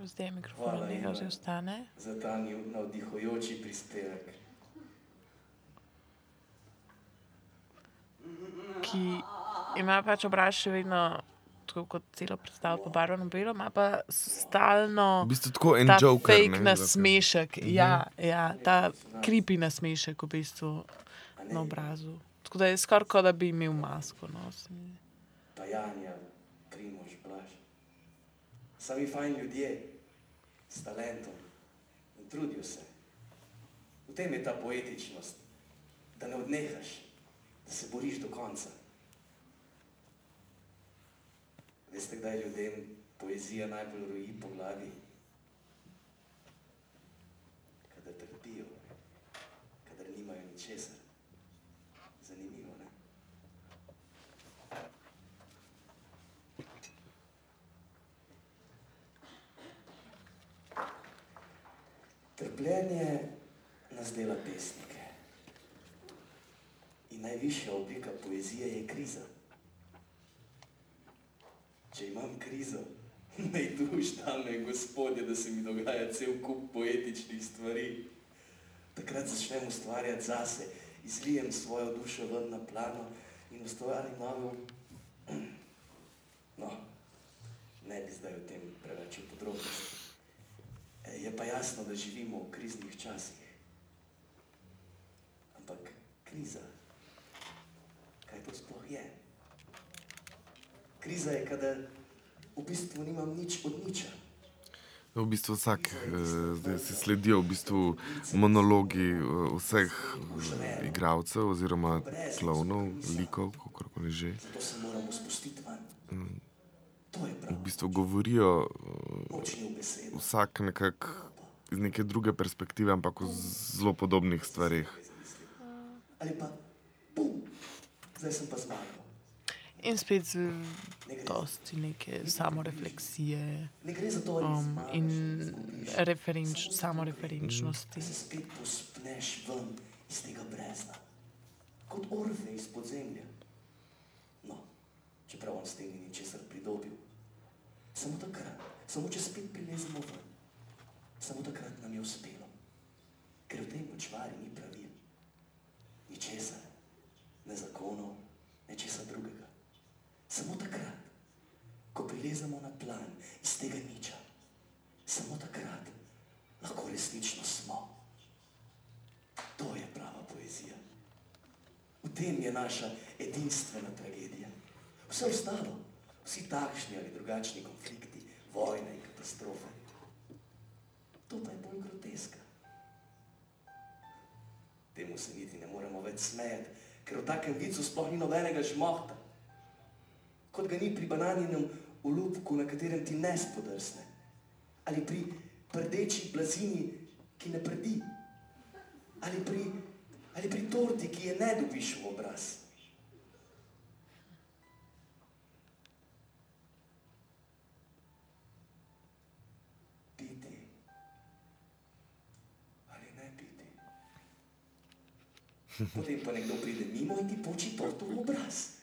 Zdaj 0.00 0.26
je 0.26 0.30
mikrofon 0.30 0.74
nehal, 0.74 0.92
Ivan. 0.92 1.14
že 1.14 1.26
ostane. 1.26 1.86
za 1.96 2.20
ta 2.20 2.38
navdihujoči 2.72 3.60
prispevek. 3.62 4.49
Ki 8.82 9.20
ima 9.76 10.02
pač 10.02 10.24
obraz 10.24 10.54
še 10.54 10.70
vedno, 10.70 11.20
tako 11.66 11.84
kot 11.86 12.02
celo 12.12 12.36
predstavo, 12.36 12.80
pobarvano 12.84 13.24
belo, 13.26 13.52
ima 13.52 13.70
pa 13.70 14.00
stalno. 14.08 15.22
V 15.24 15.28
bistvu 15.28 15.52
tako 15.52 15.76
en 15.76 15.86
ta 15.86 15.98
joker, 16.00 16.34
fake 16.34 16.48
ne, 16.48 16.58
Mhm. 16.58 16.64
nasmešek, 16.64 17.58
ja, 17.64 17.90
ja, 18.18 18.54
ta 18.58 18.90
kripi 19.22 19.56
nasmešek 19.56 20.22
v 20.22 20.28
bistvu 20.28 20.84
na 21.44 21.60
obrazu. 21.60 22.16
Tako 22.42 22.58
da 22.58 22.66
je 22.66 22.76
skoraj 22.76 23.06
kot 23.06 23.24
da 23.24 23.32
bi 23.32 23.48
imel 23.48 23.72
masko. 23.72 24.26
No. 24.28 24.50
zdi. 24.50 24.74
Pa 25.54 25.64
Janja, 25.64 26.16
Primož, 26.70 27.14
Blaž. 27.22 27.50
Sami 28.78 29.06
fajn 29.06 29.36
ljudje, 29.36 29.82
s 30.68 30.82
talentom, 30.82 31.32
In 32.18 32.28
trudijo 32.28 32.62
se. 32.62 32.80
V 34.08 34.14
tem 34.14 34.32
je 34.32 34.44
ta 34.44 34.52
poetičnost, 34.54 35.36
da 36.16 36.26
ne 36.26 36.34
odnehaš, 36.36 36.86
se 37.70 37.86
boriš 37.92 38.18
do 38.18 38.28
konca. 38.28 38.68
Veste, 41.92 42.16
kdaj 42.16 42.40
ljudem 42.42 42.72
poezija 43.18 43.66
najbolj 43.66 44.08
roji 44.08 44.34
po 44.40 44.48
glavi? 44.48 44.90
Kadar 47.94 48.14
trpijo, 48.14 48.64
kadar 49.88 50.06
nimajo 50.16 50.40
ničesar. 50.52 50.94
Zanimivo, 52.22 52.74
ne? 52.78 52.86
Trpljenje 62.36 63.18
nas 63.90 64.12
dela 64.14 64.36
pesnike. 64.44 64.89
Najvišja 67.20 67.72
oblika 67.72 68.10
poezije 68.24 68.68
je 68.68 68.86
kriza. 68.86 69.20
Če 71.96 72.06
imam 72.06 72.38
krizo, 72.38 72.80
naj 73.52 73.66
duš 73.76 74.14
dame 74.16 74.58
gospodje, 74.64 75.26
da 75.26 75.34
se 75.34 75.50
mi 75.50 75.62
dogaja 75.62 76.12
cel 76.12 76.38
kup 76.42 76.72
poetičnih 76.72 77.44
stvari. 77.44 78.06
Takrat 78.94 79.26
začnem 79.28 79.68
ustvarjati 79.68 80.24
zase, 80.24 80.66
izlijem 81.04 81.52
svojo 81.52 81.96
dušo 81.96 82.26
ven 82.26 82.50
na 82.50 82.64
plano 82.66 83.04
in 83.50 83.64
ustvarim 83.64 84.18
novo. 84.18 84.54
No, 86.60 86.70
ne 87.88 88.02
bi 88.04 88.12
zdaj 88.12 88.34
o 88.36 88.40
tem 88.48 88.60
preveč 88.82 89.18
v 89.18 89.28
podrobnosti. 89.30 89.96
E, 91.04 91.14
Je 91.22 91.36
pa 91.36 91.44
jasno, 91.44 91.84
da 91.84 91.94
živimo 91.94 92.38
v 92.38 92.50
kriznih 92.50 92.98
časih. 93.00 93.40
Ampak 95.56 95.78
kriza, 96.24 96.60
je? 98.90 99.04
Kriza 101.00 101.30
je, 101.30 101.44
kadar 101.46 101.76
v 102.56 102.62
bistvu 102.66 103.04
nimam 103.04 103.30
nič 103.36 103.64
od 103.64 103.74
niča. 103.86 104.10
V 105.14 105.26
bistvu 105.26 105.58
vsak, 105.58 105.90
eh, 105.90 106.54
zdaj 106.54 106.78
si 106.78 106.94
sledijo 106.94 107.42
v 107.42 107.50
bistvu 107.50 107.80
monologi 108.38 109.10
eh, 109.10 109.22
vseh 109.58 109.90
eh, 109.90 110.86
igralcev 110.86 111.50
oziroma 111.50 112.02
klovnov, 112.38 112.94
likov, 113.18 113.50
že. 114.06 114.38
Se 114.58 114.78
spustiti 115.10 115.62
ven. 115.66 115.82
To 117.10 117.26
je 117.26 117.34
V 117.34 117.58
bistvu 117.66 117.88
govorijo 117.90 118.70
vsak 120.14 120.62
nekako 120.62 121.10
iz 121.70 121.78
neke 121.78 122.02
druge 122.02 122.32
perspektive, 122.32 122.92
ampak 122.92 123.22
o 123.22 123.26
zelo 123.74 123.94
podobnih 123.94 124.44
stvareh. 124.44 124.86
Ali 126.18 126.38
pa, 126.38 126.54
bum, 127.16 127.42
zdaj 128.20 128.32
sem 128.32 128.46
pa 128.46 128.56
zmagal. 128.60 129.00
In 129.82 129.96
spet 129.96 130.24
z 130.28 130.52
dosti 131.24 131.76
neke 131.80 132.20
samorefleksije 132.28 133.68
Ne 133.84 133.92
gre 133.92 134.10
za 134.10 134.20
to, 134.20 134.36
ali 134.36 134.44
um, 134.44 134.78
in 134.92 135.08
referenč, 135.96 136.68
samoreferenčnosti. 136.76 137.96
Da 137.96 138.04
se 138.04 138.14
spet 138.14 138.44
pospneš 138.58 139.48
ven 139.48 139.72
iz 140.10 140.20
tega 140.22 140.44
brezna. 140.50 141.00
Kot 141.88 142.06
orfe 142.10 142.52
iz 142.54 142.68
podzemlja. 142.68 143.24
No, 144.44 144.60
čeprav 145.26 145.56
on 145.56 145.66
s 145.66 145.80
tem 145.80 145.88
ni 145.88 146.04
ničesar 146.08 146.44
pridobil. 146.48 146.92
Samo 147.94 148.20
takrat, 148.20 148.60
samo 148.86 149.08
če 149.08 149.20
spet 149.20 149.48
prilezemo 149.52 150.04
ven, 150.04 150.28
samo 151.20 151.42
takrat 151.42 151.80
nam 151.82 151.94
je 151.94 152.00
uspelo. 152.00 152.48
Ker 153.48 153.64
v 153.64 153.72
tej 153.72 153.82
močvari 153.88 154.36
ni 154.44 154.52
pravil. 154.54 154.92
Ničesar, 156.12 156.69
ne 157.50 157.56
zakonov, 157.56 158.14
nečesa 158.68 159.04
drugega. 159.04 159.46
Samo 160.28 160.54
takrat, 160.54 161.02
ko 161.92 162.06
prilezemo 162.06 162.60
na 162.62 162.70
plan 162.78 163.10
iz 163.42 163.58
tega 163.58 163.78
niča, 163.90 164.14
samo 165.06 165.36
takrat 165.36 165.90
lahko 166.62 166.88
resnično 166.88 167.44
smo. 167.44 167.88
To 169.56 169.74
je 169.76 169.86
prava 169.94 170.22
poezija. 170.32 170.76
V 172.02 172.14
tem 172.14 172.42
je 172.42 172.52
naša 172.52 172.90
edinstvena 173.18 173.88
tragedija. 173.96 174.48
Vse 175.10 175.26
ostalo, 175.26 175.78
vsi 176.24 176.48
takšni 176.48 176.96
ali 176.96 177.14
drugačni 177.14 177.64
konflikti, 177.64 178.22
vojne 178.54 178.94
in 178.94 179.02
katastrofe, 179.02 179.66
to 181.28 181.40
pa 181.44 181.50
je 181.50 181.56
bolj 181.56 181.82
groteska. 181.82 182.38
Temu 184.94 185.18
se 185.18 185.34
niti 185.34 185.58
ne 185.58 185.66
moremo 185.66 186.00
več 186.00 186.20
smejati, 186.20 186.79
ker 187.10 187.18
v 187.18 187.26
takem 187.26 187.58
vicu 187.58 187.82
sploh 187.82 188.06
ni 188.06 188.18
nobenega 188.22 188.62
žmohta. 188.62 189.18
Kot 190.54 190.70
ga 190.70 190.78
ni 190.78 190.94
pri 190.94 191.10
bananinem 191.10 191.66
ulupku, 192.06 192.54
na 192.54 192.62
katerem 192.62 193.02
ti 193.02 193.18
ne 193.18 193.34
spodrsne. 193.34 194.06
Ali 194.86 195.02
pri 195.02 195.26
prdeči 195.74 196.30
blazini, 196.30 196.86
ki 197.34 197.50
ne 197.50 197.58
prdi. 197.58 197.98
Ali 199.26 199.42
pri, 199.42 199.66
ali 200.38 200.46
pri 200.46 200.62
torti, 200.70 201.10
ki 201.10 201.26
je 201.26 201.34
ne 201.42 201.50
dobiš 201.58 201.98
v 201.98 202.14
obraz. 202.14 202.69
Potem 215.94 216.20
pa 216.24 216.32
nekdo 216.32 216.54
pride 216.60 216.84
mimo 216.92 217.16
in 217.20 217.28
ti 217.28 217.36
poči 217.42 217.76
torto 217.76 218.04
v 218.04 218.20
obraz. 218.20 218.80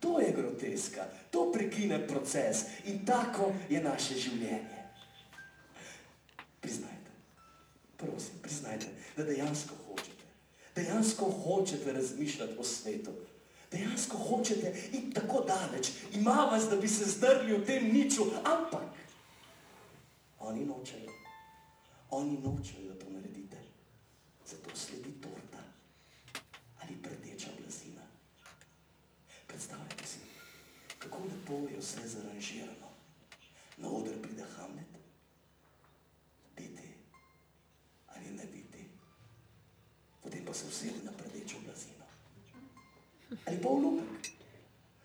To 0.00 0.20
je 0.20 0.32
groteska, 0.32 1.06
to 1.30 1.50
prekine 1.52 1.98
proces 2.06 2.64
in 2.86 3.04
tako 3.06 3.54
je 3.70 3.82
naše 3.82 4.14
življenje. 4.14 4.78
Priznajte, 6.60 7.10
prosim, 7.96 8.38
priznajte, 8.42 8.86
da 9.16 9.24
dejansko 9.24 9.74
hočete, 9.86 10.26
dejansko 10.74 11.30
hočete 11.30 11.92
razmišljati 11.92 12.58
o 12.58 12.64
svetu, 12.64 13.14
dejansko 13.72 14.18
hočete 14.18 14.74
iti 14.92 15.10
tako 15.14 15.44
daleč, 15.46 15.90
ima 16.14 16.46
vas, 16.50 16.68
da 16.70 16.76
bi 16.76 16.88
se 16.88 17.04
zdrli 17.04 17.58
v 17.58 17.64
tem 17.66 17.90
niču, 17.92 18.30
ampak 18.44 18.86
oni 20.38 20.64
nočejo, 20.64 21.12
oni 22.10 22.38
nočejo, 22.38 22.88
da 22.88 22.98
to 22.98 23.10
naredite, 23.10 23.56
zato 24.46 24.76
sledi 24.76 25.12
torta 25.22 25.62
ali 26.82 26.96
prdeča 27.02 27.50
blazina. 27.60 28.02
Predstavljajte 29.46 30.06
si, 30.06 30.18
kako 30.98 31.18
lepo 31.48 31.68
je 31.68 31.78
vse 31.80 32.08
zaranžirano. 32.08 32.88
Na 33.76 33.88
oder 33.88 34.22
pride 34.22 34.44
Hamlet, 34.56 34.86
biti 36.56 36.94
ali 38.06 38.30
ne 38.30 38.44
biti. 38.44 38.84
Potem 40.22 40.44
pa 40.44 40.54
se 40.54 40.66
usede 40.66 41.04
na 41.04 41.12
prdečo 41.12 41.56
blazino. 41.64 42.04
Ali 43.46 43.62
pa 43.62 43.68
olupek. 43.68 44.32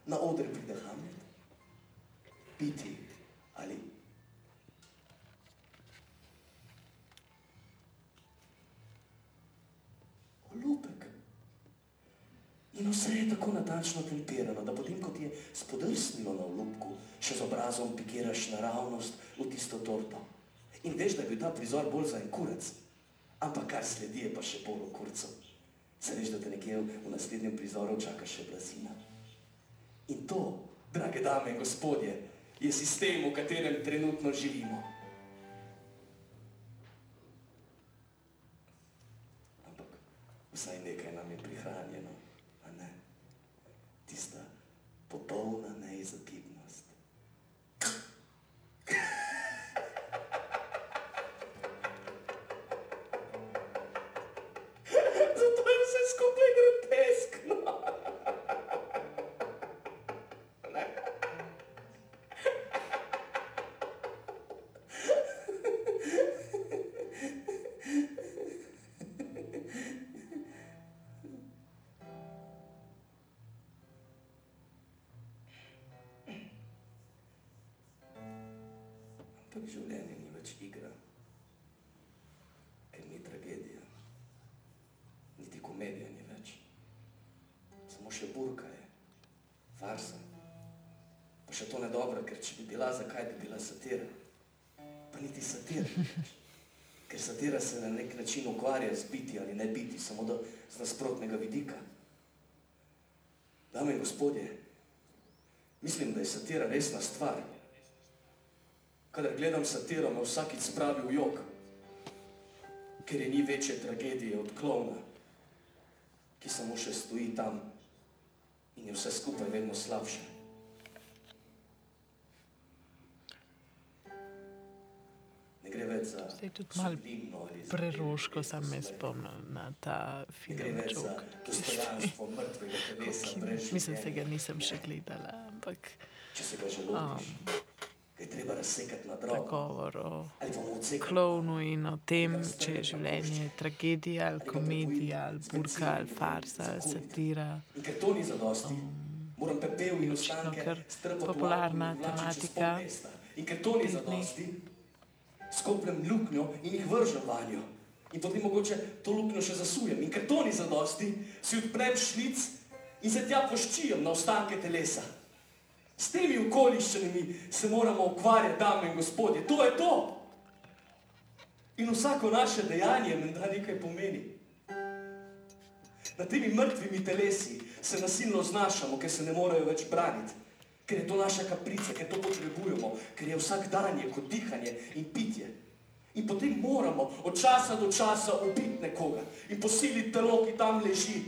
Na 0.05 0.19
oder 0.19 0.53
pride 0.53 0.81
Hamlet, 0.81 1.15
biti 2.59 2.97
ali. 3.55 3.77
Olupek. 10.51 11.05
In 12.83 12.91
vse 12.91 13.13
je 13.15 13.29
tako 13.29 13.53
natančno 13.55 14.01
tempirano, 14.01 14.61
da 14.61 14.75
potem, 14.75 14.99
ko 15.01 15.11
ti 15.15 15.23
je 15.23 15.31
spodrsnilo 15.55 16.33
na 16.35 16.43
olupku, 16.43 16.97
še 17.23 17.37
z 17.39 17.45
obrazom 17.45 17.93
pikiraš 17.95 18.49
naravnost 18.51 19.15
v 19.37 19.47
tisto 19.53 19.79
torto. 19.87 20.19
In 20.83 20.97
veš, 20.99 21.15
da 21.15 21.23
je 21.23 21.29
bil 21.29 21.39
ta 21.39 21.53
prizor 21.55 21.87
bolj 21.87 22.09
za 22.11 22.19
en 22.19 22.27
kurec, 22.27 22.73
ampak 23.39 23.69
kar 23.71 23.87
sledi 23.87 24.25
je 24.25 24.33
pa 24.35 24.43
še 24.43 24.65
bolj 24.65 24.83
v 24.83 24.91
kurcu. 24.97 25.31
Se 26.03 26.17
veš, 26.17 26.33
da 26.35 26.41
te 26.43 26.51
nekje 26.51 26.81
v 26.83 27.13
naslednjem 27.13 27.55
prizoru 27.55 27.95
čaka 28.03 28.27
še 28.27 28.49
blazina. 28.51 28.91
In 30.11 30.27
to, 30.27 30.59
drage 30.91 31.23
dame 31.23 31.55
in 31.55 31.63
gospodje, 31.63 32.17
je 32.59 32.71
sistem, 32.75 33.23
v 33.23 33.31
katerem 33.31 33.79
trenutno 33.79 34.35
živimo. 34.35 34.83
полна 45.33 45.72
bila, 92.73 92.93
zakaj 92.93 93.23
bi 93.23 93.45
bila 93.45 93.59
satira? 93.59 94.05
Pa 95.11 95.19
niti 95.21 95.41
satira. 95.41 95.85
Ker 97.09 97.21
satira 97.21 97.59
se 97.59 97.81
na 97.81 97.89
nek 97.89 98.17
način 98.17 98.47
ukvarja 98.47 98.95
z 98.95 99.05
biti 99.11 99.39
ali 99.39 99.53
ne 99.53 99.65
biti, 99.65 99.99
samo 99.99 100.23
da 100.23 100.37
z 100.75 100.79
nasprotnega 100.79 101.35
vidika. 101.35 101.75
Dame 103.73 103.93
in 103.93 103.99
gospodje, 103.99 104.57
mislim, 105.81 106.13
da 106.13 106.19
je 106.19 106.25
satira 106.25 106.67
resna 106.67 107.01
stvar. 107.01 107.41
Kadar 109.11 109.37
gledam 109.37 109.65
satiro, 109.65 110.09
me 110.09 110.21
vsakič 110.21 110.59
spravi 110.59 111.07
v 111.07 111.13
jok, 111.13 111.39
ker 113.05 113.21
je 113.21 113.29
ni 113.29 113.41
večje 113.41 113.79
tragedije 113.79 114.39
od 114.39 114.49
klovna, 114.59 114.97
ki 116.39 116.49
samo 116.49 116.77
še 116.77 116.93
stoji 116.93 117.35
tam 117.35 117.61
in 118.75 118.87
je 118.87 118.93
vse 118.93 119.11
skupaj 119.11 119.49
vedno 119.49 119.75
slabše. 119.75 120.32
Zdaj 126.03 126.49
tudi 126.49 126.69
malo 126.75 126.97
preroško 127.69 128.43
sem 128.43 128.69
me 128.69 128.81
spomnil 128.81 129.39
na 129.49 129.71
ta 129.79 130.25
film 130.29 130.59
brez 133.37 133.71
Mislim, 133.71 133.97
se 133.97 134.11
ga 134.11 134.23
nisem 134.23 134.59
še 134.59 134.77
gledala, 134.85 135.33
ampak 135.49 135.77
se 136.33 136.57
ga 136.57 137.17
je 138.23 138.29
treba 138.29 138.53
razsekati 138.53 139.07
na 139.07 139.15
drobno. 139.15 139.43
govor 139.43 139.97
o 139.97 140.25
klovnu 141.07 141.61
in 141.61 141.85
o 141.85 141.97
tem, 142.05 142.35
če 142.59 142.73
je 142.73 142.83
življenje 142.83 143.49
tragedija 143.57 144.27
ali 144.27 144.45
komedija 144.47 145.25
ali 145.27 145.39
burka 145.51 145.95
ali 145.97 146.07
farsa 146.07 146.69
ali 146.71 146.81
satira. 146.81 147.47
In 147.75 147.83
ker 147.83 147.99
to 148.01 148.13
ni 148.13 148.23
zadosti, 148.23 148.77
moram 149.37 149.59
pepel 149.59 150.03
in 150.03 150.11
ostanke 150.11 150.75
popularna 151.19 151.95
tematika. 152.01 152.79
In 153.35 153.45
ker 153.45 153.61
to 153.63 153.77
ni 153.77 153.89
zadosti, 153.89 154.47
skopljem 155.57 156.03
luknjo 156.09 156.47
in 156.63 156.73
jih 156.73 156.91
vržem 156.91 157.21
vanjo. 157.27 157.61
In 158.13 158.21
potem 158.21 158.43
mogoče 158.43 158.77
to 159.03 159.11
luknjo 159.11 159.41
še 159.41 159.55
zasujem. 159.57 160.03
In 160.03 160.11
ker 160.13 160.27
to 160.29 160.43
ni 160.45 160.53
zadosti, 160.53 161.13
si 161.41 161.57
odprem 161.57 161.97
šlic 161.97 162.41
in 163.01 163.11
se 163.11 163.25
tja 163.27 163.47
poščijem 163.49 164.03
na 164.03 164.13
ostanke 164.13 164.59
telesa. 164.61 165.01
S 165.97 166.11
temi 166.13 166.37
okoliščinami 166.47 167.23
se 167.51 167.69
moramo 167.69 168.05
ukvarjati, 168.13 168.59
dame 168.59 168.91
in 168.91 168.97
gospodje. 168.97 169.47
To 169.47 169.63
je 169.63 169.73
to. 169.77 169.93
In 171.77 171.89
vsako 171.89 172.29
naše 172.29 172.63
dejanje 172.69 173.15
menda 173.17 173.49
nekaj 173.49 173.79
pomeni. 173.81 174.23
Nad 176.17 176.29
temi 176.29 176.53
mrtvimi 176.53 177.05
telesi 177.05 177.61
se 177.81 178.01
nasilno 178.01 178.43
znašamo, 178.43 178.99
ker 179.01 179.09
se 179.09 179.23
ne 179.23 179.33
morejo 179.33 179.65
več 179.65 179.85
braniti, 179.89 180.33
ker 180.85 180.97
je 180.97 181.07
to 181.07 181.15
naša 181.15 181.43
kaprica, 181.43 181.93
ker 181.93 182.09
to 182.09 182.21
potrebujemo, 182.21 182.95
ker 183.15 183.27
je 183.27 183.37
vsak 183.39 183.69
dan 183.71 183.99
je 183.99 184.11
kot 184.11 184.27
dihanje 184.29 184.73
in 184.95 185.05
pitje. 185.13 185.47
In 186.13 186.27
potem 186.27 186.59
moramo 186.59 187.09
od 187.23 187.39
časa 187.39 187.75
do 187.75 187.91
časa 187.91 188.37
ubiti 188.43 188.77
nekoga 188.81 189.23
in 189.49 189.59
posiliti 189.59 190.11
telo, 190.11 190.45
ki 190.45 190.57
tam 190.57 190.83
leži. 190.83 191.23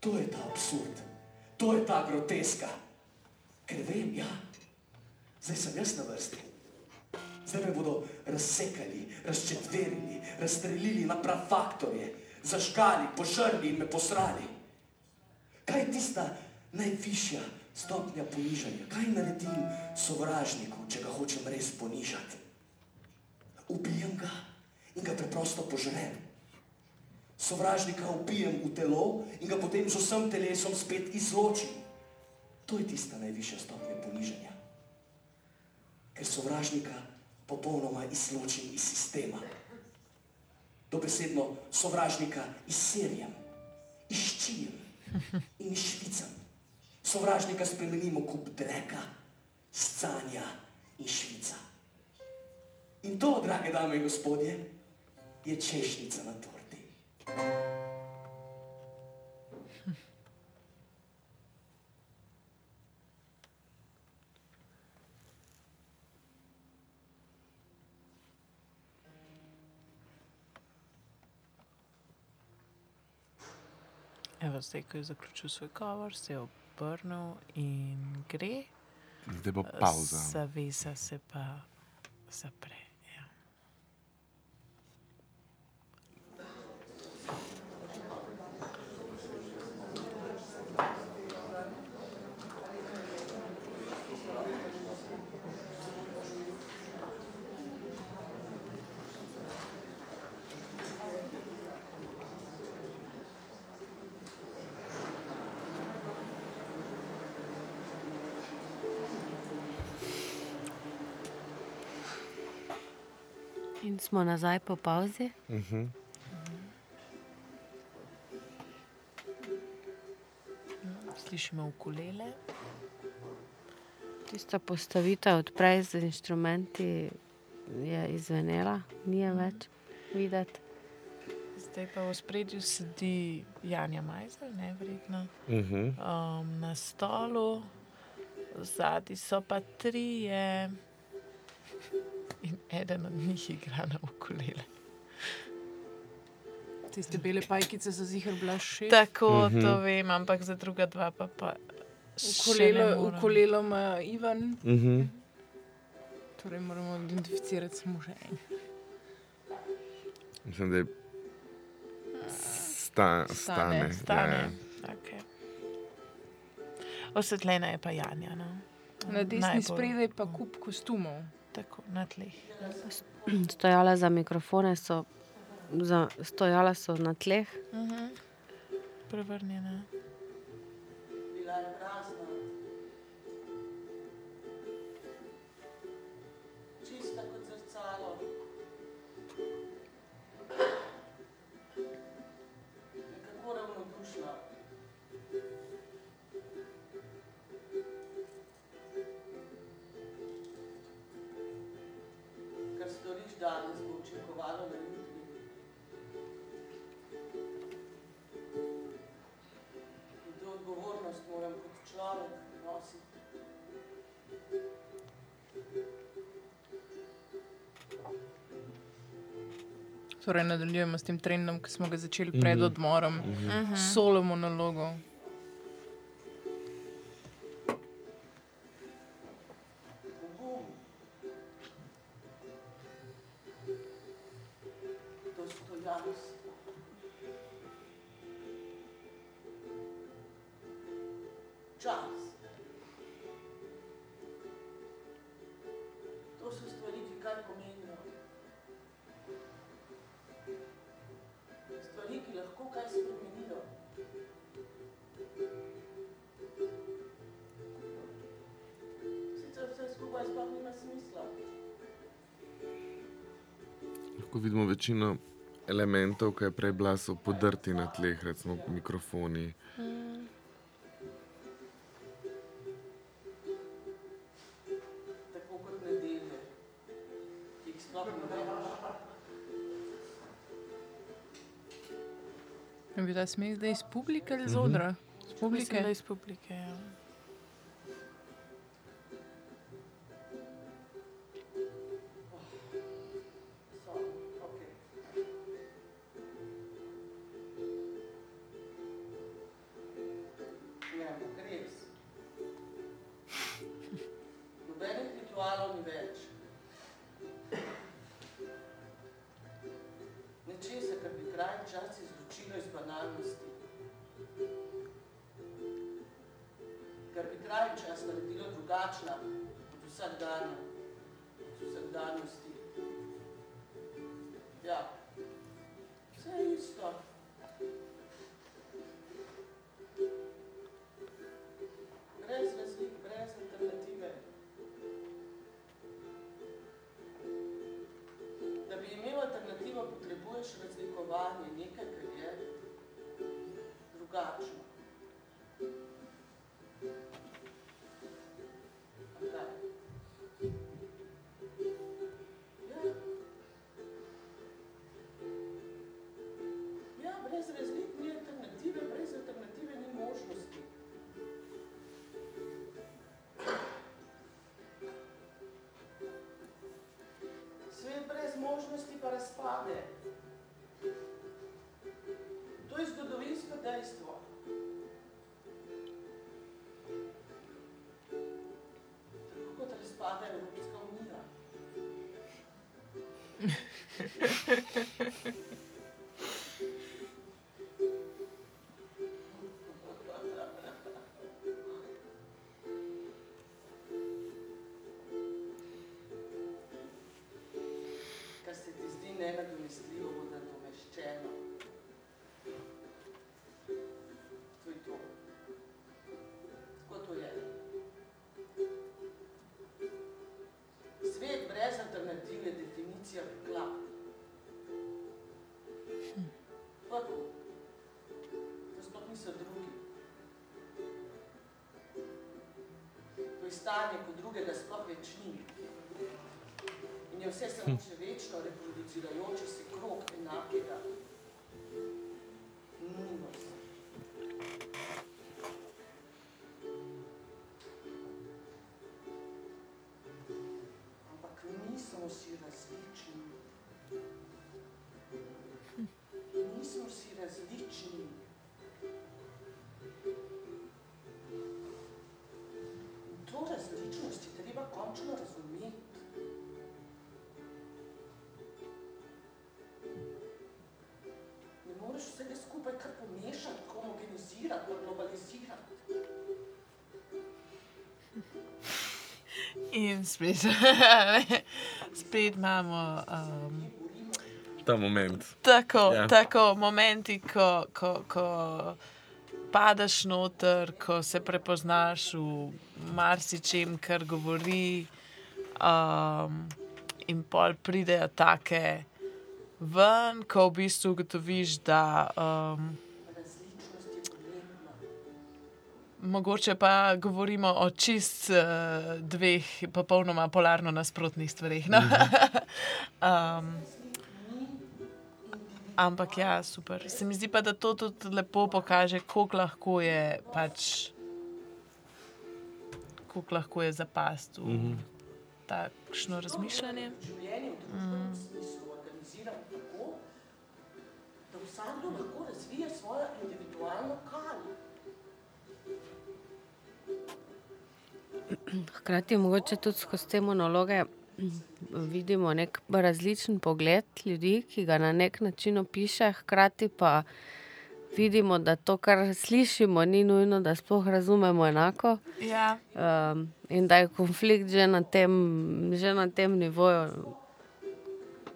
To 0.00 0.18
je 0.18 0.26
ta 0.26 0.42
absurd, 0.50 0.96
to 1.56 1.74
je 1.74 1.86
ta 1.86 2.02
groteska. 2.08 2.68
Ker 3.64 3.80
vem, 3.88 4.10
ja, 4.18 4.28
zdaj 5.40 5.56
sem 5.56 5.76
jaz 5.76 5.96
na 5.96 6.04
vrsti. 6.04 6.40
Zdaj 7.46 7.62
me 7.62 7.70
bodo 7.72 8.02
razsekali, 8.26 9.06
razčetverili, 9.24 10.20
razstrelili 10.40 11.04
na 11.04 11.16
prafaktorje, 11.22 12.12
zažgali, 12.42 13.08
požrli 13.16 13.68
in 13.68 13.78
me 13.78 13.86
posrali. 13.86 14.44
Kaj 15.64 15.80
je 15.80 15.92
tista 15.92 16.26
najvišja 16.74 17.40
stopnja 17.74 18.24
ponižanja? 18.30 18.88
Kaj 18.90 19.06
naredim 19.14 19.62
sovražniku, 19.96 20.86
če 20.90 21.02
ga 21.06 21.14
hočem 21.14 21.46
res 21.50 21.72
ponižati? 21.78 22.42
Ubijem 23.72 24.18
ga 24.20 24.30
in 24.94 25.02
ga 25.06 25.16
preprosto 25.16 25.64
požrem. 25.66 26.18
Sovražnika 27.38 28.10
ubijem 28.10 28.60
v 28.62 28.74
telo 28.74 29.24
in 29.40 29.48
ga 29.48 29.58
potem 29.58 29.88
z 29.90 29.98
vsem 29.98 30.30
telesom 30.30 30.74
spet 30.74 31.14
izločim. 31.14 31.72
To 32.66 32.78
je 32.78 32.86
tista 32.88 33.18
najvišja 33.20 33.58
stopnja 33.58 33.96
ponižanja. 34.04 34.52
Ker 36.14 36.26
sovražnika 36.26 36.94
popolnoma 37.46 38.06
izločim 38.06 38.70
iz 38.72 38.80
sistema. 38.80 39.40
Dobesedno 40.90 41.56
sovražnika 41.72 42.44
izserjem, 42.68 43.34
izčijem 44.08 44.72
in 45.58 45.72
izšvicam. 45.72 46.43
Sovražnika 47.04 47.66
spremenimo 47.66 48.20
kup 48.26 48.48
dreka, 48.56 49.02
scanja 49.72 50.42
in 50.98 51.08
švica. 51.08 51.54
In 53.02 53.18
to, 53.20 53.40
drage 53.44 53.72
dame 53.72 53.96
in 53.96 54.02
gospodje, 54.02 54.70
je 55.44 55.60
češnica 55.60 56.24
na 56.24 56.32
torti. 56.32 56.80
Evo, 74.40 74.60
zdaj, 74.60 74.82
ko 74.82 74.96
je 74.96 75.04
zaključil 75.04 75.50
svoj 75.50 75.68
govor, 75.78 76.14
se 76.14 76.32
je 76.32 76.38
obrnil 76.74 77.36
in 77.54 78.24
gre. 78.28 78.64
Zdaj 79.26 79.52
bo 79.52 79.62
pauza. 79.62 80.16
Zavesa 80.16 80.94
se 80.94 81.18
pa 81.18 81.64
zapre. 82.30 82.76
Ja. 83.16 83.24
In 113.82 113.93
smo 114.04 114.24
nazaj 114.24 114.58
po 114.60 114.76
pauzi. 114.76 115.30
Slišimo 121.16 121.66
ukulele. 121.66 122.32
Tista 124.30 124.58
postavitev 124.58 125.38
odprej 125.38 125.82
z 125.82 125.94
inštrumenti 125.94 127.10
je 127.84 128.08
izvenela, 128.08 128.80
ni 129.06 129.20
je 129.20 129.32
več 129.32 129.68
videti. 130.14 130.60
Zdaj 131.56 131.86
pa 131.94 132.02
v 132.02 132.14
spredju 132.14 132.60
sedi 132.60 133.44
Janja 133.62 134.02
Majzel, 134.02 134.52
nevrjetno. 134.56 135.26
Mhm. 135.48 135.80
Um, 135.98 136.60
na 136.60 136.74
stolu, 136.74 137.62
zadnji 138.56 139.16
so 139.16 139.40
pa 139.40 139.60
trije, 139.60 140.70
in 142.44 142.56
eden 142.72 143.06
od 143.06 143.12
njih 143.14 143.50
igra 143.50 143.86
na 143.86 143.98
ukulele. 144.04 144.64
Tiste 146.90 147.18
bele 147.18 147.42
pajkice 147.42 147.92
so 147.92 148.04
zihar 148.04 148.34
bila 148.34 148.58
še. 148.58 148.88
Tako 148.88 149.30
to 149.52 149.78
vem, 149.78 150.10
ampak 150.10 150.42
za 150.42 150.54
druga 150.54 150.86
dva 150.86 151.10
pa. 151.10 151.26
pa 151.28 151.54
ukulelo 153.08 153.60
ima 153.60 154.00
Ivan, 154.00 154.56
Mhm. 154.64 155.00
torej 156.36 156.60
moramo 156.60 156.96
identificirati 156.98 157.76
samo 157.76 158.00
še 158.00 158.12
en. 158.22 158.38
Mislim, 160.44 160.70
da 160.70 160.76
je 160.76 160.84
sta, 162.28 163.26
stane. 163.28 163.92
Stane. 163.92 164.32
Ja. 164.32 164.50
Okay. 164.84 165.20
Osvetljena 167.14 167.66
je 167.66 167.78
pa 167.78 167.90
Janja. 167.90 168.34
No? 168.34 168.44
Na 169.06 169.22
desni 169.22 169.40
Najbolj. 169.40 169.62
spredaj 169.64 170.08
pa 170.10 170.26
kup 170.28 170.56
kostumov. 170.58 171.22
Tako, 171.54 171.82
na 171.92 172.06
tleh. 172.06 172.34
Stojala 173.50 173.96
za 173.96 174.08
mikrofone 174.08 174.76
so, 174.76 175.04
za, 175.72 176.08
stojala 176.22 176.74
so 176.74 176.96
na 176.96 177.14
tleh. 177.14 177.48
Uh 177.72 177.78
-huh. 177.78 178.08
Prevrnjena. 179.10 179.82
Bila 181.32 181.52
je 181.52 181.74
prazna. 181.78 182.23
Torej, 220.24 220.44
nadaljujemo 220.44 220.98
s 220.98 221.04
tem 221.04 221.18
trendom, 221.18 221.58
ki 221.60 221.70
smo 221.70 221.88
ga 221.92 221.98
začeli 222.00 222.32
pred 222.40 222.62
odmorom, 222.62 223.18
solo 223.92 224.22
monologov. 224.24 224.94
Večino 264.74 265.16
elementov, 265.68 266.34
ki 266.34 266.44
je 266.44 266.50
prej 266.50 266.72
bila, 266.74 266.96
so 266.98 267.14
podrti 267.14 267.74
na 267.74 267.86
tleh, 267.86 268.18
recimo 268.24 268.58
mikrofoni. 268.68 269.52
Veš. 269.78 269.94
Je 282.96 283.02
bil 283.02 283.14
ta 283.14 283.26
smeh 283.26 283.56
zdaj 283.56 283.70
iz 283.70 283.82
publike 283.92 284.34
ali 284.34 284.44
iz 284.44 284.54
odra? 284.56 284.94
Z 284.94 285.26
Mislim, 285.26 285.38
publike. 285.40 285.82
da 285.82 285.90
iz 285.90 286.02
publike. 286.02 286.54
Ja. 286.54 286.93
Pa 369.64 369.70
razpade. 369.70 370.03
To 423.44 423.48
je 423.48 423.52
stanje, 423.52 423.98
ko 424.06 424.12
drugega 424.16 424.52
sploh 424.56 424.86
več 424.88 425.08
ni. 425.20 425.34
In 427.12 427.20
je 427.20 427.28
vse 427.28 427.50
samo 427.52 427.74
še 427.76 427.98
večno 428.00 428.38
reproducirajoče 428.40 429.48
se 429.54 429.66
krog 429.68 430.06
enakega. 430.16 430.78
Treba 454.94 455.16
končno 455.16 455.16
razumeti. 455.16 455.82
Ne 461.66 461.74
moreš 461.80 462.02
vsega 462.04 462.34
skupaj 462.36 462.72
kar 462.72 462.90
pomešati, 463.00 463.60
homogenizirati, 463.72 464.72
globalizirati. 464.84 465.74
In 469.72 470.04
spet, 470.04 470.36
spet 472.00 472.34
imamo 472.34 473.02
um, 473.08 473.64
Ta 474.64 474.76
moment. 474.76 475.24
tako, 475.42 475.92
Ja. 475.94 476.08
tako 476.08 476.54
momenti, 476.54 477.20
ko, 477.22 477.64
ko, 477.74 478.04
ko 478.08 478.74
padeš 479.54 480.04
noter, 480.10 480.72
ko 480.82 480.98
se 481.02 481.20
prepoznaš 481.22 482.08
v 482.18 482.50
marsičem, 482.94 483.76
kar 483.78 484.02
govori, 484.04 484.86
um, 485.62 486.40
in 487.06 487.22
pol 487.22 487.54
pridejo 487.62 488.08
take 488.18 488.82
ven, 489.60 490.24
ko 490.26 490.48
v 490.48 490.64
bistvu 490.64 490.94
ugotoviš, 490.96 491.58
da 491.62 491.84
um, 492.18 492.72
mogoče 496.02 496.54
pa 496.58 496.96
govorimo 496.96 497.54
o 497.62 497.70
čist 497.70 498.30
uh, 498.34 498.98
dveh 498.98 499.70
popolnoma 499.72 500.28
polarno 500.28 500.74
nasprotnih 500.74 501.30
stvareh. 501.30 501.70
No? 501.70 501.78
um, 503.10 503.54
ampak 505.76 506.18
ja, 506.18 506.42
super. 506.42 506.90
Se 506.90 507.04
mi 507.04 507.14
zdi 507.14 507.28
pa, 507.28 507.40
da 507.40 507.52
to 507.52 507.74
tudi 507.74 508.08
lepo 508.14 508.46
pokaže, 508.46 509.00
koliko 509.00 509.36
lahko 509.36 509.80
je 509.80 510.20
pač. 510.32 510.90
Kako 513.06 513.34
lahko 513.34 513.62
je 513.62 513.72
zapasti 513.72 514.40
v 514.40 514.44
mm 514.44 514.58
-hmm. 514.58 514.76
takšno 515.46 516.20
razmišljanje. 516.20 516.90
tako, 519.74 519.94
da 521.32 521.38
vsakdo 521.38 521.88
lahko 521.90 522.26
razvije 522.34 522.70
svojo 522.70 523.06
individualno 523.22 523.96
kar. 524.10 524.36
Hkrati 528.72 529.16
mogoče 529.16 529.56
tudi 529.56 529.78
skozi 529.78 530.08
te 530.08 530.20
monologe 530.20 530.84
mm, 530.84 531.03
vidimo 531.70 532.34
nek 532.34 532.60
različen 532.68 533.38
pogled 533.38 533.84
ljudi, 534.04 534.42
ki 534.50 534.64
ga 534.64 534.78
na 534.78 534.92
nek 534.92 535.20
način 535.20 535.58
opiše, 535.58 536.12
hkrati 536.12 536.68
pa 536.68 537.02
vidimo, 537.96 538.38
da 538.38 538.56
to, 538.56 538.76
kar 538.76 539.14
slišimo, 539.14 539.84
ni 539.84 540.04
nujno, 540.04 540.40
da 540.40 540.54
sploh 540.54 540.88
razumemo 540.88 541.46
enako. 541.46 541.98
Ja. 542.20 542.58
Um, 542.74 543.32
in 543.48 543.68
da 543.68 543.76
je 543.76 543.88
konflikt 543.88 544.50
že 544.50 544.66
na 544.66 544.82
tem, 544.82 545.70
že 545.74 545.94
na 545.94 546.10
tem 546.10 546.38
nivoju. 546.38 546.90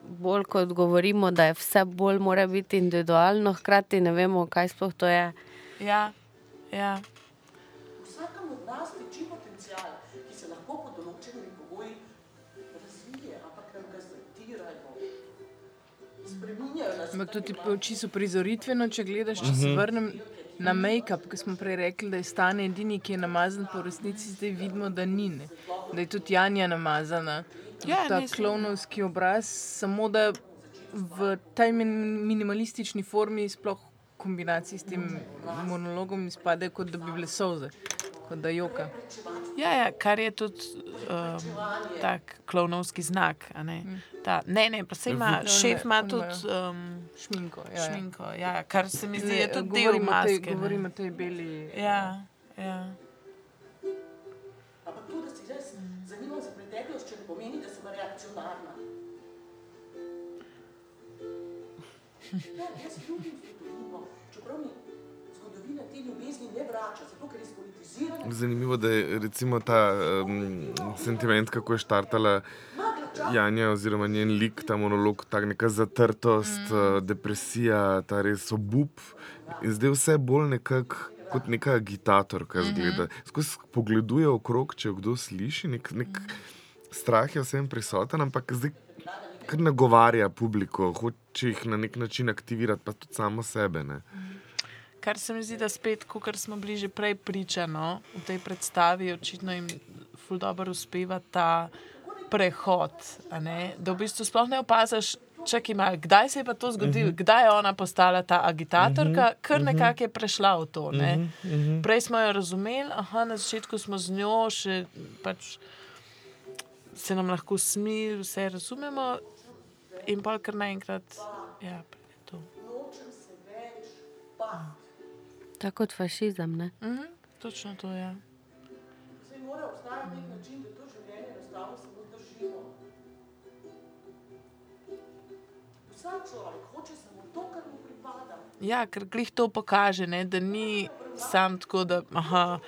Bolj 0.08 0.44
kot 0.44 0.72
govorimo, 0.72 1.30
da 1.30 1.44
je 1.44 1.54
vse 1.54 1.84
bolj 1.84 2.18
mora 2.18 2.46
biti 2.46 2.78
individualno, 2.78 3.52
hkrati 3.52 4.00
ne 4.00 4.12
vemo, 4.12 4.46
kaj 4.46 4.68
sploh 4.68 4.94
to 4.94 5.06
je. 5.06 5.32
Ja, 5.80 6.12
ja. 6.72 6.96
V 6.96 8.08
vsakem 8.08 8.52
od 8.52 8.66
nas 8.66 8.94
tiči 8.96 9.28
Ampak 17.12 17.30
to 17.32 17.40
ti 17.40 17.54
pa 17.54 17.76
čisto 17.76 18.08
prizoritveno, 18.08 18.88
če 18.88 19.04
gledaš, 19.04 19.42
če 19.44 19.54
se 19.54 19.72
vrnem 19.76 20.12
na 20.58 20.72
make-up, 20.74 21.28
ki 21.30 21.36
smo 21.36 21.56
prej 21.56 21.76
rekli, 21.76 22.10
da 22.10 22.16
je 22.16 22.26
stane 22.26 22.64
edini, 22.66 22.98
ki 23.00 23.12
je 23.14 23.18
namazan, 23.18 23.68
pa 23.72 23.78
v 23.78 23.86
resnici 23.88 24.32
zdaj 24.32 24.50
vidimo, 24.58 24.90
da 24.90 25.04
ni. 25.06 25.28
Ne? 25.28 25.48
Da 25.92 26.00
je 26.00 26.06
tudi 26.06 26.34
Janja 26.34 26.66
namazana. 26.66 27.44
Ja, 27.86 28.08
ta 28.08 28.18
nisem. 28.20 28.36
klovnovski 28.36 29.02
obraz, 29.06 29.46
samo 29.46 30.08
da 30.08 30.32
v 30.92 31.36
tej 31.54 31.72
min- 31.72 32.26
minimalistični 32.26 33.02
formi, 33.02 33.48
sploh 33.48 33.78
v 33.78 34.16
kombinaciji 34.18 34.78
s 34.78 34.82
tem 34.82 35.04
monologom, 35.68 36.26
izpade, 36.26 36.70
kot 36.70 36.90
da 36.90 36.98
bi 36.98 37.12
bile 37.12 37.26
solze, 37.26 37.70
kot 38.28 38.38
da 38.38 38.50
joka. 38.50 38.88
Ja, 39.56 39.72
ja, 39.74 39.92
kar 39.92 40.18
je 40.18 40.32
tudi 40.32 40.60
um, 41.04 41.38
tak 42.00 42.40
klovnovski 42.46 43.02
znak. 43.02 43.50
a 43.54 43.62
Ne, 43.62 43.84
Ta, 44.24 44.42
ne, 44.46 44.70
ne, 44.70 44.84
pa 44.84 44.94
se 44.94 45.10
ima, 45.10 45.30
Ne, 45.32 45.48
šef 45.48 45.84
ima 45.84 45.96
oni 45.96 46.10
tudi 46.10 46.48
um, 46.48 47.08
Šminko. 47.18 47.62
Ja, 47.66 47.72
ja. 47.76 47.84
šminko. 47.86 48.24
Ja, 48.24 48.32
ja, 48.50 48.64
kar 48.64 48.90
se 48.90 49.08
mi 49.08 49.18
zdi, 49.18 49.34
je 49.34 49.46
Ne, 49.46 49.52
tudi 49.52 49.70
del 49.70 49.84
govorim 49.84 50.02
o 50.02 50.12
tej- 50.12 50.32
maske. 50.32 50.46
ne. 50.46 50.52
Govorim 50.52 50.84
o 50.84 50.90
tej 50.90 51.12
beli. 51.12 51.70
Ja, 51.76 52.22
ja. 52.58 52.94
Ampak 54.86 55.06
to, 55.06 55.20
da 55.20 55.30
si 55.30 55.46
res 55.48 55.74
zanimam 56.06 56.40
za 56.40 56.50
preteklost, 56.50 57.08
če 57.08 57.16
ne 57.16 57.26
pomeni, 57.26 57.58
da 57.58 57.68
sem 57.68 57.86
reakcionarna. 57.86 58.72
Ja, 62.58 62.66
jaz 62.78 62.94
ljubim 63.08 63.32
zgodovino, 63.42 64.04
čeprav 64.34 64.58
mi 64.58 64.66
zgodovina 65.68 65.82
te 65.92 66.00
ljubezni 66.00 66.46
ne 66.56 66.64
vrača, 66.64 67.04
zato 67.10 67.28
ker 67.28 67.40
je 67.40 67.46
spolitizirana. 67.46 68.32
Zanimivo 68.34 68.74
je, 68.74 68.78
da 68.78 68.88
je 68.88 69.18
recimo 69.18 69.60
ta 69.60 69.92
um, 70.24 70.66
sentiment, 70.96 71.50
kako 71.50 71.72
je 71.72 71.78
štartala 71.78 72.40
Janja, 73.32 73.70
oziroma 73.70 74.06
njen 74.06 74.38
lik, 74.38 74.62
ta 74.66 74.76
monolog, 74.76 75.24
ta 75.28 75.40
neka 75.40 75.68
zatrtost, 75.68 76.70
mm. 76.70 77.06
depresija, 77.06 78.02
ta 78.06 78.22
res 78.22 78.52
obup. 78.52 79.00
In 79.62 79.72
zdaj 79.72 79.90
vse 79.90 80.18
bolj 80.18 80.48
nekako 80.48 80.96
kot 81.28 81.48
neka 81.48 81.74
agitatorka 81.76 82.62
zgleda. 82.62 83.08
Skozi 83.28 83.58
pogleduje 83.72 84.28
okrog, 84.28 84.72
če 84.74 84.88
jo 84.88 84.94
kdo 84.96 85.16
sliši, 85.16 85.68
nek, 85.74 85.90
nek 85.92 86.20
strah 86.94 87.34
je 87.34 87.42
vsem 87.44 87.68
prisoten, 87.68 88.22
ampak 88.24 88.54
zdaj 88.56 88.72
kar 89.48 89.60
nagovarja 89.60 90.28
publiko, 90.28 90.92
hoče 90.96 91.52
jih 91.52 91.66
na 91.72 91.76
nek 91.76 91.96
način 91.96 92.28
aktivirati, 92.28 92.84
pa 92.84 92.92
tudi 92.92 93.18
samo 93.18 93.42
sebe. 93.42 93.84
Ne? 93.84 94.00
Kar 95.08 95.18
se 95.18 95.34
mi 95.34 95.42
zdi, 95.42 95.56
da 95.56 95.68
spet, 95.68 96.04
kot 96.04 96.36
smo 96.36 96.56
bili 96.56 96.76
že 96.76 96.88
prej 96.92 97.14
pričano 97.14 98.02
v 98.12 98.20
tej 98.28 98.38
predstavi, 98.44 99.12
očitno 99.12 99.52
jim 99.52 99.68
ful 100.26 100.36
dobro 100.38 100.70
uspeva 100.70 101.16
ta 101.30 101.68
prehod. 102.30 102.92
a 103.30 103.40
ne, 103.40 103.72
Da 103.78 103.92
v 103.92 104.04
bistvu 104.04 104.24
sploh 104.28 104.48
ne 104.48 104.58
opaziš, 104.60 105.16
čakaj, 105.48 105.74
malo, 105.74 105.96
kdaj 105.96 106.28
se 106.28 106.38
je 106.40 106.44
pa 106.44 106.54
to 106.54 106.72
zgodilo, 106.72 107.12
kdaj 107.16 107.44
je 107.44 107.50
ona 107.50 107.72
postala 107.72 108.22
ta 108.22 108.44
agitatorka, 108.44 109.32
ker 109.40 109.64
nekako 109.64 110.04
je 110.04 110.08
prešla 110.08 110.52
v 110.60 110.66
to. 110.66 110.92
Ne. 110.92 111.32
Prej 111.82 112.00
smo 112.00 112.20
jo 112.20 112.32
razumeli, 112.32 112.92
aha, 112.92 113.24
na 113.24 113.36
začetku 113.40 113.78
smo 113.78 113.96
z 113.98 114.12
njo 114.12 114.50
še 114.52 114.84
pač. 115.24 115.56
Se 116.92 117.14
nam 117.14 117.32
lahko 117.32 117.56
smili, 117.56 118.20
vse 118.20 118.48
razumemo, 118.48 119.16
in 120.04 120.20
pa 120.20 120.36
kar 120.36 120.52
naenkrat, 120.52 121.16
ja, 121.64 121.80
pride 121.88 122.20
to. 122.28 122.42
Nočem 122.60 123.08
se 123.08 123.32
več 123.48 123.88
bati. 124.36 124.77
Tako 125.58 125.76
kot 125.76 125.92
fašizem. 125.92 126.56
Ne? 126.56 126.70
Mhm, 126.82 127.02
točno 127.38 127.74
to 127.74 127.90
je. 127.90 128.00
Ja. 128.00 128.14
Zdaj 129.26 129.38
mora 129.38 129.66
obstajati 129.66 130.16
nek 130.16 130.28
način, 130.36 130.62
da 130.62 130.68
to 130.68 130.82
življenje 130.92 131.28
enostavno 131.34 131.76
samo 131.76 132.04
zdržimo. 132.08 132.60
Vsak 135.94 136.30
človek 136.30 136.64
hoče 136.74 136.96
samo 136.96 137.22
to, 137.34 137.48
kar 137.52 137.62
mu 137.72 137.78
pripada. 137.86 138.38
Ja, 138.60 138.86
ker 138.86 139.04
glih 139.04 139.30
to 139.30 139.48
pokaže, 139.48 140.06
ne, 140.06 140.24
da 140.24 140.40
ni 140.40 140.88
sam 141.16 141.58
tako, 141.58 141.84
da 141.84 142.02
aha, 142.14 142.58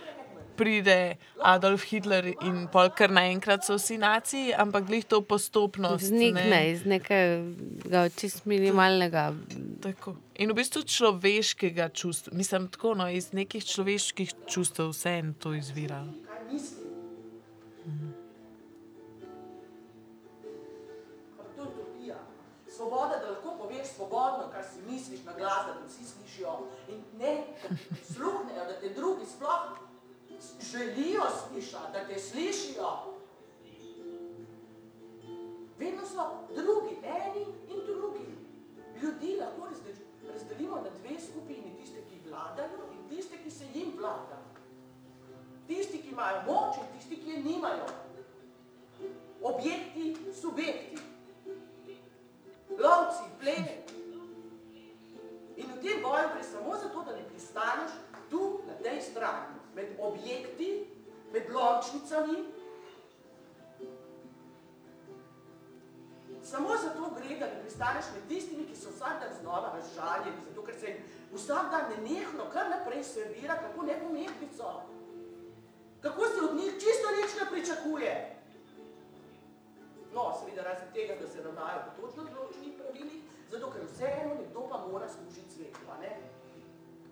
pride 0.61 1.17
Adolf 1.41 1.85
Hitler 1.89 2.27
in 2.45 2.67
pol 2.73 2.91
kar 2.93 3.13
naenkrat 3.17 3.65
so 3.65 3.79
vsi 3.79 3.97
naciji, 4.01 4.53
ampak 4.53 4.85
glih 4.91 5.07
to 5.09 5.23
postopnost. 5.25 6.11
Znikne 6.13 6.45
ne. 6.53 6.61
iz 6.75 6.85
nekega 6.85 8.05
čist 8.17 8.45
minimalnega. 8.51 9.31
Tako. 9.81 10.17
In 10.41 10.53
v 10.53 10.59
bistvu 10.61 10.85
človeškega 10.85 11.89
čustva, 11.97 12.37
mislim, 12.37 12.69
tako, 12.73 12.95
no, 13.01 13.09
iz 13.09 13.33
nekih 13.37 13.65
človeških 13.65 14.37
čustev 14.49 14.93
vse 14.93 15.17
en 15.23 15.35
to 15.35 15.55
izvira. 15.57 16.05
Utopija. 21.57 22.21
Svoboda, 22.69 23.21
da 23.21 23.37
lahko 23.37 23.57
poveš 23.61 23.97
svobodno, 23.97 24.49
kar 24.53 24.65
si 24.65 24.85
misliš 24.85 25.25
na 25.25 25.33
glas, 25.37 25.69
da 25.69 25.77
te 25.81 25.89
vsi 25.89 26.05
slišijo. 26.05 26.57
In 26.93 27.05
ne, 27.21 27.37
prisluhnejo, 27.69 28.65
da 28.69 28.81
te 28.81 28.93
drugi 28.97 29.29
sploh 29.29 29.90
želijo 30.61 31.23
slišati, 31.39 31.93
da 31.93 32.07
te 32.07 32.19
slišijo. 32.19 32.89
Vedno 35.79 36.07
so 36.07 36.23
drugi, 36.55 36.97
eni 37.05 37.47
in 37.69 37.81
drugi. 37.87 38.27
Ljudi 39.03 39.37
lahko 39.41 39.69
razde- 39.71 40.31
razdelimo 40.33 40.77
na 40.77 40.91
dve 40.91 41.21
skupini, 41.21 41.77
tiste, 41.81 42.01
ki 42.01 42.29
vladajo 42.29 42.81
in 42.93 43.09
tiste, 43.09 43.37
ki 43.45 43.51
se 43.51 43.65
jim 43.75 43.93
vlada. 43.99 44.39
Tisti, 45.67 46.03
ki 46.03 46.09
imajo 46.09 46.43
moč 46.47 46.77
in 46.77 46.99
tisti, 46.99 47.17
ki 47.17 47.31
je 47.31 47.43
nimajo. 47.43 47.87
Vsak 71.41 71.71
dan 71.71 71.85
nenehno 71.91 72.45
kar 72.53 72.71
naprej 72.71 73.05
servira, 73.05 73.57
kako 73.57 73.87
nepomembni 73.87 74.49
so. 74.57 74.83
Kako 76.03 76.27
se 76.27 76.45
od 76.51 76.57
njih 76.57 76.73
čisto 76.73 77.09
nič 77.17 77.31
ne 77.41 77.51
pričakuje. 77.51 78.13
No, 80.15 80.35
seveda 80.41 80.63
razen 80.63 80.89
tega, 80.95 81.15
da 81.21 81.29
se 81.29 81.43
ravnajo 81.43 81.83
po 81.87 82.07
točno 82.07 82.25
določenih 82.35 82.73
pravilih, 82.79 83.21
zato 83.51 83.71
ker 83.73 83.85
vseeno 83.87 84.35
nekdo 84.35 84.67
pa 84.71 84.81
mora 84.87 85.09
služiti 85.09 85.55
svetu, 85.55 85.85
a 85.95 85.99
ne? 86.01 86.17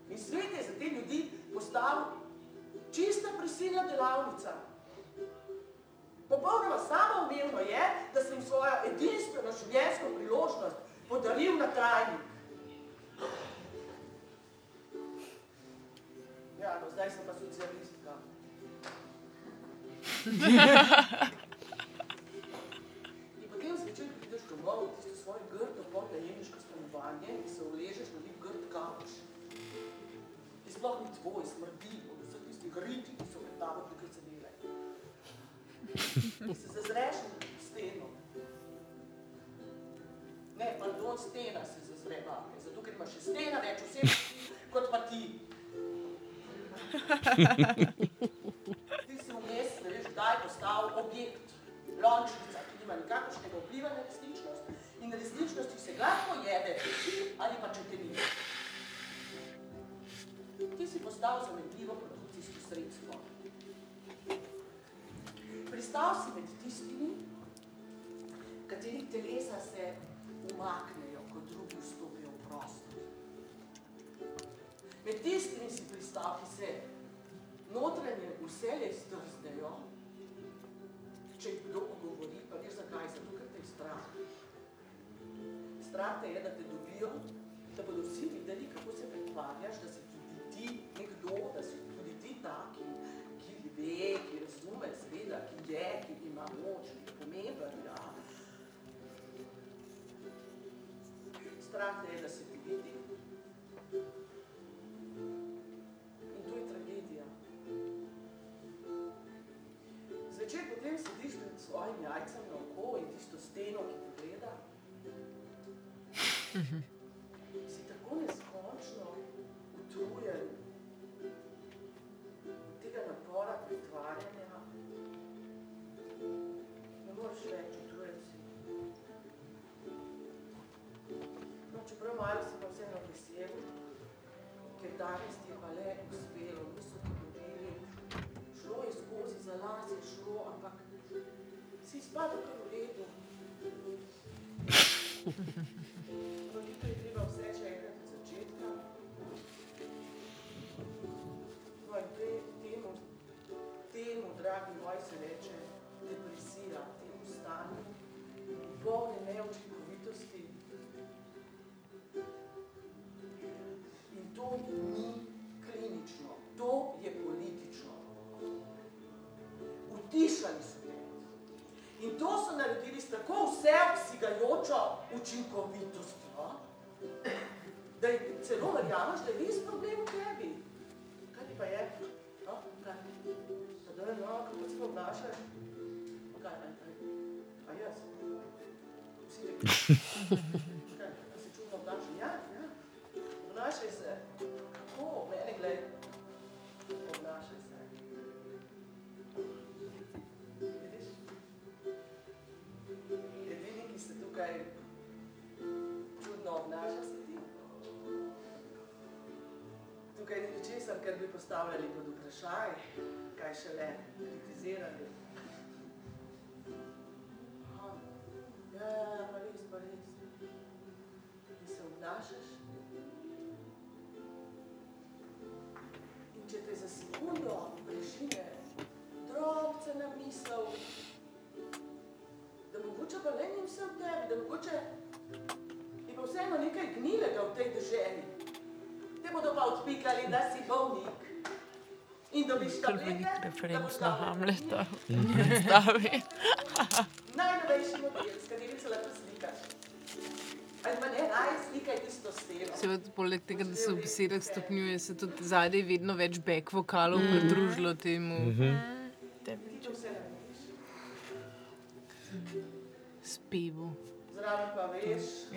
In 0.09 0.19
svet 0.19 0.57
je 0.57 0.65
za 0.67 0.75
te 0.79 0.85
ljudi 0.85 1.21
postal 1.55 2.05
čista 2.95 3.29
prisilna 3.39 3.85
delavnica. 3.87 4.53
Popolnoma 6.29 6.79
samoumevno 6.79 7.61
je, 7.61 7.85
da 8.15 8.23
sem 8.25 8.43
svojo 8.43 8.73
edinstveno 8.91 9.53
življenjsko 9.61 10.11
priložnost 10.17 10.77
podaril 11.09 11.57
na 11.57 11.69
trajnik. 11.77 12.25
Ja, 16.61 16.81
no, 16.83 16.91
zdaj 16.91 17.11
sem 17.11 17.27
pa 17.27 17.35
socialistka. 17.35 18.13
In 23.43 23.49
potem 23.51 23.77
zvečer 23.79 24.07
prideš 24.19 24.43
domov 24.51 24.91
v 24.91 24.91
tisto 24.99 25.15
svoje 25.23 25.43
grdo 25.53 25.83
podnajemniško 25.93 26.59
stanovanje 26.61 27.31
in 27.31 27.49
se 27.49 27.63
uležeš 27.63 28.09
na 28.15 28.21
nek 28.27 28.37
grd 28.43 28.65
kavč. 28.75 29.11
Ki 30.65 30.71
sploh 30.75 30.99
ni 31.01 31.11
tvoj, 31.23 31.47
smrdi 31.47 31.95
od 32.11 32.19
vseh 32.27 32.43
tistih 32.51 32.75
riti, 32.83 33.15
ki 33.15 33.27
so 33.33 33.39
med 33.39 33.55
tabo 33.63 33.87
prikazanile. 33.91 34.51
In 36.43 36.55
se 36.55 36.67
zazreš 36.75 37.17
na 37.23 37.39
steno. 37.71 38.07
Ne, 40.59 40.75
pardon, 40.81 41.19
stena 41.19 41.63
se 41.65 41.87
zazre 41.87 42.25
vame, 42.27 42.59
zato 42.67 42.83
ker 42.83 42.99
ima 42.99 43.07
še 43.07 43.21
stena 43.31 43.63
več 43.63 43.87
oseb 43.87 44.11
kot 44.75 44.91
pa 44.91 45.07
ti. 45.07 45.48
Ti 49.07 49.15
si 49.25 49.31
vmes, 49.33 49.71
ne 49.85 49.89
veš, 49.93 50.07
kdaj 50.13 50.35
postal 50.43 50.83
objekt, 51.03 51.47
lončnica, 52.03 52.59
ki 52.69 52.75
nima 52.83 52.95
nikakršnega 53.03 53.57
vpliva 53.65 53.91
na 53.95 54.01
resničnost 54.07 54.65
in 55.01 55.09
resničnosti 55.13 55.79
se 55.85 55.91
gladko 55.97 56.33
jede, 56.47 56.73
ali 57.39 57.55
pa 57.63 57.69
če 57.75 57.83
te 57.91 57.97
ni. 58.03 58.11
Ti 60.79 60.85
si 60.87 60.99
postal 61.01 61.37
zamenljivo 61.47 61.95
produkcijsko 62.03 62.59
sredstvo. 62.69 63.13
Pristal 65.71 66.11
si 66.23 66.29
med 66.35 66.47
tistimi, 66.63 67.11
katerih 68.69 69.05
telesa 69.13 69.59
se 69.61 69.85
umaknejo, 70.55 71.08
Med 75.09 75.23
tistimi 75.23 75.71
si 75.71 75.83
pristal, 75.89 76.35
ki 76.39 76.47
se 76.53 76.67
notranje 77.73 78.27
vselej 78.43 78.91
zdrznejo, 78.93 79.71
če 81.41 81.53
jih 81.55 81.63
kdo 81.65 81.81
ogovori, 81.95 82.43
pa 82.51 82.59
veš 82.61 82.75
zakaj, 82.77 83.07
zato 83.15 83.37
ker 83.39 83.47
te 83.55 83.63
je 83.63 83.69
strah. 83.71 84.11
Strah 85.87 86.19
te 86.21 86.35
je, 86.35 86.43
da 86.45 86.53
te 86.59 86.67
dobijo, 86.69 87.09
da 87.79 87.87
bodo 87.87 88.05
vsi 88.05 88.29
videli, 88.35 88.69
kako 88.75 88.99
se 88.99 89.09
pretvarjaš, 89.15 89.81
da 89.87 89.95
si 89.95 90.05
tudi 90.13 90.45
ti 90.53 90.69
nekdo, 90.99 91.41
da 91.57 91.65
si 91.71 91.81
tudi 91.95 92.13
ti 92.27 92.37
tak, 92.45 92.77
ki, 92.77 93.57
ve, 93.79 94.13
ki 94.27 94.43
razume, 94.45 94.93
seveda, 95.07 95.41
ki 95.49 95.73
je, 95.73 95.87
ki 96.05 96.19
ima 96.35 96.51
moč, 96.59 96.93
ki 96.93 97.09
je 97.09 97.17
pomemben, 97.23 97.81
ja. 97.89 98.05
Strah 101.71 102.05
te 102.05 102.13
je, 102.13 102.23
da 102.27 102.37
se 102.37 102.48
svojim 111.89 112.05
jajcem 112.05 112.43
na 112.51 112.57
oko 112.57 112.99
in 112.99 113.07
tisto 113.15 113.39
steno, 113.39 113.81
ki 113.89 113.95
te 114.05 114.27
gleda. 114.27 114.53
Si 117.69 117.83
tako 117.89 118.17
neskončno 118.21 119.07
utrujen 119.81 120.49
od 122.47 122.83
tega 122.83 123.01
napora 123.09 123.55
pretvarjanja. 123.67 124.61
Ne 127.07 127.13
moreš 127.17 127.45
več, 127.53 127.81
utrujen 127.85 128.17
si. 128.29 128.37
No, 131.73 131.79
čeprav 131.89 132.15
malo 132.21 132.41
si 132.45 132.55
pa 132.61 132.73
vseeno 132.75 132.99
vesel, 133.09 133.53
ker 134.83 134.99
danes 134.99 135.35
ti 135.45 135.53
je 135.53 135.57
pa 135.63 135.71
le 135.79 135.97
uspelo, 136.11 136.28
si 142.27 142.48
pa 251.01 251.09
ne, 251.09 251.23
raje 251.29 251.57
slikaj 251.71 251.97
tisto 252.07 252.33
steno. 252.33 252.73
Seveda, 252.81 253.11
poleg 253.17 253.43
tega, 253.47 253.65
da 253.65 253.77
se 253.77 253.91
v 253.93 253.97
besedah 254.03 254.43
stopnjuje, 254.43 254.99
se 254.99 255.17
tudi 255.19 255.45
zadaj 255.45 255.83
vedno 255.83 256.17
več 256.17 256.39
back 256.47 256.73
vokalov 256.73 257.21
mm. 257.21 257.35
pridružilo 257.35 257.95
temu 257.95 258.39
Ti 258.57 258.98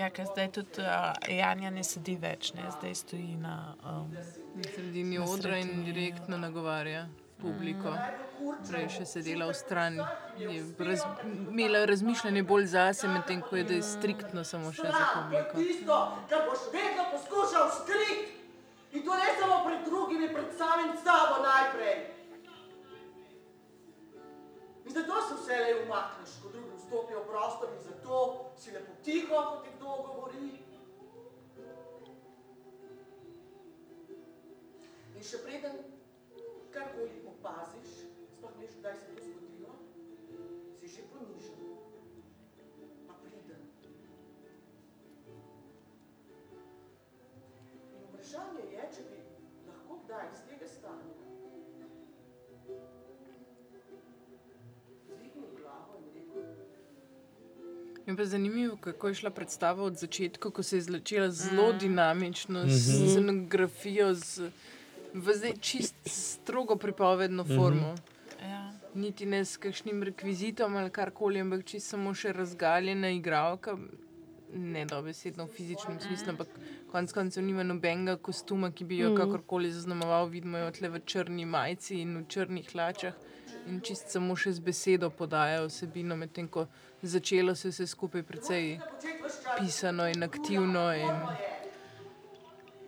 Ja, 0.02 0.08
ker 0.10 0.26
zdaj 0.26 0.48
tudi 0.56 0.82
uh, 0.82 1.12
Janja 1.30 1.70
ne 1.70 1.84
sedi 1.86 2.16
več, 2.18 2.56
ne? 2.58 2.64
zdaj 2.74 2.96
stoji 3.04 3.36
na. 3.38 3.76
Um, 3.86 4.08
Na 4.56 4.64
sredini 4.66 5.20
Na 5.20 5.26
odra 5.30 5.60
in 5.62 5.68
sredini, 5.68 5.84
direktno 5.94 6.40
nagovarja 6.42 7.04
publiko. 7.42 7.94
kurčo. 8.40 8.66
Prej 8.72 8.82
je 8.84 8.90
še 8.96 9.06
sedela 9.06 9.46
v 9.50 9.58
strani, 9.60 10.02
je 10.42 10.64
raz, 10.88 11.06
imela 11.52 11.84
razmišljanje 11.86 12.44
bolj 12.50 12.66
zase, 12.74 13.12
medtem 13.14 13.44
ko 13.46 13.60
je 13.60 13.68
da 13.70 13.78
je 13.78 13.86
striktno 13.86 14.44
samo 14.44 14.74
še 14.74 14.90
za 14.90 15.04
je 15.04 15.12
publiko. 15.14 15.62
tisto, 15.62 16.00
kar 16.34 16.50
boš 16.50 16.66
vedno 16.74 17.06
poskušal 17.14 17.70
skriti. 17.78 18.18
In 18.92 19.06
to 19.06 19.16
ne 19.16 19.30
samo 19.40 19.62
pred 19.64 19.86
drugimi, 19.86 20.34
pred 20.34 20.50
samim 20.58 20.98
sabo 21.00 21.38
najprej. 21.46 21.96
In 24.82 24.92
zato 24.92 25.22
se 25.30 25.38
vselej 25.38 25.84
umakneš, 25.86 26.34
ko 26.42 26.50
drugi 26.50 26.71
vstopijo 26.92 27.24
v 27.24 27.28
prostor 27.28 27.70
in 27.72 27.80
zato 27.80 28.52
si 28.60 28.72
lepo 28.72 28.92
tiho, 29.04 29.36
ko 29.36 29.58
ti 29.64 29.70
kdo 29.76 29.88
govori. 29.88 30.60
In 35.16 35.24
še 35.24 35.40
preden 35.46 35.78
karkoli 36.76 37.24
opaziš, 37.32 38.12
sploh 38.36 38.52
veš, 38.60 38.76
kdaj 38.84 38.96
se 39.00 39.08
to 39.08 39.24
zgodilo, 39.24 39.72
si 40.76 40.92
že 40.92 41.08
ponižen, 41.16 41.61
Je 58.12 58.18
pa 58.18 58.26
zanimivo, 58.26 58.76
kako 58.78 59.08
je 59.08 59.14
šla 59.16 59.30
predstava 59.32 59.84
od 59.84 59.96
začetka, 59.96 60.50
ko 60.50 60.64
se 60.64 60.78
je 60.78 60.82
začela 60.82 61.30
zelo 61.32 61.74
dinamično, 61.74 62.60
s 62.62 62.90
Mhm. 62.90 63.08
scenografijo, 63.08 64.14
z 64.14 64.52
v 65.14 65.34
zdaj 65.34 65.54
čist 65.62 65.96
strogo 66.06 66.76
pripovedno 66.76 67.44
formo. 67.46 67.96
Ja. 68.42 68.72
Niti 68.96 69.26
ne 69.26 69.46
s 69.46 69.58
kakšnim 69.58 70.04
rekvizitom 70.04 70.76
ali 70.76 70.90
karkoli, 70.90 71.40
ampak 71.40 71.66
čisto 71.66 71.90
samo 71.90 72.14
še 72.14 72.32
razgaljena 72.32 73.10
igralka. 73.10 73.78
Ne 74.54 74.86
dobesedno 74.86 75.46
v 75.46 75.50
fizičnem 75.50 76.00
smislu, 76.00 76.30
ampak 76.30 76.48
konec 76.88 77.14
koncev 77.14 77.44
nima 77.44 77.64
nobenega 77.64 78.18
kostuma, 78.18 78.72
ki 78.72 78.84
bi 78.84 78.98
jo 78.98 79.10
Mm. 79.10 79.18
kakorkoli 79.18 79.72
zaznamoval. 79.72 80.26
Vidimo 80.28 80.58
jo 80.58 80.72
tle 80.72 80.90
v 80.90 81.00
črni 81.02 81.46
majici 81.46 81.96
in 81.96 82.18
v 82.18 82.28
črnih 82.28 82.68
hlačah 82.70 83.14
in 83.68 83.82
čist 83.82 84.10
samo 84.12 84.36
še 84.36 84.54
z 84.58 84.60
besedo 84.60 85.10
podaja 85.10 85.62
vsebino, 85.66 86.16
medtem 86.16 86.48
ko 86.48 86.68
začelo 87.02 87.56
se 87.56 87.70
vse 87.70 87.88
skupaj 87.88 88.24
precej 88.24 88.80
pisano 89.58 90.08
in 90.10 90.24
aktivno. 90.24 90.92
In, 90.94 91.26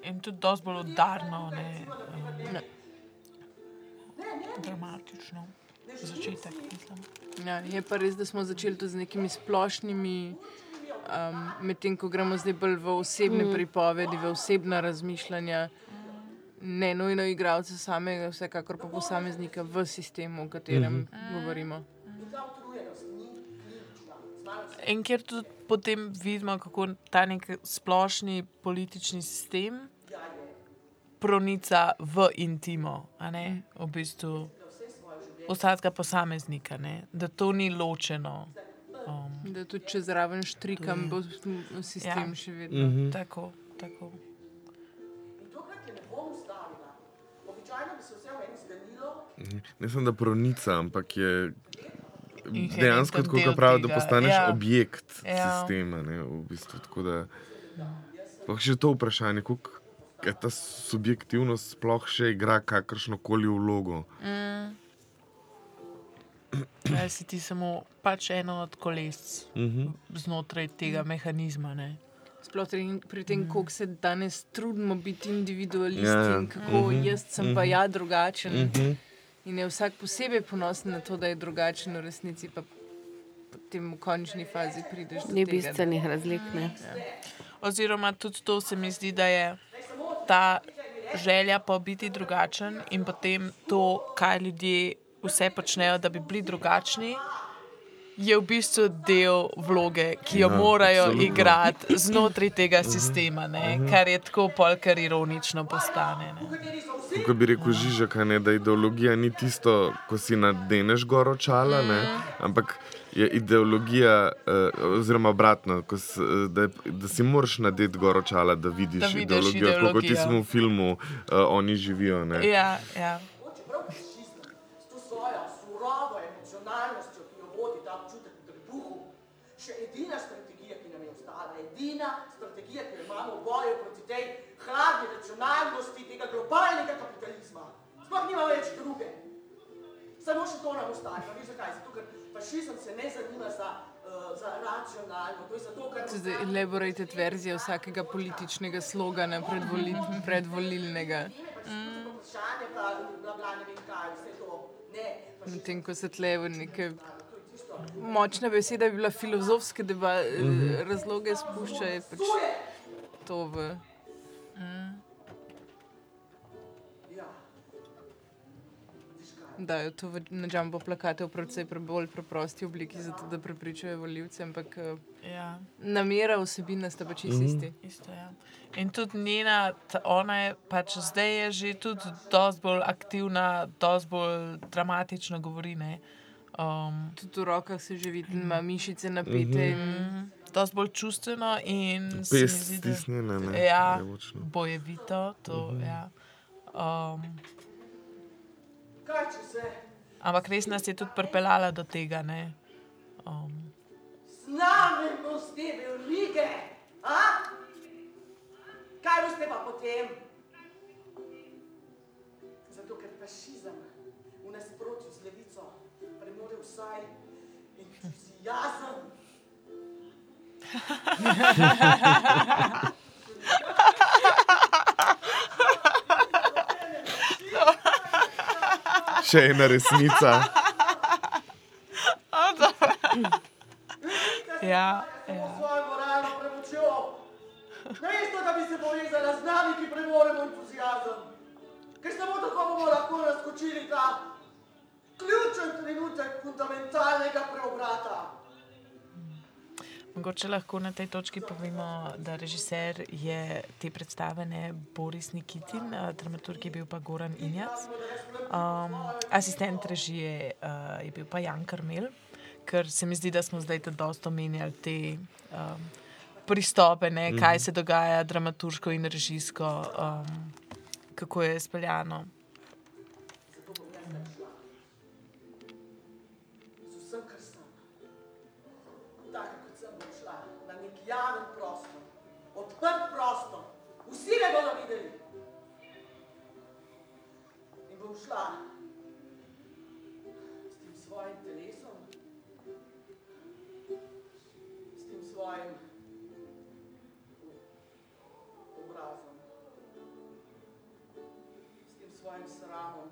In 0.04 0.20
tudi 0.20 0.38
dosti 0.38 0.66
bolj 0.66 0.82
udarno, 0.82 1.50
ne, 1.56 1.86
um, 1.88 2.58
dramatično. 4.64 5.45
Začetek, 6.02 6.54
mislim. 6.72 6.98
Ja, 7.48 7.60
je 7.60 7.82
pa 7.82 7.98
res, 7.98 8.18
da 8.20 8.26
smo 8.26 8.44
začeli 8.44 8.76
tudi 8.78 8.91
z 8.91 8.95
nekimi 9.06 9.30
splošnimi, 9.30 10.36
um, 11.08 11.40
medtem 11.62 11.95
ko 11.98 12.10
gremo 12.12 12.38
zdaj 12.38 12.54
bolj 12.60 12.76
v 12.84 12.98
osebne 12.98 13.45
mm. 13.45 13.54
pripovedi, 13.54 14.20
v 14.20 14.34
osebna 14.34 14.82
razmišljanja. 14.84 15.70
Ne 16.65 16.94
nujno 16.95 17.23
igralca 17.27 17.77
samega, 17.77 18.30
vsekakor 18.31 18.77
pa 18.80 18.88
posameznika 18.88 19.65
v 19.68 19.85
sistemu, 19.85 20.45
o 20.45 20.49
katerem 20.49 20.94
mm 20.94 21.07
-hmm. 21.11 21.34
govorimo. 21.34 21.84
In 24.88 25.03
kjer 25.03 25.22
tudi 25.22 25.48
potem 25.68 26.14
vidimo, 26.23 26.57
kako 26.60 26.88
ta 27.10 27.26
nek 27.26 27.60
splošni 27.64 28.44
politični 28.61 29.22
sistem 29.22 29.90
pronica 31.19 31.91
v 31.99 32.27
intimo, 32.35 33.10
a 33.18 33.31
ne 33.31 33.61
v 33.80 33.88
bistvu 33.88 34.49
vsakega 35.49 35.91
posameznika, 35.91 36.77
ne? 36.77 37.07
da 37.11 37.27
to 37.27 37.52
ni 37.52 37.69
ločeno. 37.69 38.48
Um, 39.07 39.53
Da 39.53 39.65
tudi 39.65 39.85
če 39.88 40.02
zraven 40.02 40.44
štrikam, 40.44 41.10
bo 41.10 41.22
sistem 41.81 42.30
Ja. 42.30 42.35
še 42.35 42.52
vedno. 42.52 42.88
Mhm. 42.88 43.11
tako, 43.11 43.52
tako. 43.80 44.11
Ne 49.80 49.89
samo 49.89 50.03
da 50.03 50.14
pronica, 50.14 50.76
ampak 50.76 51.18
je 51.18 51.53
Inherenten 52.45 52.80
dejansko 52.80 53.18
tako, 53.19 53.39
kot 53.39 53.55
pravi, 53.55 53.81
da 53.81 53.88
postaneš 53.89 54.31
ja. 54.31 54.49
objekt 54.49 55.23
Ja. 55.26 55.60
sistema. 55.60 56.01
Ne, 56.01 56.18
v 56.19 56.43
bistvu, 56.43 56.80
tako 56.80 57.01
da, 57.01 57.15
pa 58.45 58.57
še 58.57 58.76
to 58.76 58.91
vprašanje, 58.91 59.41
kako 59.41 59.80
je 60.22 60.34
ta 60.35 60.49
subjektivnost 60.51 61.72
sploh 61.72 62.03
še 62.05 62.30
igra 62.30 62.60
kakršno 62.61 63.18
koli 63.18 63.47
vlogo. 63.49 64.03
Da 66.85 67.10
si 67.10 67.23
ti 67.23 67.39
samo 67.39 67.69
pač 68.01 68.30
eno 68.31 68.60
od 68.60 68.76
koles 68.76 69.45
Mhm. 69.55 69.88
znotraj 70.11 70.68
tega 70.69 71.03
mehanizma. 71.03 71.73
Ne? 71.73 71.95
Sploh 72.43 72.68
pri, 73.07 73.23
tem, 73.23 73.47
koliko 73.47 73.72
se 73.72 73.85
danes 73.88 74.43
trudimo 74.45 74.95
biti 74.97 75.30
individualisti 75.31 76.05
Ja, 76.05 76.23
ja. 76.26 76.38
in 76.38 76.47
kako 76.47 76.81
Mhm. 76.84 77.03
jaz 77.03 77.23
sem 77.30 77.55
pa 77.55 77.64
ja 77.64 77.88
drugačen. 77.88 78.53
Mhm. 78.53 78.91
In 79.45 79.60
je 79.60 79.68
vsak 79.68 79.94
posebej 79.99 80.41
ponosen 80.41 80.91
na 80.91 80.99
to, 80.99 81.18
da 81.18 81.28
je 81.28 81.36
drugačen, 81.36 81.98
v 81.98 82.02
resnici 82.02 82.48
pa 82.49 82.64
potem 83.52 83.91
v 83.94 83.99
končni 83.99 84.45
fazi 84.45 84.84
prideš 84.91 85.28
do 85.28 85.34
Ni 85.34 85.45
tega. 85.45 85.52
bistvenih 85.52 86.06
razlik. 86.06 86.41
Ne? 86.53 86.72
Oziroma, 87.61 88.14
tudi 88.14 88.40
to 88.44 88.61
se 88.61 88.76
mi 88.76 88.91
zdi, 88.91 89.11
da 89.11 89.28
je 89.28 89.57
ta 90.28 90.60
želja 91.15 91.60
po 91.60 91.80
biti 91.80 92.10
drugačen 92.10 92.82
in 92.91 93.06
potem 93.06 93.52
to, 93.68 94.14
kaj 94.15 94.40
ljudje 94.40 94.94
vse 95.24 95.49
počnejo, 95.49 95.98
da 95.98 96.10
bi 96.10 96.20
bili 96.20 96.41
drugačni. 96.41 97.15
Je 98.15 98.38
v 98.38 98.41
bistvu 98.44 98.88
del 99.02 99.48
vloge, 99.57 100.15
ki 100.18 100.38
jo 100.38 100.48
Ja, 100.48 100.48
ja, 100.48 100.57
morajo 100.57 101.03
absolutno. 101.03 101.23
igrati 101.26 101.98
znotraj 101.98 102.49
tega 102.52 102.84
sistema, 102.85 103.48
ne? 103.48 103.80
kar 103.90 104.07
je 104.07 104.19
tako 104.19 104.49
polkar 104.49 104.98
ironično 104.99 105.65
postane. 105.65 106.34
Ne? 106.34 106.60
Kako 107.15 107.34
bi 107.34 107.45
rekel 107.48 107.72
Žižek, 107.73 108.15
a 108.15 108.23
ne, 108.23 108.40
da 108.40 108.52
ideologija 108.52 109.15
ni 109.15 109.31
tisto, 109.31 109.73
ko 110.07 110.18
si 110.18 110.35
nadeneš 110.35 111.06
gor 111.06 111.30
očala, 111.30 111.81
ne, 111.84 112.02
Mhm. 112.03 112.22
ampak 112.41 112.77
je 113.11 113.27
ideologija, 113.30 114.31
uh, 114.77 114.94
oziroma 114.94 115.30
obratno, 115.30 115.81
ko 115.81 115.98
s, 115.98 116.18
eh, 116.18 116.22
da, 116.49 116.64
da 116.85 117.07
si 117.07 117.23
moraš 117.23 117.57
nadeti 117.60 117.98
gor 117.98 118.18
očala, 118.18 118.56
da 118.56 118.69
vidiš 118.69 118.99
Da 118.99 119.07
vidiš 119.07 119.22
ideologijo, 119.23 119.65
kot 119.65 119.73
ideologijo. 119.73 120.02
tismo 120.10 120.40
v 120.40 120.44
filmu, 120.45 120.91
uh, 120.91 120.98
oni 121.49 121.76
živijo. 121.77 122.26
Ne. 122.26 122.48
Ja, 122.48 122.77
ja. 122.95 123.19
Še 129.64 129.76
edina 129.88 130.19
strategija, 130.19 130.77
ki 130.81 130.91
nam 130.94 131.03
je 131.06 131.11
ostala, 131.14 131.52
edina 131.64 132.10
strategija, 132.35 132.84
ki 132.90 132.99
jo 132.99 133.06
imamo 133.07 133.35
v 133.38 133.44
boju 133.48 133.76
proti 133.84 134.07
tej 134.11 134.23
hladni 134.65 135.11
racionalnosti 135.15 136.07
tega 136.10 136.27
globalnega 136.34 136.98
kapitalizma. 136.99 137.68
Sploh 138.06 138.27
nima 138.30 138.48
več 138.52 138.73
druge. 138.80 139.07
Samo 140.23 140.44
še 140.48 140.60
to 140.64 140.73
nam 140.76 140.91
ostane. 140.91 141.23
Pa 141.27 141.34
veš 141.38 141.49
zakaj? 141.52 141.72
Zato, 141.80 141.95
ker 141.95 142.06
fašizem 142.35 142.77
se 142.80 142.95
ne 142.95 143.10
zanima 143.15 143.49
za, 143.52 143.72
uh, 144.03 144.30
za 144.40 144.53
racionalno. 144.64 145.48
To 145.49 145.57
je 145.57 145.64
zato, 145.65 145.90
ker 145.95 146.07
To 146.11 146.19
je 146.30 146.38
elaborated 146.45 147.15
verzija 147.15 147.57
vsakega 147.60 148.06
političnega 148.11 148.81
slogana 148.81 149.41
predvoli, 149.48 149.95
predvolilnega. 150.26 151.26
Ne, 154.94 155.10
Medtem 155.45 155.84
ko 155.84 155.95
se 155.95 156.07
tle 156.10 156.38
v 156.38 156.49
neke 156.53 156.91
močne 157.97 158.49
besede, 158.49 158.89
bi 158.89 158.95
bila 158.95 159.10
filozofske 159.11 159.84
deba, 159.84 160.14
Mhm. 160.39 160.89
razloge 160.89 161.35
spušča, 161.35 161.85
je 161.85 162.01
pač 162.01 162.19
to 163.26 163.45
v. 163.45 163.76
ja. 167.11 167.26
dajo 169.57 169.91
to 169.91 170.10
v, 170.10 170.22
na 170.31 170.47
jumbo 170.49 170.80
plakate 170.80 171.23
v 171.23 171.30
precej 171.30 171.65
pre, 171.65 171.80
bolj 171.80 172.07
preprosti 172.07 172.65
obliki, 172.65 172.97
zato 172.99 173.27
da 173.27 173.38
prepričajo 173.39 173.97
voljivce, 173.97 174.43
ampak 174.43 174.77
eh, 174.77 174.95
Ja. 175.26 175.60
namera 175.80 176.38
vsebina 176.38 176.89
sta 176.89 177.05
pač 177.05 177.22
čisto 177.22 177.43
isti. 177.43 177.72
Isto, 177.84 178.11
ja. 178.11 178.31
In 178.76 178.89
tudi 178.89 179.18
njena, 179.19 179.60
ta, 179.88 180.01
ona 180.05 180.38
je 180.39 180.55
pač 180.69 180.97
zdaj 180.99 181.38
je 181.38 181.51
že 181.51 181.73
tudi 181.76 182.01
dosti 182.31 182.61
bolj 182.61 182.81
aktivna, 182.84 183.45
dosti 183.80 184.10
bolj 184.10 184.35
dramatično 184.68 185.39
govori. 185.39 185.76
Ne? 185.76 185.99
Um, 186.54 187.12
Tudi 187.16 187.40
v 187.42 187.44
rokah 187.44 187.82
se 187.82 187.98
že 187.98 188.12
vidi, 188.12 188.34
ima 188.34 188.62
mišice 188.62 189.10
napete. 189.10 189.70
in 189.70 189.78
mm, 189.78 190.32
dosti 190.54 190.76
bolj 190.76 190.90
čustveno 190.90 191.58
in 191.64 192.10
ne. 192.12 193.64
Ja, 193.66 193.98
je 193.98 194.18
bojevito. 194.34 195.34
To, 195.42 195.74
ja. 195.82 196.10
um, 196.74 197.22
Kaj 199.04 199.26
če 199.26 199.42
se 199.52 199.94
ampak 200.24 200.48
res 200.48 200.68
nas 200.68 200.88
je 200.88 200.96
tudi 200.96 201.12
pripeljala 201.16 201.72
do 201.72 201.84
tega. 201.84 202.24
Ne? 202.24 202.54
Um, 203.28 203.52
z 205.40 205.56
te 205.56 205.68
verige? 205.78 206.48
A? 207.04 207.20
Kaj 209.04 209.28
boste 209.28 209.48
pa 209.52 209.60
potem? 209.68 210.08
Zato, 212.72 212.96
ker 212.96 213.12
fašizem 213.20 213.76
v 214.44 214.52
nasprotju 214.52 215.12
z 215.12 215.20
levico 215.28 215.43
premore 216.54 216.62
vsaj 216.62 217.02
entuzijazem. 217.80 218.98
Še 229.24 229.40
ena 229.50 229.68
resnica. 229.68 230.32
ja, 234.62 235.06
ja. 235.28 235.48
svojo 235.58 235.86
moralno 235.88 236.30
premočjo. 236.40 236.90
Namesto, 238.02 238.44
da 238.44 238.54
bi 238.54 238.64
se 238.70 238.78
povezala 238.78 239.34
z 239.40 239.44
nami, 239.46 239.74
ki 239.80 239.90
premoremo 239.96 240.42
entuzijazem. 240.44 241.18
Ker 242.04 242.12
samo 242.18 242.34
tako 242.46 242.70
bomo 242.70 242.86
lahko 242.92 243.26
razkočili 243.26 243.90
ta 243.90 244.32
ključen 245.24 245.76
trenutek 245.82 246.32
fundamentalnega 246.44 247.48
preobrata. 247.54 248.22
Mogoče 250.16 250.48
lahko 250.48 250.80
na 250.80 250.91
tej 250.94 251.08
točki 251.08 251.41
povemo, 251.41 252.14
da 252.18 252.36
režiser 252.36 253.02
je 253.10 253.62
te 253.82 253.90
predstave 253.90 254.45
ne 254.45 254.74
Boris 254.95 255.32
Nikitin, 255.34 255.94
eh, 255.94 256.14
dramaturg 256.14 256.66
je 256.66 256.72
bil 256.72 256.86
pa 256.86 257.00
Goran 257.00 257.34
Injac, 257.40 257.88
um, 258.54 258.94
asistent 259.32 259.86
režije 259.86 260.52
uh, 260.62 261.06
je 261.06 261.12
bil 261.12 261.26
pa 261.26 261.40
Jan 261.40 261.66
Karmel, 261.66 262.08
ker 262.66 262.91
se 262.91 263.06
mi 263.06 263.16
zdi, 263.16 263.32
da 263.32 263.41
smo 263.41 263.62
zdaj 263.62 263.80
dosta 263.80 264.30
omenjali 264.30 264.72
te 264.72 265.18
um, 265.18 265.90
pristope, 266.45 267.10
ne, 267.10 267.32
mm 267.32 267.36
-hmm. 267.36 267.40
kaj 267.40 267.60
se 267.60 267.72
dogaja 267.72 268.24
dramaturško 268.24 268.91
in 268.91 269.06
režijsko, 269.06 269.84
um, 269.98 270.54
kako 271.16 271.44
je 271.44 271.60
speljano. 271.60 272.26
Mm. 274.08 274.43
bodo 284.54 284.72
videli. 284.82 285.10
In 287.92 287.98
bom 288.00 288.14
šla 288.26 288.46
s 290.70 290.76
tem 290.78 290.94
svojim 290.94 291.38
telesom, 291.44 291.98
s 294.98 295.04
tem 295.10 295.22
svojim 295.32 295.74
obrazom, 298.84 299.36
s 301.90 301.94
tem 301.98 302.12
svojim 302.14 302.48
sramom, 302.48 303.10